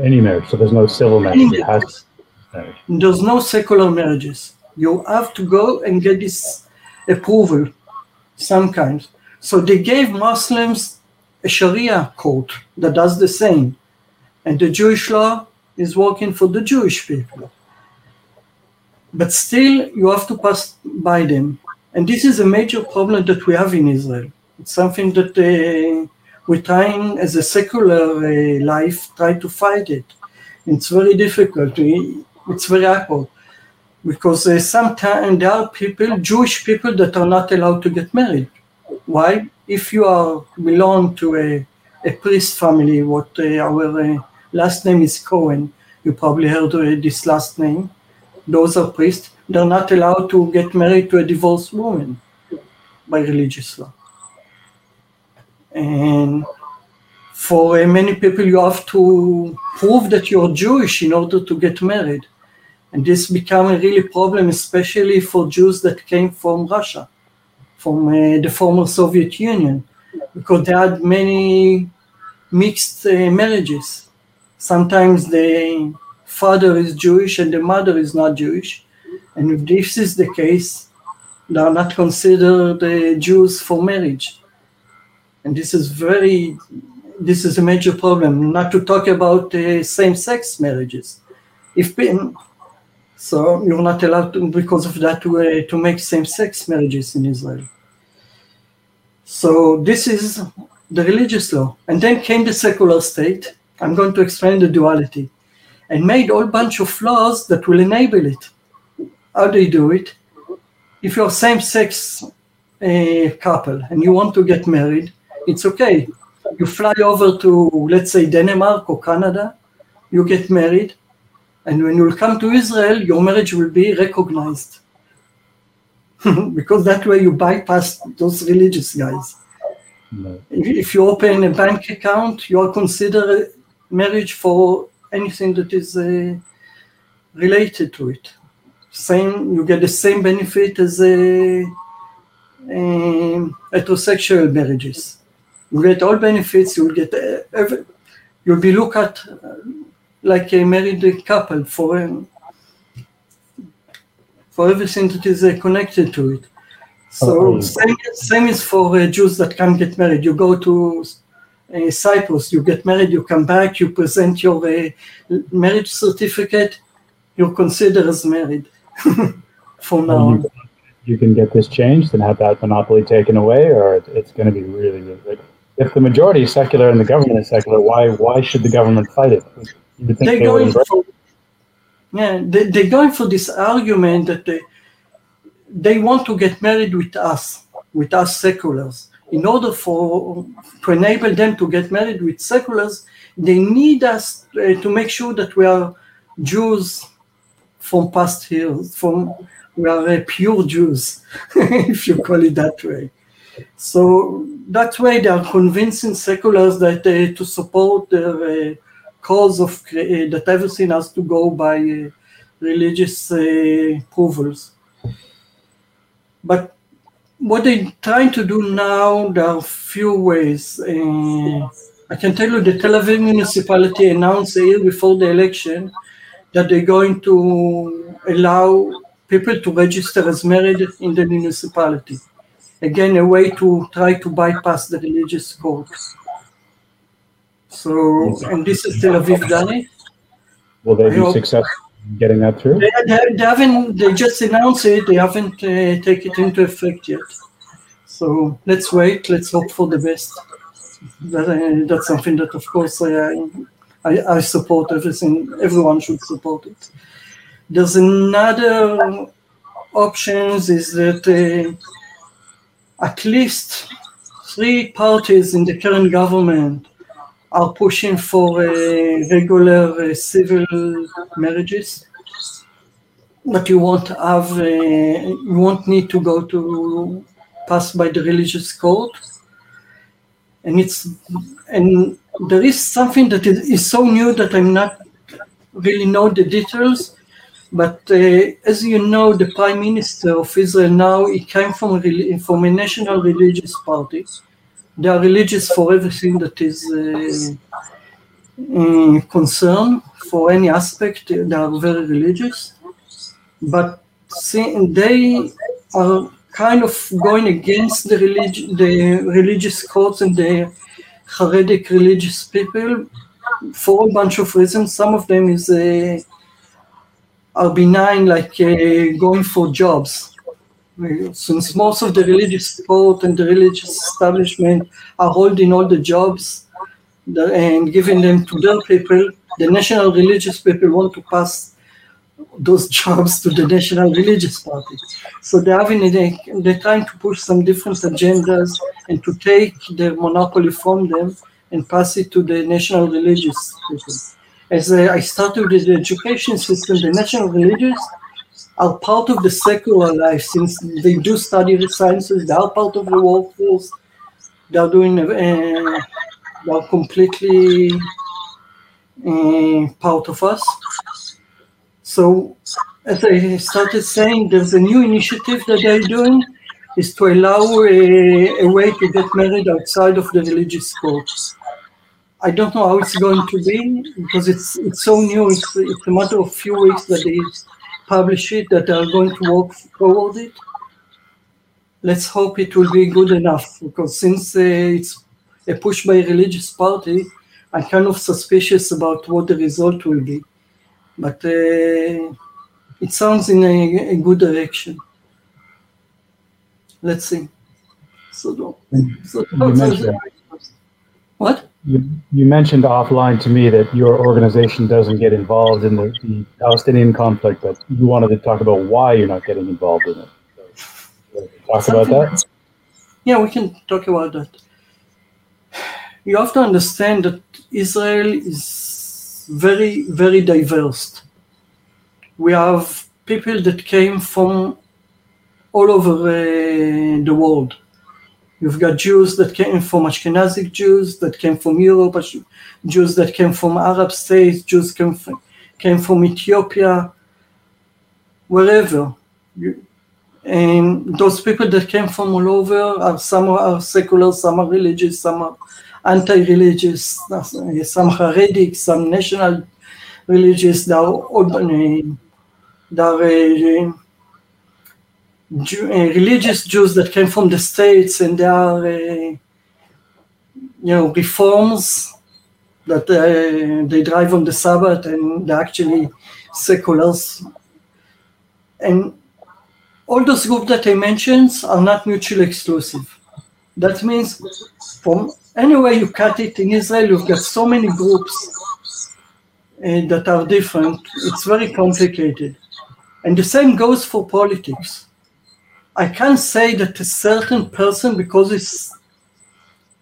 Any 0.00 0.20
marriage, 0.20 0.48
so 0.48 0.56
there's 0.56 0.72
no 0.72 0.86
civil 0.86 1.20
marriage. 1.20 1.60
Has 1.66 2.04
marriage. 2.52 2.76
marriage. 2.88 3.00
There's 3.02 3.22
no 3.22 3.40
secular 3.40 3.90
marriages. 3.90 4.54
You 4.76 5.04
have 5.04 5.34
to 5.34 5.44
go 5.44 5.80
and 5.80 6.00
get 6.00 6.20
this 6.20 6.66
approval, 7.08 7.68
some 8.36 8.72
kind. 8.72 9.06
So 9.40 9.60
they 9.60 9.78
gave 9.82 10.10
Muslims 10.10 10.99
a 11.42 11.48
Sharia 11.48 12.12
court 12.16 12.52
that 12.76 12.94
does 12.94 13.18
the 13.18 13.28
same. 13.28 13.76
And 14.44 14.58
the 14.58 14.70
Jewish 14.70 15.10
law 15.10 15.46
is 15.76 15.96
working 15.96 16.32
for 16.32 16.48
the 16.48 16.60
Jewish 16.60 17.06
people. 17.06 17.50
But 19.12 19.32
still, 19.32 19.88
you 19.88 20.10
have 20.10 20.26
to 20.28 20.38
pass 20.38 20.76
by 20.84 21.24
them. 21.24 21.58
And 21.94 22.08
this 22.08 22.24
is 22.24 22.38
a 22.40 22.46
major 22.46 22.82
problem 22.84 23.24
that 23.26 23.46
we 23.46 23.54
have 23.54 23.74
in 23.74 23.88
Israel. 23.88 24.30
It's 24.58 24.72
something 24.72 25.12
that 25.14 25.36
uh, 25.36 26.06
we're 26.46 26.62
trying, 26.62 27.18
as 27.18 27.34
a 27.36 27.42
secular 27.42 28.24
uh, 28.24 28.64
life, 28.64 29.14
try 29.16 29.34
to 29.34 29.48
fight 29.48 29.90
it. 29.90 30.04
It's 30.66 30.88
very 30.88 31.14
difficult. 31.16 31.74
It's 31.76 32.66
very 32.66 32.86
awkward 32.86 33.28
because 34.04 34.46
uh, 34.46 34.58
sometimes 34.58 35.38
there 35.38 35.50
are 35.50 35.68
people, 35.68 36.18
Jewish 36.18 36.64
people, 36.64 36.94
that 36.96 37.16
are 37.16 37.26
not 37.26 37.52
allowed 37.52 37.82
to 37.82 37.90
get 37.90 38.12
married. 38.14 38.50
Why? 39.06 39.48
If 39.70 39.92
you 39.92 40.04
are 40.04 40.44
belong 40.60 41.14
to 41.14 41.36
a, 41.36 41.64
a 42.04 42.10
priest 42.10 42.58
family, 42.58 43.04
what 43.04 43.30
uh, 43.38 43.58
our 43.58 44.00
uh, 44.00 44.18
last 44.52 44.84
name 44.84 45.00
is 45.00 45.16
Cohen, 45.20 45.72
you 46.02 46.12
probably 46.12 46.48
heard 46.48 46.72
this 47.00 47.24
last 47.24 47.56
name. 47.56 47.88
Those 48.48 48.76
are 48.76 48.90
priests. 48.90 49.30
They're 49.48 49.64
not 49.64 49.92
allowed 49.92 50.28
to 50.30 50.50
get 50.50 50.74
married 50.74 51.08
to 51.10 51.18
a 51.18 51.24
divorced 51.24 51.72
woman 51.72 52.20
by 53.06 53.20
religious 53.20 53.78
law. 53.78 53.92
And 55.70 56.44
for 57.32 57.80
uh, 57.80 57.86
many 57.86 58.16
people, 58.16 58.44
you 58.44 58.58
have 58.58 58.84
to 58.86 59.56
prove 59.76 60.10
that 60.10 60.32
you're 60.32 60.52
Jewish 60.52 61.04
in 61.04 61.12
order 61.12 61.44
to 61.44 61.60
get 61.60 61.80
married. 61.80 62.26
And 62.92 63.06
this 63.06 63.30
became 63.30 63.66
a 63.66 63.78
really 63.78 64.02
problem, 64.02 64.48
especially 64.48 65.20
for 65.20 65.46
Jews 65.46 65.80
that 65.82 66.04
came 66.06 66.32
from 66.32 66.66
Russia, 66.66 67.08
from 67.82 68.08
uh, 68.08 68.38
the 68.44 68.50
former 68.50 68.86
Soviet 68.86 69.32
Union, 69.40 69.76
because 70.34 70.66
they 70.66 70.76
had 70.84 71.02
many 71.02 71.88
mixed 72.50 73.06
uh, 73.06 73.30
marriages. 73.30 73.86
Sometimes 74.58 75.18
the 75.36 75.94
father 76.26 76.76
is 76.76 76.94
Jewish 77.06 77.38
and 77.38 77.50
the 77.54 77.62
mother 77.72 77.96
is 78.04 78.14
not 78.14 78.34
Jewish. 78.42 78.84
And 79.34 79.50
if 79.54 79.60
this 79.66 79.96
is 79.96 80.14
the 80.14 80.30
case, 80.34 80.88
they 81.48 81.60
are 81.60 81.72
not 81.72 81.94
considered 81.94 82.82
uh, 82.82 83.18
Jews 83.18 83.62
for 83.62 83.82
marriage. 83.82 84.26
And 85.42 85.56
this 85.56 85.72
is 85.72 85.88
very, 85.88 86.58
this 87.28 87.46
is 87.46 87.56
a 87.56 87.62
major 87.62 87.94
problem, 87.96 88.52
not 88.52 88.70
to 88.72 88.84
talk 88.84 89.08
about 89.08 89.52
same-sex 89.52 90.60
marriages. 90.60 91.20
If 91.74 91.96
so 93.20 93.62
you're 93.62 93.82
not 93.82 94.02
allowed 94.02 94.32
to, 94.32 94.48
because 94.48 94.86
of 94.86 94.94
that 94.94 95.20
to, 95.20 95.40
uh, 95.40 95.68
to 95.68 95.76
make 95.76 95.98
same-sex 95.98 96.68
marriages 96.68 97.14
in 97.16 97.26
Israel. 97.26 97.62
So 99.26 99.82
this 99.82 100.06
is 100.06 100.42
the 100.90 101.04
religious 101.04 101.52
law. 101.52 101.76
And 101.86 102.00
then 102.00 102.22
came 102.22 102.44
the 102.44 102.54
secular 102.54 103.02
state. 103.02 103.54
I'm 103.78 103.94
going 103.94 104.14
to 104.14 104.22
explain 104.22 104.58
the 104.58 104.68
duality. 104.68 105.28
And 105.90 106.06
made 106.06 106.30
all 106.30 106.46
bunch 106.46 106.80
of 106.80 107.02
laws 107.02 107.46
that 107.48 107.68
will 107.68 107.80
enable 107.80 108.24
it. 108.24 108.48
How 109.34 109.48
do 109.48 109.60
you 109.60 109.70
do 109.70 109.90
it? 109.90 110.14
If 111.02 111.16
you're 111.16 111.30
same-sex 111.30 112.24
uh, 112.24 113.36
couple 113.38 113.82
and 113.90 114.02
you 114.02 114.12
want 114.12 114.32
to 114.36 114.44
get 114.44 114.66
married, 114.66 115.12
it's 115.46 115.66
okay. 115.66 116.08
You 116.58 116.64
fly 116.64 116.94
over 117.04 117.36
to, 117.36 117.70
let's 117.90 118.12
say, 118.12 118.24
Denmark 118.24 118.88
or 118.88 118.98
Canada, 118.98 119.56
you 120.10 120.24
get 120.24 120.48
married, 120.48 120.94
and 121.70 121.84
when 121.84 121.96
you 121.96 122.12
come 122.16 122.40
to 122.40 122.50
Israel, 122.50 123.00
your 123.00 123.22
marriage 123.22 123.52
will 123.54 123.70
be 123.70 123.94
recognized. 123.94 124.80
because 126.54 126.84
that 126.84 127.06
way 127.06 127.22
you 127.22 127.32
bypass 127.32 128.00
those 128.18 128.42
religious 128.50 128.94
guys. 128.94 129.36
No. 130.10 130.42
If 130.50 130.94
you 130.94 131.08
open 131.08 131.44
a 131.44 131.50
bank 131.50 131.88
account, 131.88 132.50
you 132.50 132.60
are 132.60 132.72
considered 132.72 133.52
marriage 133.88 134.32
for 134.32 134.88
anything 135.12 135.54
that 135.54 135.72
is 135.72 135.96
uh, 135.96 136.34
related 137.34 137.92
to 137.94 138.10
it. 138.10 138.32
Same, 138.90 139.54
you 139.54 139.64
get 139.64 139.80
the 139.80 139.88
same 139.88 140.22
benefit 140.22 140.80
as 140.80 141.00
a, 141.00 141.62
a 142.68 142.80
heterosexual 143.72 144.52
marriages. 144.52 145.18
You 145.70 145.84
get 145.84 146.02
all 146.02 146.16
benefits. 146.16 146.76
You 146.76 146.86
will 146.86 146.94
get 146.96 147.14
uh, 147.14 147.42
every, 147.52 147.84
you'll 148.44 148.60
be 148.60 148.72
looked 148.72 148.96
at 148.96 149.20
uh, 149.28 149.54
like 150.22 150.52
a 150.52 150.64
married 150.64 151.24
couple 151.26 151.64
for 151.64 151.98
um, 152.02 152.28
for 154.50 154.70
everything 154.70 155.08
that 155.08 155.24
is 155.26 155.42
uh, 155.44 155.56
connected 155.60 156.12
to 156.14 156.32
it. 156.32 156.44
So 157.10 157.56
oh. 157.56 157.60
same, 157.60 157.96
same 158.14 158.46
is 158.46 158.62
for 158.62 158.96
uh, 158.96 159.06
Jews 159.06 159.36
that 159.38 159.56
can't 159.56 159.78
get 159.78 159.98
married. 159.98 160.24
You 160.24 160.34
go 160.34 160.56
to 160.58 161.04
uh, 161.74 161.90
Cyprus, 161.90 162.52
you 162.52 162.62
get 162.62 162.84
married, 162.84 163.10
you 163.10 163.22
come 163.24 163.46
back, 163.46 163.80
you 163.80 163.90
present 163.90 164.42
your 164.42 164.66
uh, 164.66 164.90
marriage 165.50 165.90
certificate, 165.90 166.80
you're 167.36 167.54
considered 167.54 168.06
as 168.06 168.24
married 168.24 168.68
for 169.80 170.02
now. 170.02 170.42
You, 171.04 171.18
can 171.18 171.34
get 171.34 171.52
this 171.52 171.66
changed 171.66 172.14
and 172.14 172.22
have 172.22 172.38
that 172.38 172.60
monopoly 172.60 173.02
taken 173.02 173.36
away, 173.36 173.72
or 173.72 173.96
it's 173.96 174.30
going 174.32 174.46
to 174.46 174.52
be 174.52 174.62
really, 174.62 175.00
really 175.00 175.20
like, 175.26 175.40
if 175.78 175.94
the 175.94 176.00
majority 176.00 176.42
is 176.42 176.52
secular 176.52 176.90
and 176.90 177.00
the 177.00 177.04
government 177.04 177.38
is 177.40 177.48
secular, 177.48 177.80
why 177.80 178.10
why 178.10 178.42
should 178.42 178.62
the 178.62 178.68
government 178.68 179.08
fight 179.12 179.32
it? 179.32 179.44
They're 180.00 180.40
going 180.40 180.72
for 180.72 181.04
yeah 182.12 182.40
they, 182.42 182.64
they're 182.70 182.90
going 182.90 183.12
for 183.12 183.26
this 183.26 183.48
argument 183.48 184.26
that 184.26 184.44
they 184.44 184.60
they 185.68 185.98
want 185.98 186.26
to 186.26 186.36
get 186.36 186.60
married 186.60 186.94
with 186.94 187.14
us 187.16 187.66
with 187.92 188.12
us 188.14 188.40
seculars. 188.40 189.08
In 189.32 189.46
order 189.46 189.72
for 189.72 190.44
to 190.82 190.92
enable 190.92 191.34
them 191.34 191.56
to 191.56 191.70
get 191.70 191.90
married 191.92 192.20
with 192.20 192.40
seculars 192.40 193.06
they 193.36 193.58
need 193.58 194.02
us 194.02 194.46
uh, 194.56 194.80
to 194.82 194.90
make 194.90 195.08
sure 195.08 195.32
that 195.34 195.54
we 195.54 195.64
are 195.64 195.94
jews 196.42 197.06
from 197.78 198.10
past 198.10 198.50
years 198.50 198.96
from 198.96 199.32
we 199.76 199.88
are 199.88 200.08
uh, 200.08 200.20
pure 200.26 200.64
jews 200.66 201.24
if 201.56 202.08
you 202.08 202.16
call 202.16 202.44
it 202.44 202.54
that 202.56 202.82
way. 202.82 203.10
So 203.76 204.46
that 204.68 204.98
way 204.98 205.20
they 205.20 205.28
are 205.28 205.48
convincing 205.50 206.14
seculars 206.14 206.78
that 206.80 207.06
uh, 207.06 207.36
to 207.36 207.44
support 207.44 208.10
their 208.10 208.70
uh, 208.70 208.74
cause 209.20 209.60
of 209.60 209.82
uh, 209.92 210.28
that 210.30 210.44
everything 210.46 210.90
has 210.90 211.12
to 211.12 211.22
go 211.22 211.50
by 211.50 211.76
uh, 211.78 212.10
religious 212.60 213.30
uh, 213.32 213.98
approvals. 213.98 214.72
But 216.42 216.74
what 217.38 217.64
they're 217.64 217.92
trying 218.02 218.32
to 218.32 218.44
do 218.44 218.70
now, 218.70 219.28
there 219.28 219.46
are 219.46 219.58
a 219.58 219.62
few 219.62 220.18
ways. 220.20 220.80
I 222.12 222.16
can 222.16 222.34
tell 222.34 222.50
you 222.50 222.60
the 222.60 222.78
Tel 222.78 222.92
Aviv 223.00 223.20
municipality 223.20 224.08
announced 224.08 224.56
a 224.56 224.64
year 224.64 224.82
before 224.82 225.16
the 225.16 225.30
election 225.30 225.92
that 226.52 226.68
they're 226.68 226.82
going 226.82 227.20
to 227.20 228.16
allow 228.28 229.00
people 229.28 229.60
to 229.60 229.72
register 229.72 230.28
as 230.28 230.44
married 230.44 230.80
in 231.00 231.14
the 231.14 231.24
municipality. 231.24 232.18
Again, 232.82 233.16
a 233.16 233.24
way 233.24 233.50
to 233.50 233.88
try 233.92 234.14
to 234.14 234.28
bypass 234.28 234.88
the 234.88 234.98
religious 234.98 235.52
courts. 235.52 236.16
So, 237.70 238.36
and 238.50 238.66
this 238.66 238.84
is 238.84 239.00
Tel 239.00 239.14
Aviv 239.14 239.38
Dani. 239.48 239.88
Will 240.84 240.96
they 240.96 241.10
be 241.10 241.32
successful 241.32 241.86
in 242.06 242.18
getting 242.18 242.40
that 242.40 242.60
through? 242.60 242.80
They, 242.80 242.90
they, 243.06 243.44
haven't, 243.44 243.96
they 243.96 244.12
just 244.12 244.42
announced 244.42 244.84
it, 244.84 245.06
they 245.06 245.14
haven't 245.14 245.54
uh, 245.62 246.02
taken 246.02 246.32
it 246.32 246.38
into 246.38 246.62
effect 246.62 247.08
yet. 247.08 247.20
So 248.06 248.58
let's 248.66 248.92
wait, 248.92 249.28
let's 249.28 249.52
hope 249.52 249.70
for 249.70 249.86
the 249.86 249.98
best. 249.98 250.38
That, 251.22 251.48
uh, 251.48 251.86
that's 251.86 252.08
something 252.08 252.36
that, 252.36 252.54
of 252.54 252.66
course, 252.66 253.00
I, 253.00 253.34
I, 254.04 254.36
I 254.36 254.40
support 254.40 254.90
everything, 254.90 255.50
everyone 255.62 256.00
should 256.00 256.20
support 256.22 256.66
it. 256.66 256.90
There's 257.70 257.96
another 257.96 259.28
options 259.94 260.70
is 260.70 260.92
that 260.92 261.26
uh, 261.28 263.04
at 263.04 263.24
least 263.24 263.92
three 264.44 264.90
parties 264.92 265.54
in 265.54 265.64
the 265.64 265.78
current 265.78 266.10
government 266.10 266.88
are 267.52 267.72
pushing 267.72 268.16
for 268.16 268.60
regular 269.30 270.10
uh, 270.10 270.14
civil 270.14 270.64
marriages, 271.36 272.06
but 273.44 273.68
you 273.68 273.78
won't 273.78 274.08
have, 274.08 274.52
uh, 274.52 274.64
you 274.64 275.54
won't 275.54 275.88
need 275.88 276.08
to 276.10 276.20
go 276.20 276.42
to 276.42 277.24
pass 277.66 277.92
by 277.92 278.08
the 278.08 278.22
religious 278.22 278.72
code. 278.72 279.10
And 280.62 280.78
it's, 280.78 281.08
and 281.68 282.18
there 282.48 282.62
is 282.62 282.78
something 282.78 283.28
that 283.30 283.46
is, 283.46 283.68
is 283.68 283.90
so 283.90 284.04
new 284.04 284.32
that 284.34 284.54
I'm 284.54 284.72
not 284.72 284.98
really 285.72 286.06
know 286.06 286.28
the 286.28 286.44
details. 286.44 287.16
But 287.72 288.02
uh, 288.10 288.52
as 288.64 288.84
you 288.84 289.06
know, 289.06 289.32
the 289.32 289.50
prime 289.52 289.80
minister 289.80 290.38
of 290.38 290.56
Israel 290.56 290.90
now, 290.90 291.26
he 291.26 291.44
came 291.44 291.72
from 291.72 292.02
a, 292.04 292.38
from 292.38 292.64
a 292.64 292.70
national 292.70 293.22
religious 293.22 293.74
party 293.80 294.26
they 295.00 295.08
are 295.08 295.18
religious 295.18 295.70
for 295.70 295.94
everything 295.94 296.38
that 296.38 296.60
is 296.60 296.84
uh, 296.92 297.54
uh, 298.78 299.20
concern 299.30 300.02
for 300.30 300.50
any 300.50 300.68
aspect. 300.68 301.28
They 301.28 301.56
are 301.56 301.80
very 301.80 302.04
religious, 302.04 302.74
but 303.62 304.04
they 304.52 305.52
are 305.94 306.30
kind 306.52 306.82
of 306.82 307.12
going 307.22 307.46
against 307.46 308.08
the 308.10 308.18
relig- 308.18 308.76
the 308.76 309.22
religious 309.38 309.86
codes 309.86 310.20
and 310.20 310.36
the 310.36 310.70
Haredic 311.26 311.88
religious 311.90 312.44
people 312.44 313.06
for 313.72 314.08
a 314.08 314.12
bunch 314.12 314.38
of 314.38 314.54
reasons. 314.54 314.94
Some 314.94 315.14
of 315.14 315.26
them 315.26 315.48
is 315.48 315.70
uh, 315.70 316.18
are 317.54 317.72
benign, 317.72 318.26
like 318.26 318.60
uh, 318.60 319.16
going 319.18 319.44
for 319.44 319.72
jobs 319.72 320.36
since 321.32 321.74
most 321.74 322.02
of 322.02 322.14
the 322.14 322.24
religious 322.24 322.70
support 322.72 323.22
and 323.24 323.36
the 323.36 323.44
religious 323.44 323.90
establishment 323.90 324.88
are 325.18 325.30
holding 325.30 325.72
all 325.72 325.88
the 325.88 325.98
jobs 325.98 326.66
and 327.26 327.92
giving 327.92 328.20
them 328.20 328.44
to 328.46 328.58
their 328.60 328.80
people, 328.82 329.30
the 329.58 329.70
national 329.70 330.12
religious 330.12 330.60
people 330.60 330.90
want 330.90 331.14
to 331.14 331.22
pass 331.22 331.74
those 332.58 332.88
jobs 333.00 333.40
to 333.42 333.50
the 333.50 333.66
national 333.66 334.12
religious 334.12 334.60
party. 334.60 334.96
So 335.40 335.60
they're 335.60 335.78
having 335.78 336.00
they're 336.62 336.80
trying 336.80 337.06
to 337.06 337.16
push 337.18 337.40
some 337.40 337.64
different 337.64 337.98
agendas 337.98 338.78
and 339.08 339.22
to 339.24 339.34
take 339.34 339.76
the 339.96 340.14
monopoly 340.14 340.70
from 340.70 341.08
them 341.08 341.36
and 341.70 341.88
pass 341.88 342.16
it 342.16 342.30
to 342.32 342.42
the 342.42 342.66
national 342.66 343.08
religious 343.08 343.74
people. 343.88 344.14
As 344.70 344.92
I 344.92 345.20
started 345.20 345.70
with 345.70 345.86
the 345.86 345.94
education 345.94 346.58
system, 346.58 346.96
the 347.00 347.10
national 347.10 347.48
religious 347.48 348.00
are 348.80 348.98
part 348.98 349.28
of 349.28 349.42
the 349.42 349.50
secular 349.50 350.12
life 350.14 350.42
since 350.42 350.78
they 351.02 351.16
do 351.16 351.36
study 351.36 351.76
the 351.76 351.88
sciences, 351.88 352.46
they 352.48 352.54
are 352.54 352.70
part 352.70 352.96
of 352.96 353.04
the 353.06 353.20
workforce. 353.20 353.92
They 354.70 354.78
are 354.78 354.90
doing, 354.90 355.18
uh, 355.18 356.00
they 356.64 356.72
are 356.72 356.88
completely 356.88 357.90
uh, 359.26 359.86
part 360.00 360.28
of 360.28 360.42
us. 360.42 360.62
So, 362.02 362.56
as 363.04 363.22
I 363.22 363.58
started 363.58 364.02
saying, 364.02 364.48
there's 364.48 364.72
a 364.72 364.80
new 364.80 365.02
initiative 365.02 365.62
that 365.66 365.80
they're 365.82 366.00
doing 366.00 366.42
is 366.96 367.14
to 367.16 367.26
allow 367.26 367.62
a, 367.82 368.62
a 368.64 368.66
way 368.66 368.92
to 368.92 369.12
get 369.12 369.26
married 369.34 369.68
outside 369.68 370.16
of 370.16 370.30
the 370.32 370.40
religious 370.40 370.94
court. 370.94 371.30
I 372.40 372.50
don't 372.50 372.74
know 372.74 372.88
how 372.88 372.98
it's 372.98 373.16
going 373.16 373.46
to 373.46 373.62
be 373.62 374.14
because 374.16 374.48
it's 374.48 374.78
it's 374.78 375.02
so 375.04 375.20
new. 375.20 375.50
It's, 375.50 375.76
it's 375.76 376.06
a 376.06 376.10
matter 376.10 376.40
of 376.40 376.54
few 376.54 376.74
weeks 376.80 377.04
that 377.04 377.22
they 377.22 377.38
publish 378.10 378.50
it 378.58 378.66
that 378.70 378.90
are 378.90 379.06
going 379.16 379.32
to 379.36 379.52
work 379.54 379.70
toward 379.96 380.36
it. 380.36 380.52
Let's 382.02 382.26
hope 382.26 382.58
it 382.58 382.74
will 382.74 382.90
be 382.90 383.06
good 383.06 383.30
enough 383.30 383.78
because 383.80 384.18
since 384.18 384.56
uh, 384.56 384.96
it's 384.98 385.12
a 385.68 385.74
push 385.74 386.04
by 386.04 386.14
a 386.14 386.26
religious 386.26 386.72
party, 386.72 387.24
I'm 387.72 387.84
kind 387.84 388.06
of 388.08 388.18
suspicious 388.18 388.90
about 388.90 389.28
what 389.28 389.46
the 389.46 389.56
result 389.56 390.04
will 390.04 390.24
be. 390.32 390.42
But 391.16 391.44
uh, 391.44 392.34
it 393.04 393.12
sounds 393.12 393.48
in 393.48 393.62
a, 393.62 393.76
a 394.14 394.16
good 394.16 394.38
direction. 394.38 394.98
Let's 397.02 397.26
see. 397.26 397.48
So, 398.32 398.76
so 399.24 399.44
what? 399.56 400.32
You, 401.84 402.04
you 402.32 402.44
mentioned 402.44 402.84
offline 402.84 403.40
to 403.40 403.48
me 403.48 403.70
that 403.70 403.94
your 403.94 404.18
organization 404.18 404.86
doesn't 404.86 405.18
get 405.18 405.32
involved 405.32 405.84
in 405.84 405.96
the, 405.96 406.12
the 406.22 406.44
Palestinian 406.58 407.12
conflict, 407.12 407.62
but 407.62 407.78
you 407.88 408.06
wanted 408.06 408.28
to 408.28 408.36
talk 408.38 408.60
about 408.60 408.84
why 408.84 409.14
you're 409.14 409.28
not 409.28 409.44
getting 409.46 409.68
involved 409.68 410.06
in 410.06 410.18
it. 410.18 410.28
So, 411.32 411.48
talk 411.66 411.88
about 411.88 412.08
that. 412.08 412.44
Yeah, 413.24 413.38
we 413.38 413.50
can 413.50 413.76
talk 413.88 414.08
about 414.08 414.32
that. 414.32 414.48
You 416.24 416.36
have 416.36 416.52
to 416.52 416.60
understand 416.60 417.24
that 417.24 417.42
Israel 417.70 418.28
is 418.28 419.46
very, 419.50 420.02
very 420.02 420.42
diverse. 420.42 421.22
We 422.36 422.52
have 422.52 423.06
people 423.24 423.60
that 423.62 423.84
came 423.84 424.20
from 424.20 424.78
all 425.72 425.90
over 425.90 426.28
uh, 426.28 427.24
the 427.24 427.34
world. 427.34 427.76
You've 428.60 428.78
got 428.78 428.98
Jews 428.98 429.36
that 429.36 429.54
came 429.54 429.80
from 429.80 430.04
Ashkenazic 430.04 430.70
Jews, 430.70 431.18
that 431.20 431.38
came 431.38 431.56
from 431.56 431.80
Europe, 431.80 432.22
Jews 432.84 433.14
that 433.14 433.32
came 433.32 433.54
from 433.54 433.78
Arab 433.78 434.12
states, 434.12 434.62
Jews 434.62 434.92
came 434.92 435.14
from, 435.14 435.40
came 435.78 435.98
from 435.98 436.24
Ethiopia, 436.26 437.12
wherever. 438.48 439.14
And 440.44 441.18
those 441.18 441.40
people 441.40 441.68
that 441.70 441.88
came 441.88 442.08
from 442.08 442.34
all 442.34 442.48
over 442.50 442.80
are 442.80 443.18
some 443.18 443.48
are 443.48 443.80
secular, 443.80 444.32
some 444.32 444.60
are 444.60 444.66
religious, 444.68 445.20
some 445.20 445.42
are 445.42 445.56
anti-religious, 446.04 447.04
some 447.04 448.10
Haredic, 448.10 448.76
some 448.76 449.08
national 449.10 449.62
religious. 450.26 450.84
They 450.84 450.94
are, 450.94 451.12
they 452.90 453.02
are 453.02 453.94
Jew, 455.62 455.92
uh, 455.92 456.06
religious 456.14 456.64
Jews 456.64 456.94
that 456.94 457.12
came 457.12 457.26
from 457.26 457.48
the 457.48 457.58
states, 457.58 458.20
and 458.20 458.38
there 458.38 458.52
are, 458.52 458.86
uh, 458.86 458.90
you 458.92 459.38
know, 460.82 461.12
reforms 461.12 462.14
that 462.86 463.10
uh, 463.10 463.88
they 463.88 464.02
drive 464.02 464.32
on 464.32 464.44
the 464.44 464.52
Sabbath, 464.52 465.06
and 465.06 465.46
they're 465.48 465.60
actually 465.60 466.08
seculars. 466.52 467.42
And 468.78 469.12
all 470.06 470.24
those 470.24 470.46
groups 470.46 470.68
that 470.68 470.86
I 470.86 470.94
mentioned 470.94 471.50
are 471.64 471.80
not 471.80 472.06
mutually 472.06 472.44
exclusive. 472.44 473.18
That 473.76 474.02
means 474.02 474.40
from 475.02 475.32
anywhere 475.56 475.92
you 475.92 476.08
cut 476.08 476.38
it 476.40 476.58
in 476.58 476.72
Israel, 476.72 477.08
you've 477.08 477.28
got 477.28 477.38
so 477.38 477.66
many 477.66 477.88
groups 477.88 479.16
uh, 479.78 480.06
that 480.06 480.28
are 480.28 480.46
different. 480.46 481.00
It's 481.24 481.44
very 481.44 481.72
complicated. 481.72 482.56
And 483.24 483.36
the 483.36 483.44
same 483.44 483.76
goes 483.76 484.04
for 484.04 484.26
politics. 484.26 485.06
I 485.96 486.08
can't 486.08 486.38
say 486.38 486.74
that 486.76 487.00
a 487.00 487.04
certain 487.04 487.68
person, 487.68 488.16
because 488.16 488.52
it's 488.52 488.96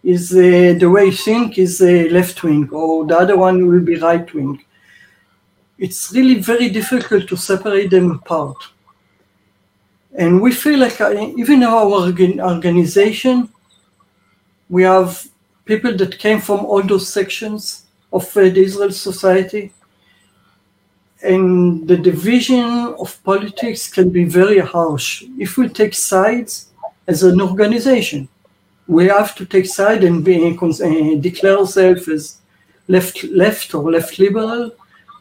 is 0.04 0.32
uh, 0.32 0.78
the 0.78 0.88
way 0.88 1.06
you 1.06 1.12
think 1.12 1.58
is 1.58 1.82
uh, 1.82 2.08
left 2.10 2.42
wing, 2.44 2.68
or 2.70 3.04
the 3.04 3.18
other 3.18 3.36
one 3.36 3.66
will 3.66 3.80
be 3.80 3.96
right 3.96 4.32
wing. 4.32 4.64
It's 5.76 6.12
really 6.12 6.40
very 6.40 6.68
difficult 6.68 7.28
to 7.28 7.36
separate 7.36 7.90
them 7.90 8.12
apart. 8.12 8.56
And 10.16 10.40
we 10.40 10.52
feel 10.52 10.78
like 10.78 11.00
uh, 11.00 11.10
even 11.36 11.62
our 11.62 11.84
organization, 11.84 13.48
we 14.70 14.84
have 14.84 15.26
people 15.64 15.96
that 15.96 16.18
came 16.18 16.40
from 16.40 16.64
all 16.64 16.82
those 16.82 17.12
sections 17.12 17.86
of 18.12 18.24
uh, 18.36 18.42
the 18.42 18.62
Israel 18.62 18.92
society 18.92 19.72
and 21.22 21.86
the 21.88 21.96
division 21.96 22.94
of 22.98 23.22
politics 23.24 23.88
can 23.88 24.10
be 24.10 24.24
very 24.24 24.58
harsh. 24.58 25.24
If 25.38 25.56
we 25.56 25.68
take 25.68 25.94
sides 25.94 26.70
as 27.06 27.22
an 27.22 27.40
organization, 27.40 28.28
we 28.86 29.06
have 29.06 29.34
to 29.36 29.44
take 29.44 29.66
side 29.66 30.04
and 30.04 30.24
be, 30.24 30.46
uh, 30.46 31.20
declare 31.20 31.58
ourselves 31.58 32.08
as 32.08 32.38
left, 32.86 33.24
left 33.24 33.74
or 33.74 33.90
left 33.90 34.18
liberal. 34.18 34.70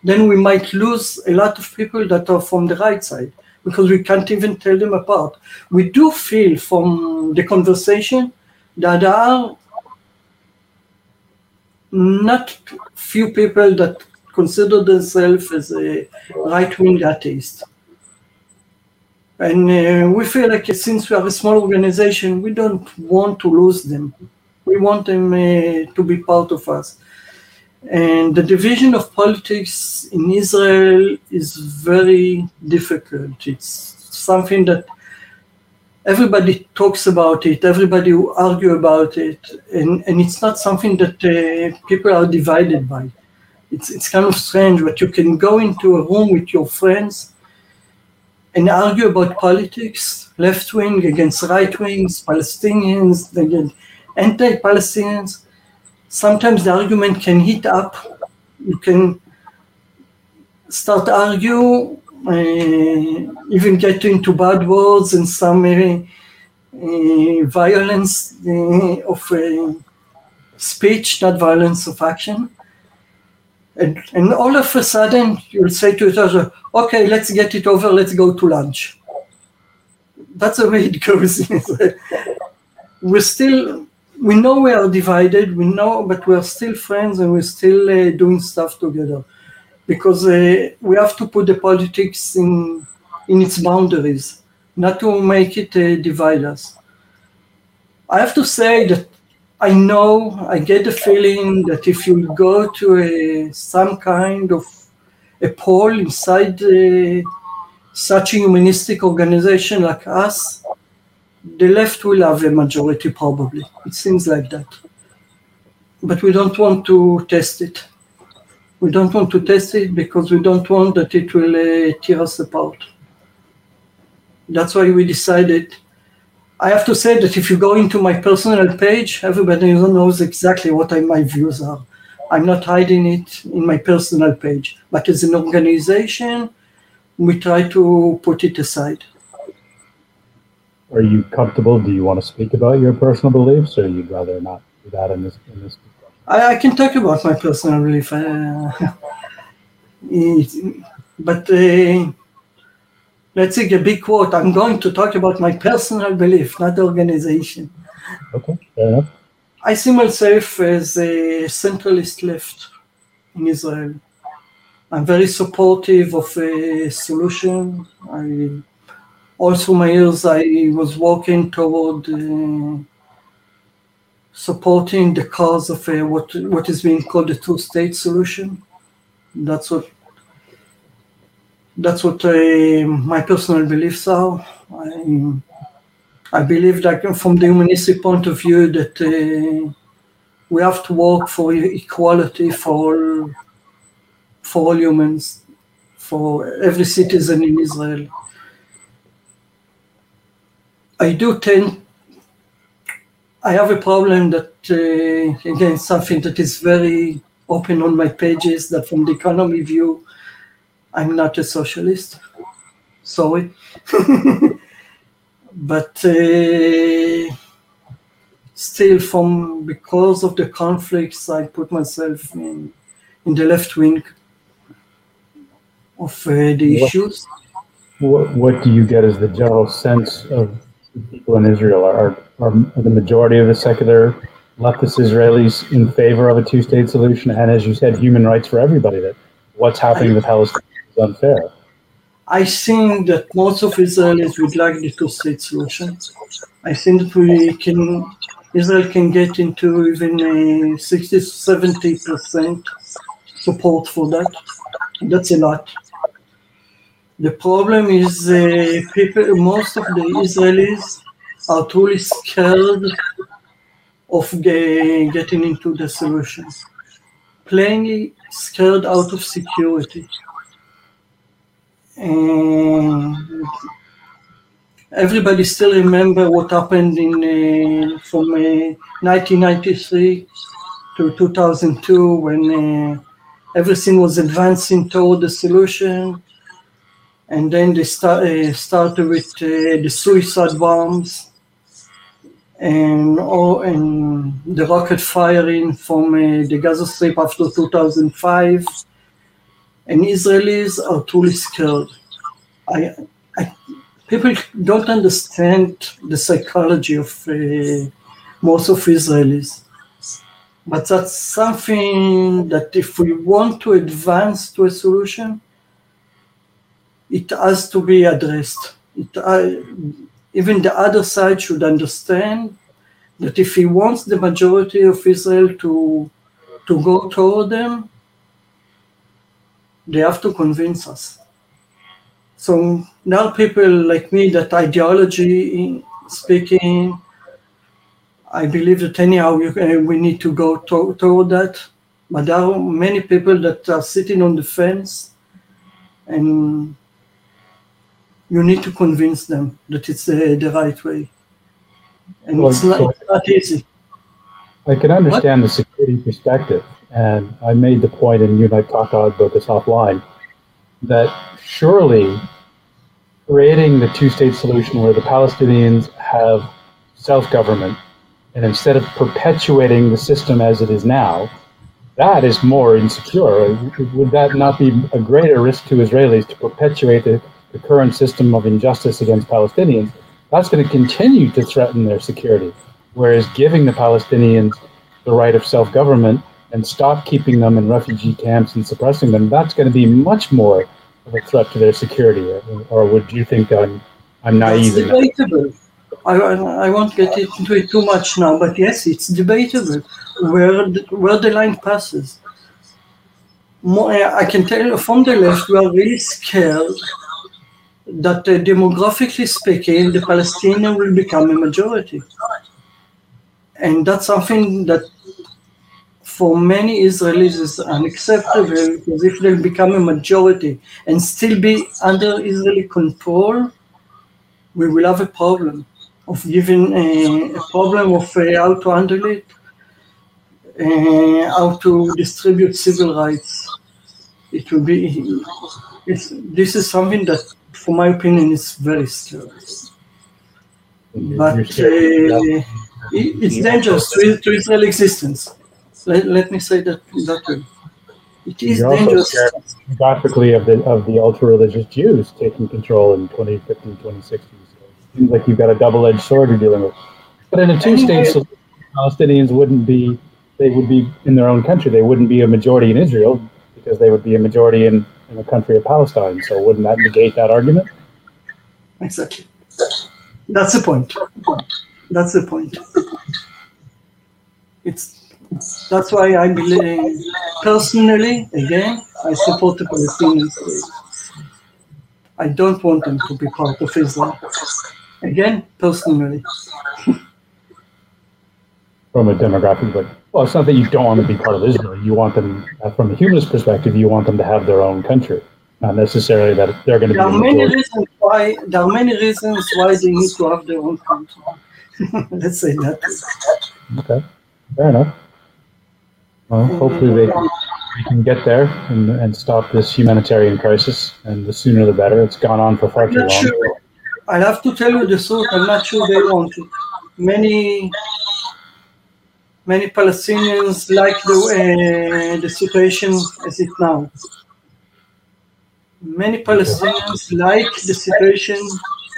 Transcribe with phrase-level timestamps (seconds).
[0.04, 3.34] Then we might lose a lot of people that are from the right side
[3.64, 5.38] because we can't even tell them apart.
[5.72, 8.32] We do feel from the conversation
[8.78, 9.58] that there are
[11.92, 12.58] not
[12.96, 14.04] few people that
[14.40, 15.88] consider themselves as a
[16.52, 17.58] right-wing atheist.
[19.48, 23.48] And uh, we feel like since we are a small organization, we don't want to
[23.62, 24.06] lose them.
[24.70, 26.88] We want them uh, to be part of us.
[28.06, 29.76] And the division of politics
[30.16, 31.04] in Israel
[31.40, 31.50] is
[31.92, 32.28] very
[32.76, 33.38] difficult.
[33.54, 33.70] It's
[34.30, 34.84] something that
[36.14, 38.12] everybody talks about it, everybody
[38.48, 39.40] argue about it,
[39.80, 43.04] and, and it's not something that uh, people are divided by
[43.72, 47.34] it's, it's kind of strange, but you can go into a room with your friends
[48.56, 53.76] and argue about politics, left wing against right wings, Palestinians against
[54.16, 55.44] anti-Palestinians.
[56.10, 57.96] Sometimes the argument can heat up.
[58.66, 59.22] You can
[60.70, 61.98] start argue,
[62.28, 62.34] uh,
[63.50, 66.00] even get into bad words and some uh,
[66.82, 69.74] uh, violence uh, of uh,
[70.58, 72.50] speech, not violence of action.
[73.80, 77.68] And, and all of a sudden, you'll say to each other, okay, let's get it
[77.68, 79.00] over, let's go to lunch.
[80.36, 81.50] That's the way it goes.
[83.02, 83.86] we're still,
[84.22, 88.12] we know we are divided, we know, but we're still friends and we're still uh,
[88.12, 89.24] doing stuff together.
[89.86, 92.86] Because uh, we have to put the politics in,
[93.28, 94.42] in its boundaries,
[94.76, 96.78] not to make it uh, divide us.
[98.10, 99.08] I have to say that
[99.60, 104.66] I know, I get the feeling that if you go to a, some kind of
[105.42, 107.28] a poll inside uh,
[107.92, 110.64] such a humanistic organization like us,
[111.58, 113.64] the left will have a majority probably.
[113.88, 114.68] It seems like that.
[116.04, 117.84] But we don't want to test it.
[118.80, 122.22] We don't want to test it because we don't want that it will uh, tear
[122.22, 122.78] us apart.
[124.48, 125.76] That's why we decided
[126.60, 130.72] I have to say that if you go into my personal page, everybody knows exactly
[130.72, 131.84] what I, my views are.
[132.32, 136.50] I'm not hiding it in my personal page, but as an organization,
[137.18, 139.04] we try to put it aside.
[140.92, 141.80] Are you comfortable?
[141.80, 145.12] Do you want to speak about your personal beliefs, or you'd rather not do that
[145.12, 145.38] in this?
[145.54, 145.78] In this
[146.28, 148.72] I, I can talk about my personal belief, uh,
[150.10, 150.84] it,
[151.20, 152.12] but uh,
[153.38, 154.34] let's take a big quote.
[154.34, 157.70] I'm going to talk about my personal belief, not the organization.
[158.34, 159.10] Okay, fair enough.
[159.64, 162.68] I see myself as a centralist left
[163.36, 163.94] in Israel.
[164.92, 167.86] I'm very supportive of a solution.
[168.12, 168.64] I
[169.56, 170.42] through my years I
[170.80, 172.78] was working toward uh,
[174.34, 178.64] supporting the cause of a, what what is being called a two-state solution.
[179.36, 179.86] That's what
[181.78, 184.46] that's what uh, my personal beliefs are.
[184.74, 185.34] I,
[186.34, 189.72] I believe that from the humanistic point of view that uh,
[190.50, 193.34] we have to work for equality for all,
[194.42, 195.44] for all humans,
[195.98, 198.08] for every citizen in Israel.
[201.00, 201.86] I do tend,
[203.44, 208.68] I have a problem that, uh, again, something that is very open on my pages,
[208.70, 210.07] that from the economy view,
[210.98, 212.20] I'm not a socialist.
[213.04, 213.52] Sorry.
[215.54, 217.36] but uh,
[218.56, 222.74] still, from because of the conflicts, I put myself in,
[223.28, 224.04] in the left wing
[226.00, 227.28] of uh, the What- issues.
[228.00, 230.56] What, what do you get as the general sense of
[230.94, 231.84] the people in Israel?
[231.84, 234.14] Are, are, are the majority of the secular
[234.60, 237.32] leftist Israelis in favor of a two-state solution?
[237.32, 239.00] And as you said, human rights for everybody.
[239.00, 239.16] That
[239.56, 240.62] what's happening with Palestine
[241.00, 241.52] unfair.
[242.28, 245.98] I think that most of Israelis would like the two-state solution.
[246.64, 248.06] I think we can,
[248.54, 252.68] Israel can get into even a 60, 70 percent
[253.40, 254.30] support for that.
[255.02, 255.70] That's a lot.
[257.20, 261.02] The problem is uh, people, most of the Israelis
[261.50, 262.84] are truly scared
[264.10, 266.46] of ge- getting into the solution.
[267.46, 270.08] Plainly scared out of security.
[274.92, 277.14] Everybody still remember what happened in
[277.96, 280.28] uh, from uh, 1993
[280.98, 283.02] to 2002 when uh,
[283.56, 286.22] everything was advancing toward the solution.
[287.30, 291.32] And then they start, uh, started with uh, the suicide bombs
[292.60, 298.66] and all, and the rocket firing from uh, the Gaza Strip after 2005
[299.88, 301.88] and Israelis are truly scared.
[302.70, 302.96] I,
[303.38, 303.56] I,
[304.08, 304.34] people
[304.64, 307.90] don't understand the psychology of uh,
[308.42, 309.62] most of Israelis.
[310.66, 315.40] But that's something that if we want to advance to a solution,
[317.10, 318.76] it has to be addressed.
[318.98, 319.50] It, uh,
[320.34, 322.58] even the other side should understand
[323.20, 326.12] that if he wants the majority of Israel to,
[326.68, 327.90] to go toward them,
[329.88, 331.20] they have to convince us.
[332.36, 337.02] So now people like me that ideology speaking,
[338.32, 341.64] I believe that anyhow we, uh, we need to go to, toward that.
[342.12, 345.12] But there are many people that are sitting on the fence
[346.06, 346.76] and
[348.30, 351.10] you need to convince them that it's the, the right way.
[352.26, 353.66] And Well, it's not, so- it's not easy.
[354.68, 356.62] I can understand the security perspective,
[356.92, 360.02] and I made the point, and you and I talked about this offline,
[360.84, 362.20] that surely
[363.28, 366.50] creating the two-state solution where the Palestinians have
[366.96, 367.78] self-government,
[368.36, 371.30] and instead of perpetuating the system as it is now,
[371.98, 373.56] that is more insecure.
[373.96, 377.20] Would that not be a greater risk to Israelis to perpetuate the,
[377.52, 379.92] the current system of injustice against Palestinians?
[380.30, 382.54] That's going to continue to threaten their security.
[382.94, 384.54] Whereas giving the Palestinians
[385.06, 386.22] the right of self government
[386.52, 390.32] and stop keeping them in refugee camps and suppressing them, that's going to be much
[390.32, 390.68] more
[391.06, 392.26] of a threat to their security.
[392.70, 393.82] Or, would you think I'm,
[394.24, 395.54] I'm It's naive in debatable.
[396.06, 396.34] I, I
[396.68, 399.82] I won't get into it too much now, but yes, it's debatable
[400.22, 402.20] where the, where the line passes.
[403.62, 406.76] More, I can tell you from the left, we are really scared
[407.88, 412.02] that uh, demographically speaking, the Palestinian will become a majority.
[413.56, 414.84] And that's something that
[416.18, 421.56] for many Israelis is unacceptable because if they become a majority and still be
[421.92, 423.52] under Israeli control,
[424.56, 425.66] we will have a problem.
[426.08, 429.26] of giving a, a problem of uh, how to handle it,
[430.60, 433.48] uh, how to distribute civil rights.
[434.32, 435.22] It will be.
[435.86, 439.30] It's, this is something that, for my opinion, is very scary.
[440.96, 442.44] But uh,
[442.92, 445.37] it's dangerous to, to Israel existence.
[445.88, 447.44] Let, let me say that that way.
[448.26, 449.10] It is You're dangerous.
[449.10, 449.32] scared
[449.70, 454.28] geographically of the of the ultra religious Jews taking control in 2050, 2060.
[454.28, 456.76] So it seems like you've got a double edged sword you're dealing with.
[457.32, 458.38] But in a two state Anyway- solution,
[458.76, 459.98] Palestinians wouldn't be
[460.38, 461.72] they would be in their own country.
[461.72, 463.20] They wouldn't be a majority in Israel
[463.56, 466.22] because they would be a majority in, in the country of Palestine.
[466.24, 467.70] So wouldn't that negate that argument?
[468.82, 469.26] Exactly.
[470.30, 470.94] That's the point.
[471.90, 472.56] That's the point.
[474.64, 474.97] It's
[475.70, 477.04] that's why I believe
[477.44, 481.24] personally, again, I support the Palestinian state.
[482.18, 484.18] I don't want them to be part of Israel.
[485.04, 486.24] Again, personally.
[488.92, 491.44] From a demographic, but well, it's not that you don't want to be part of
[491.44, 491.78] Israel.
[491.78, 494.82] You want them, uh, from a humanist perspective, you want them to have their own
[494.82, 495.22] country,
[495.62, 496.98] not necessarily that they're going to be.
[496.98, 497.56] There are many majority.
[497.58, 501.22] reasons why there are many reasons why they need to have their own country.
[502.10, 502.80] Let's say that.
[503.78, 504.04] Okay,
[504.56, 504.96] fair enough.
[506.30, 507.12] Well, hopefully they,
[507.88, 512.02] can get there and, and stop this humanitarian crisis, and the sooner the better.
[512.04, 513.10] It's gone on for far too long.
[513.10, 513.62] sure.
[514.08, 515.28] I have to tell you the truth.
[515.32, 516.48] I'm not sure they want it.
[516.98, 517.72] Many,
[519.46, 522.94] many Palestinians like the uh, the situation
[523.28, 523.92] as it now.
[525.82, 528.40] Many Palestinians like the situation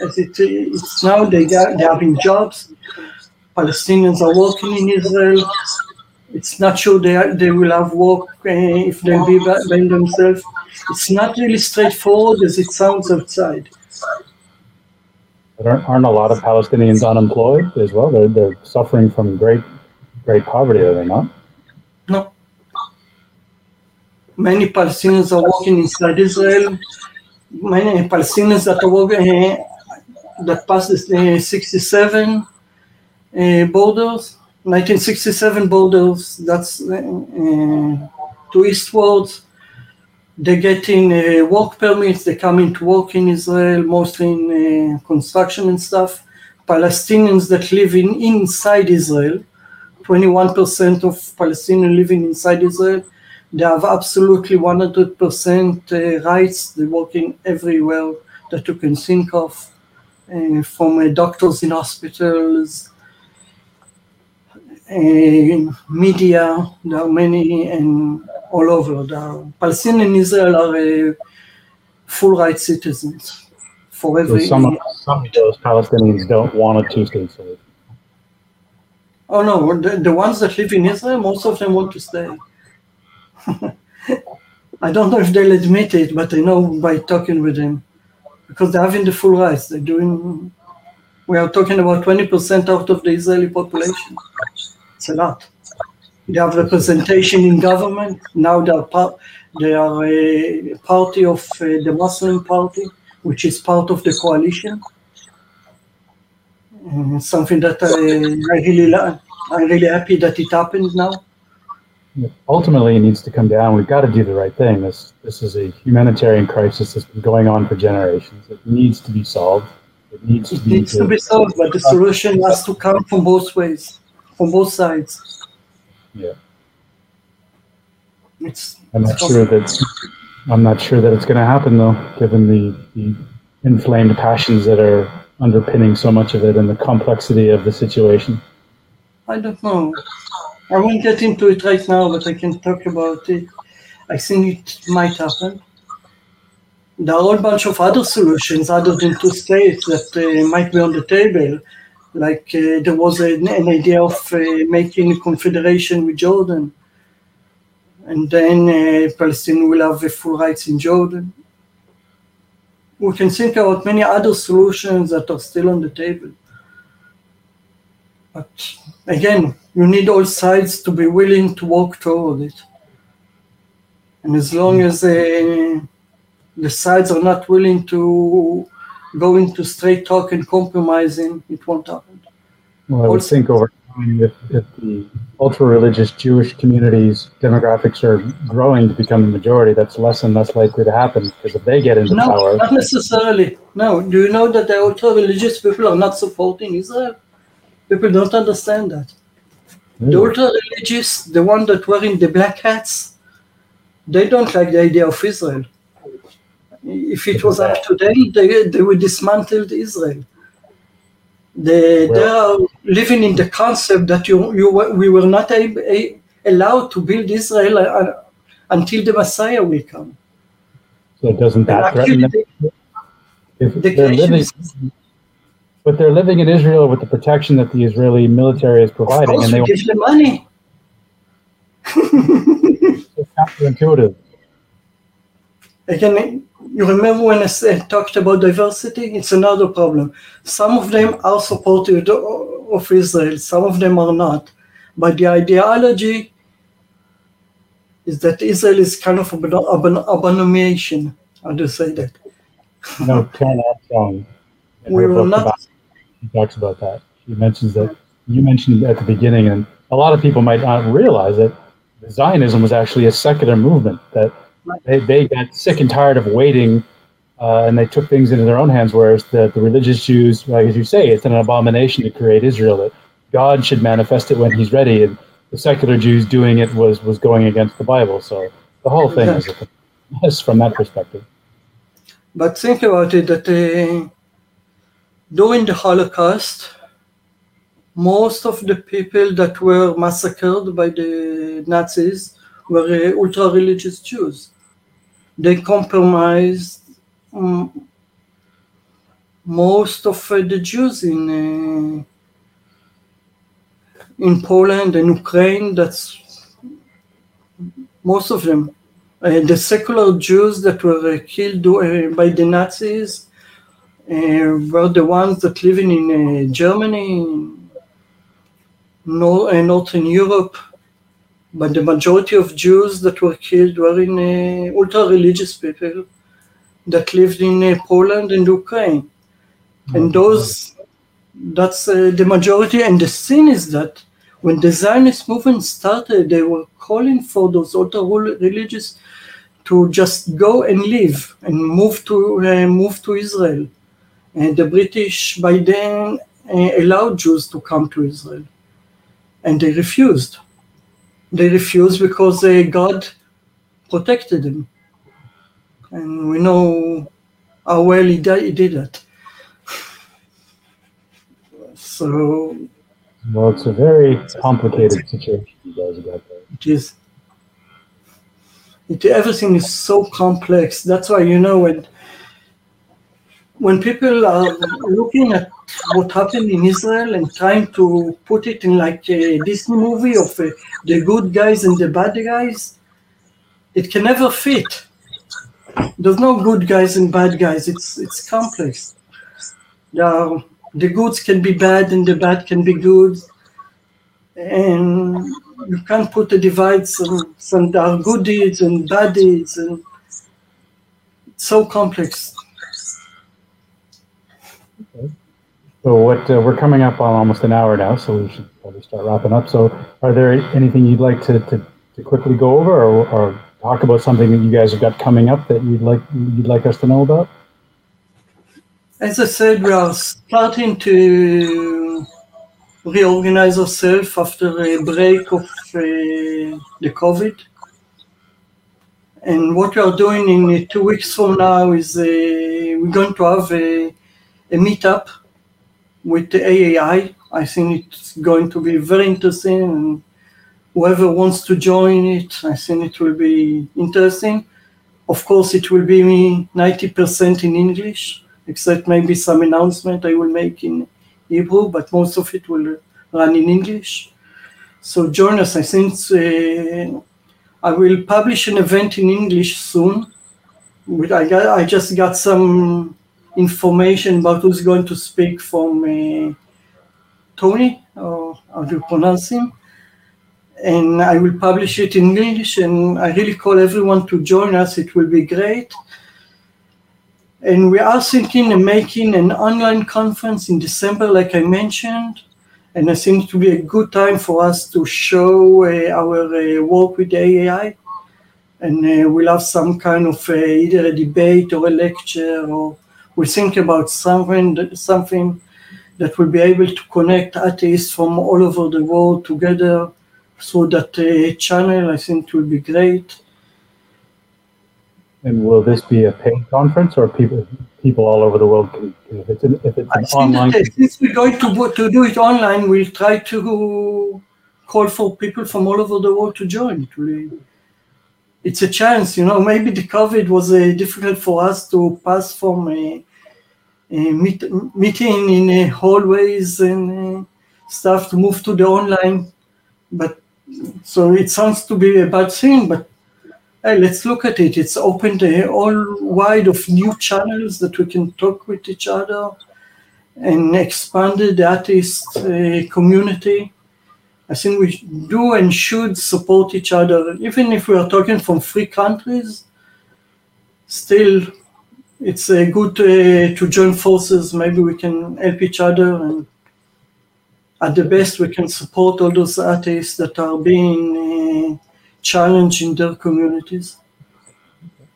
[0.06, 1.26] as it it's now.
[1.26, 2.74] They got, they are having jobs.
[3.58, 5.44] Palestinians are working in Israel.
[6.32, 10.44] It's not sure they are, they will have work uh, if they'll be by themselves.
[10.92, 13.70] It's not really straightforward as it sounds outside.
[15.58, 18.12] But aren't, aren't a lot of Palestinians unemployed as well?
[18.12, 19.62] They're, they're suffering from great,
[20.24, 21.30] great poverty, are they not?
[22.08, 22.32] No.
[24.38, 26.78] Many Palestinians are working inside Israel.
[27.52, 29.58] Many Palestinians that are working uh,
[30.46, 32.48] that passed the uh, 67
[33.38, 34.38] uh, borders,
[34.70, 36.38] 1967 borders.
[36.38, 38.08] That's uh, uh,
[38.52, 39.42] to eastwards.
[40.38, 42.24] They're getting uh, work permits.
[42.24, 44.42] They come into work in Israel, mostly in
[45.02, 46.24] uh, construction and stuff.
[46.68, 49.44] Palestinians that live in inside Israel,
[50.04, 53.04] 21% of Palestinians living inside Israel.
[53.52, 56.72] They have absolutely 100% uh, rights.
[56.74, 58.14] They're working everywhere
[58.52, 59.72] that you can think of,
[60.34, 62.89] uh, from doctors in hospitals,
[64.92, 66.70] uh, media.
[66.84, 68.96] There are many, and all over.
[69.16, 71.14] Are, Palestinians in Israel are uh,
[72.08, 73.46] full rights citizens
[73.90, 74.48] for So every.
[74.48, 77.58] some, some of those Palestinians don't want a two-state solution.
[79.30, 82.28] Oh no, the, the ones that live in Israel, most of them want to stay.
[84.82, 87.84] I don't know if they'll admit it, but I know by talking with them
[88.48, 89.68] because they're having the full rights.
[89.68, 90.52] They're doing.
[91.28, 94.18] We are talking about 20% out of the Israeli population.
[95.00, 95.48] It's a lot.
[96.28, 98.20] They have representation in government.
[98.36, 99.16] Now they are part.
[99.62, 102.84] They are a party of uh, the Muslim Party,
[103.24, 104.82] which is part of the coalition.
[106.86, 107.88] Uh, something that I,
[108.54, 109.18] I really li-
[109.52, 111.14] I'm really happy that it happened now.
[112.50, 113.74] Ultimately, it needs to come down.
[113.76, 114.82] We've got to do the right thing.
[114.82, 118.50] This this is a humanitarian crisis that's been going on for generations.
[118.50, 119.68] It needs to be solved.
[120.12, 120.72] It needs to It be.
[120.72, 124.00] needs to be solved, but the solution has to come from both ways,
[124.40, 125.46] from both sides.
[126.16, 126.34] Yeah.
[128.40, 129.68] It's, I'm not it's sure that
[130.50, 132.62] I'm not sure that it's going to happen though, given the,
[132.96, 133.14] the
[133.66, 135.12] inflamed passions that are
[135.42, 138.42] underpinning so much of it and the complexity of the situation.
[139.28, 139.94] I don't know.
[140.72, 143.46] I won't get into it right now, but I can talk about it.
[144.10, 145.62] I think it might happen.
[146.98, 150.72] There are a whole bunch of other solutions other than two states that uh, might
[150.72, 151.60] be on the table.
[152.14, 156.74] Like uh, there was an, an idea of uh, making a confederation with Jordan,
[158.06, 161.32] and then uh, Palestine will have full rights in Jordan.
[162.98, 166.32] We can think about many other solutions that are still on the table.
[168.34, 172.62] But again, you need all sides to be willing to work toward it.
[174.24, 175.80] And as long as uh,
[176.58, 178.70] the sides are not willing to
[179.18, 182.22] go into straight talk and compromising, it won't happen.
[182.88, 185.06] Well, I would Also- think over time, if, if the
[185.40, 190.56] ultra religious Jewish communities demographics are growing to become the majority, that's less and less
[190.56, 193.58] likely to happen because if they get into No, power, not necessarily.
[193.76, 197.16] No, do you know that the ultra religious people are not supporting Israel?
[197.90, 199.12] People don't understand that.
[200.00, 203.16] The ultra religious, the one that wearing the black hats,
[204.08, 205.64] they don't like the idea of Israel.
[206.84, 210.24] If it was up to them, they, they would dismantle Israel.
[211.56, 216.20] They, they are living in the concept that you, you we were not able, a,
[216.46, 218.14] allowed to build Israel uh,
[218.70, 220.16] until the Messiah will come.
[221.20, 222.32] so it doesn't that threaten them?
[223.60, 224.46] If the they're living,
[225.84, 229.52] but they're living in Israel with the protection that the Israeli military is providing, and
[229.52, 230.48] they give them money.
[233.38, 234.16] counterintuitive.
[235.90, 236.44] Again,
[236.76, 239.16] you remember when I said, talked about diversity?
[239.16, 240.14] It's another problem.
[240.44, 244.52] Some of them are supportive of Israel, some of them are not.
[244.96, 246.32] But the ideology
[248.06, 251.18] is that Israel is kind of an abomination.
[251.44, 252.12] How do you say that?
[253.08, 254.26] Know, Karen Armstrong,
[254.88, 255.42] We will not.
[255.42, 255.68] about-
[256.22, 257.02] she talks about that.
[257.26, 257.96] She mentions that
[258.28, 261.52] you mentioned at the beginning, and a lot of people might not realize that
[262.10, 264.00] Zionism was actually a secular movement.
[264.14, 264.32] That
[264.86, 266.84] they, they got sick and tired of waiting,
[267.40, 268.94] uh, and they took things into their own hands.
[268.94, 272.78] Whereas the, the religious Jews, like as you say, it's an abomination to create Israel.
[272.78, 272.94] That
[273.32, 275.18] God should manifest it when He's ready, and
[275.52, 278.22] the secular Jews doing it was was going against the Bible.
[278.22, 278.52] So
[278.84, 279.68] the whole thing is a
[280.22, 281.24] mess from that perspective.
[282.36, 284.10] But think about it that uh,
[285.34, 286.70] during the Holocaust,
[287.96, 292.39] most of the people that were massacred by the Nazis
[292.70, 294.52] were uh, ultra religious Jews.
[295.38, 296.82] They compromised
[297.34, 297.88] um,
[299.46, 302.04] most of uh, the Jews in uh,
[304.20, 305.76] in Poland and Ukraine.
[305.76, 306.18] That's
[308.04, 308.76] most of them.
[309.22, 313.28] Uh, the secular Jews that were uh, killed uh, by the Nazis
[314.10, 317.22] uh, were the ones that living in Germany,
[319.06, 320.56] uh, Northern Europe.
[321.54, 326.06] But the majority of Jews that were killed were in uh, ultra-religious people
[326.88, 329.10] that lived in uh, Poland and Ukraine.
[329.96, 330.76] And those,
[331.34, 332.84] that's uh, the majority.
[332.84, 334.04] And the thing is that
[334.42, 339.00] when the Zionist movement started, they were calling for those ultra-religious
[339.66, 343.68] to just go and live and move to uh, move to Israel.
[344.36, 346.20] And the British by then
[346.54, 348.44] uh, allowed Jews to come to Israel,
[349.44, 350.38] and they refused.
[351.32, 353.08] They refused because uh, God
[353.90, 354.68] protected them,
[355.92, 357.12] and we know
[357.66, 359.04] how well He, di- he did that.
[361.76, 362.58] So
[363.34, 366.40] Well, it's a very complicated situation you guys got there.
[366.54, 366.94] it is
[368.90, 371.88] it, everything is so complex that's why you know when
[373.60, 374.58] when people are
[375.00, 375.52] looking at
[375.94, 380.40] what happened in israel and trying to put it in like a disney movie of
[380.40, 380.50] uh,
[380.86, 382.80] the good guys and the bad guys
[383.76, 384.86] it can never fit.
[385.98, 387.68] There's no good guys and bad guys.
[387.68, 388.96] It's it's complex.
[390.02, 390.44] Are,
[390.74, 393.18] the goods can be bad and the bad can be good.
[394.36, 395.26] And
[395.68, 399.84] you can't put a divide some some are good deeds and bad deeds and
[401.28, 402.34] it's so complex
[405.90, 408.84] So what uh, we're coming up on almost an hour now, so we should probably
[408.84, 409.50] start wrapping up.
[409.50, 411.66] So, are there anything you'd like to, to,
[411.96, 415.30] to quickly go over, or, or talk about something that you guys have got coming
[415.30, 417.28] up that you'd like you'd like us to know about?
[419.00, 422.06] as i said we are starting to
[422.84, 425.82] reorganize ourselves after a break of uh,
[426.84, 427.36] the covid
[429.24, 432.04] and what we are doing in two weeks from now is uh,
[432.80, 433.88] we're going to have a,
[434.52, 435.08] a meetup
[436.04, 437.16] with the AAI.
[437.32, 440.04] I think it's going to be very interesting, and
[440.74, 444.46] whoever wants to join it, I think it will be interesting.
[445.08, 446.02] Of course, it will be
[446.56, 450.88] 90% in English, except maybe some announcement I will make in
[451.28, 452.78] Hebrew, but most of it will
[453.12, 454.12] run in English.
[454.82, 455.56] So join us.
[455.56, 457.02] I think uh,
[457.62, 460.12] I will publish an event in English soon.
[460.90, 462.98] I, got, I just got some
[463.40, 466.34] information about who's going to speak from uh,
[467.38, 469.54] Tony, or how do you pronounce him?
[470.64, 474.78] And I will publish it in English, and I really call everyone to join us.
[474.78, 475.74] It will be great.
[477.42, 482.22] And we are thinking of making an online conference in December, like I mentioned,
[482.76, 486.62] and it seems to be a good time for us to show uh, our uh,
[486.62, 487.78] work with AAI.
[488.60, 492.76] And uh, we'll have some kind of uh, either a debate or a lecture, or
[493.20, 495.42] we'll think about something that, something
[495.98, 499.92] that will be able to connect atheists from all over the world together
[500.40, 501.92] through that uh, channel.
[501.92, 503.20] I think it will be great.
[505.26, 507.46] And will this be a paid conference, or people
[507.84, 508.96] people all over the world can?
[509.12, 512.18] If it's an, if it's an online, that, since we're going to to do it
[512.18, 514.22] online, we'll try to
[514.66, 516.88] call for people from all over the world to join.
[518.46, 519.42] It's a chance, you know.
[519.42, 522.70] Maybe the COVID was uh, difficult for us to pass from
[523.90, 524.44] meet,
[524.76, 527.24] meeting in uh, hallways and uh,
[527.70, 529.32] stuff to move to the online,
[529.92, 530.22] but
[530.84, 532.90] so it sounds to be a bad thing, but
[533.64, 534.58] hey, let's look at it.
[534.58, 539.32] It's opened a wide of new channels that we can talk with each other
[540.16, 543.54] and expanded the atheist uh, community.
[544.30, 544.78] I think we
[545.08, 549.46] do and should support each other, even if we are talking from free countries.
[550.68, 551.26] Still,
[552.00, 554.34] it's uh, good uh, to join forces.
[554.34, 556.28] Maybe we can help each other, and
[557.62, 561.66] at the best, we can support all those atheists that are being uh,
[562.02, 563.78] challenge in their communities.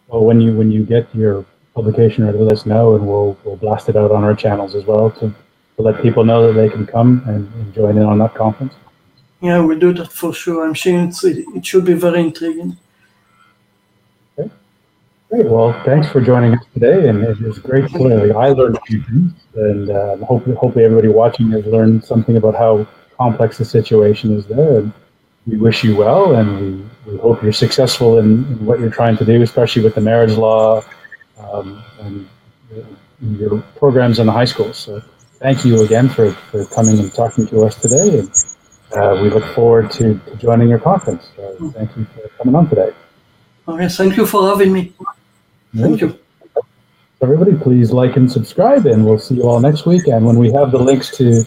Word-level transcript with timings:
Well, 0.08 0.24
when 0.24 0.40
you 0.40 0.54
when 0.54 0.72
you 0.72 0.86
get 0.86 1.14
your 1.14 1.46
publication 1.74 2.26
ready, 2.26 2.38
let 2.38 2.54
us 2.54 2.66
know, 2.66 2.96
and 2.96 3.06
we'll 3.06 3.38
we'll 3.44 3.58
blast 3.58 3.90
it 3.90 3.96
out 3.96 4.12
on 4.12 4.24
our 4.24 4.36
channels 4.36 4.76
as 4.76 4.86
well 4.86 5.12
to, 5.12 5.34
to 5.76 5.82
let 5.82 6.02
people 6.02 6.24
know 6.24 6.48
that 6.48 6.54
they 6.54 6.70
can 6.70 6.86
come 6.86 7.24
and, 7.28 7.52
and 7.56 7.74
join 7.74 7.98
in 7.98 8.04
on 8.04 8.20
that 8.20 8.36
conference. 8.36 8.74
Yeah, 9.42 9.60
we'll 9.60 9.80
do 9.80 9.92
that 9.96 10.14
for 10.14 10.34
sure. 10.34 10.66
I'm 10.66 10.74
sure 10.74 11.10
it 11.24 11.66
should 11.66 11.84
be 11.84 11.94
very 11.96 12.22
intriguing. 12.22 12.78
Great. 15.34 15.48
Well, 15.48 15.74
thanks 15.84 16.08
for 16.08 16.22
joining 16.22 16.54
us 16.54 16.64
today, 16.76 17.10
and 17.10 17.24
it 17.24 17.42
was 17.42 17.58
great. 17.58 17.90
To, 17.90 18.34
I 18.38 18.50
learned 18.50 18.78
a 18.78 18.82
few 18.82 19.02
things, 19.02 19.34
and 19.56 19.90
uh, 19.90 20.18
hopefully, 20.18 20.56
hopefully, 20.56 20.86
everybody 20.86 21.08
watching 21.08 21.50
has 21.50 21.66
learned 21.66 22.06
something 22.06 22.38
about 22.38 22.54
how 22.54 22.86
complex 23.18 23.58
the 23.58 23.66
situation 23.66 24.38
is 24.38 24.46
there. 24.46 24.78
And, 24.78 24.94
we 25.48 25.58
wish 25.58 25.84
you 25.84 25.96
well, 25.96 26.36
and 26.36 26.88
we, 27.06 27.14
we 27.14 27.18
hope 27.18 27.42
you're 27.42 27.52
successful 27.52 28.20
in, 28.20 28.46
in, 28.46 28.64
what 28.64 28.80
you're 28.80 28.92
trying 28.92 29.18
to 29.18 29.26
do, 29.26 29.42
especially 29.42 29.84
with 29.84 29.96
the 29.96 30.02
marriage 30.02 30.38
law 30.38 30.84
um, 31.40 31.84
and 32.00 32.30
your 33.20 33.60
programs 33.76 34.20
in 34.20 34.28
the 34.28 34.32
high 34.32 34.46
schools. 34.46 34.78
So 34.78 35.02
thank 35.40 35.66
you 35.66 35.84
again 35.84 36.10
for, 36.10 36.32
for 36.32 36.64
coming 36.68 37.00
and 37.00 37.12
talking 37.12 37.48
to 37.48 37.64
us 37.64 37.76
today, 37.76 38.20
and 38.20 38.30
uh, 38.96 39.20
we 39.20 39.32
look 39.32 39.46
forward 39.56 39.90
to, 39.94 40.14
to 40.14 40.36
joining 40.36 40.70
your 40.70 40.80
conference. 40.80 41.28
So 41.36 41.72
thank 41.72 41.98
you 41.98 42.06
for 42.06 42.30
coming 42.38 42.54
on 42.54 42.70
today. 42.70 42.92
Yes, 43.68 43.98
thank 43.98 44.16
you 44.16 44.28
for 44.28 44.48
having 44.48 44.72
me. 44.72 44.94
Thank 45.76 46.02
you. 46.02 46.20
Everybody, 47.22 47.56
please 47.56 47.92
like 47.92 48.18
and 48.18 48.30
subscribe, 48.30 48.86
and 48.86 49.06
we'll 49.06 49.18
see 49.18 49.36
you 49.36 49.44
all 49.44 49.60
next 49.60 49.86
week. 49.86 50.08
And 50.08 50.26
when 50.26 50.38
we 50.38 50.52
have 50.52 50.72
the 50.72 50.78
links 50.78 51.16
to 51.18 51.46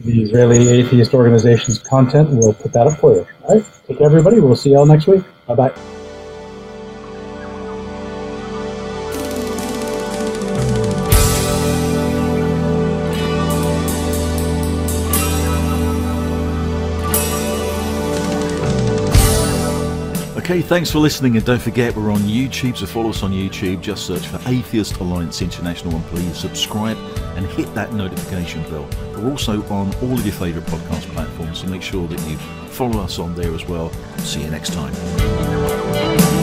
the 0.00 0.22
Israeli 0.22 0.68
Atheist 0.68 1.14
Organization's 1.14 1.78
content. 1.78 2.30
We'll 2.30 2.54
put 2.54 2.72
that 2.72 2.86
up 2.86 2.98
for 2.98 3.14
you. 3.14 3.26
All 3.42 3.56
right. 3.56 3.64
Take 3.86 3.98
care, 3.98 4.06
everybody. 4.06 4.40
We'll 4.40 4.56
see 4.56 4.70
you 4.70 4.78
all 4.78 4.86
next 4.86 5.06
week. 5.06 5.24
Bye 5.46 5.54
bye. 5.54 6.07
Okay, 20.50 20.62
thanks 20.62 20.90
for 20.90 20.98
listening, 20.98 21.36
and 21.36 21.44
don't 21.44 21.60
forget 21.60 21.94
we're 21.94 22.10
on 22.10 22.20
YouTube, 22.20 22.78
so 22.78 22.86
follow 22.86 23.10
us 23.10 23.22
on 23.22 23.32
YouTube. 23.32 23.82
Just 23.82 24.06
search 24.06 24.26
for 24.28 24.40
Atheist 24.48 24.96
Alliance 24.96 25.42
International, 25.42 25.94
and 25.94 26.02
please 26.06 26.38
subscribe 26.38 26.96
and 27.36 27.44
hit 27.48 27.74
that 27.74 27.92
notification 27.92 28.62
bell. 28.70 28.88
We're 29.12 29.30
also 29.30 29.62
on 29.64 29.94
all 29.96 30.14
of 30.14 30.24
your 30.24 30.32
favourite 30.32 30.66
podcast 30.68 31.02
platforms, 31.12 31.58
so 31.58 31.66
make 31.66 31.82
sure 31.82 32.08
that 32.08 32.18
you 32.30 32.38
follow 32.68 32.98
us 33.02 33.18
on 33.18 33.34
there 33.34 33.54
as 33.54 33.66
well. 33.66 33.90
See 34.20 34.40
you 34.42 34.48
next 34.48 34.72
time. 34.72 36.37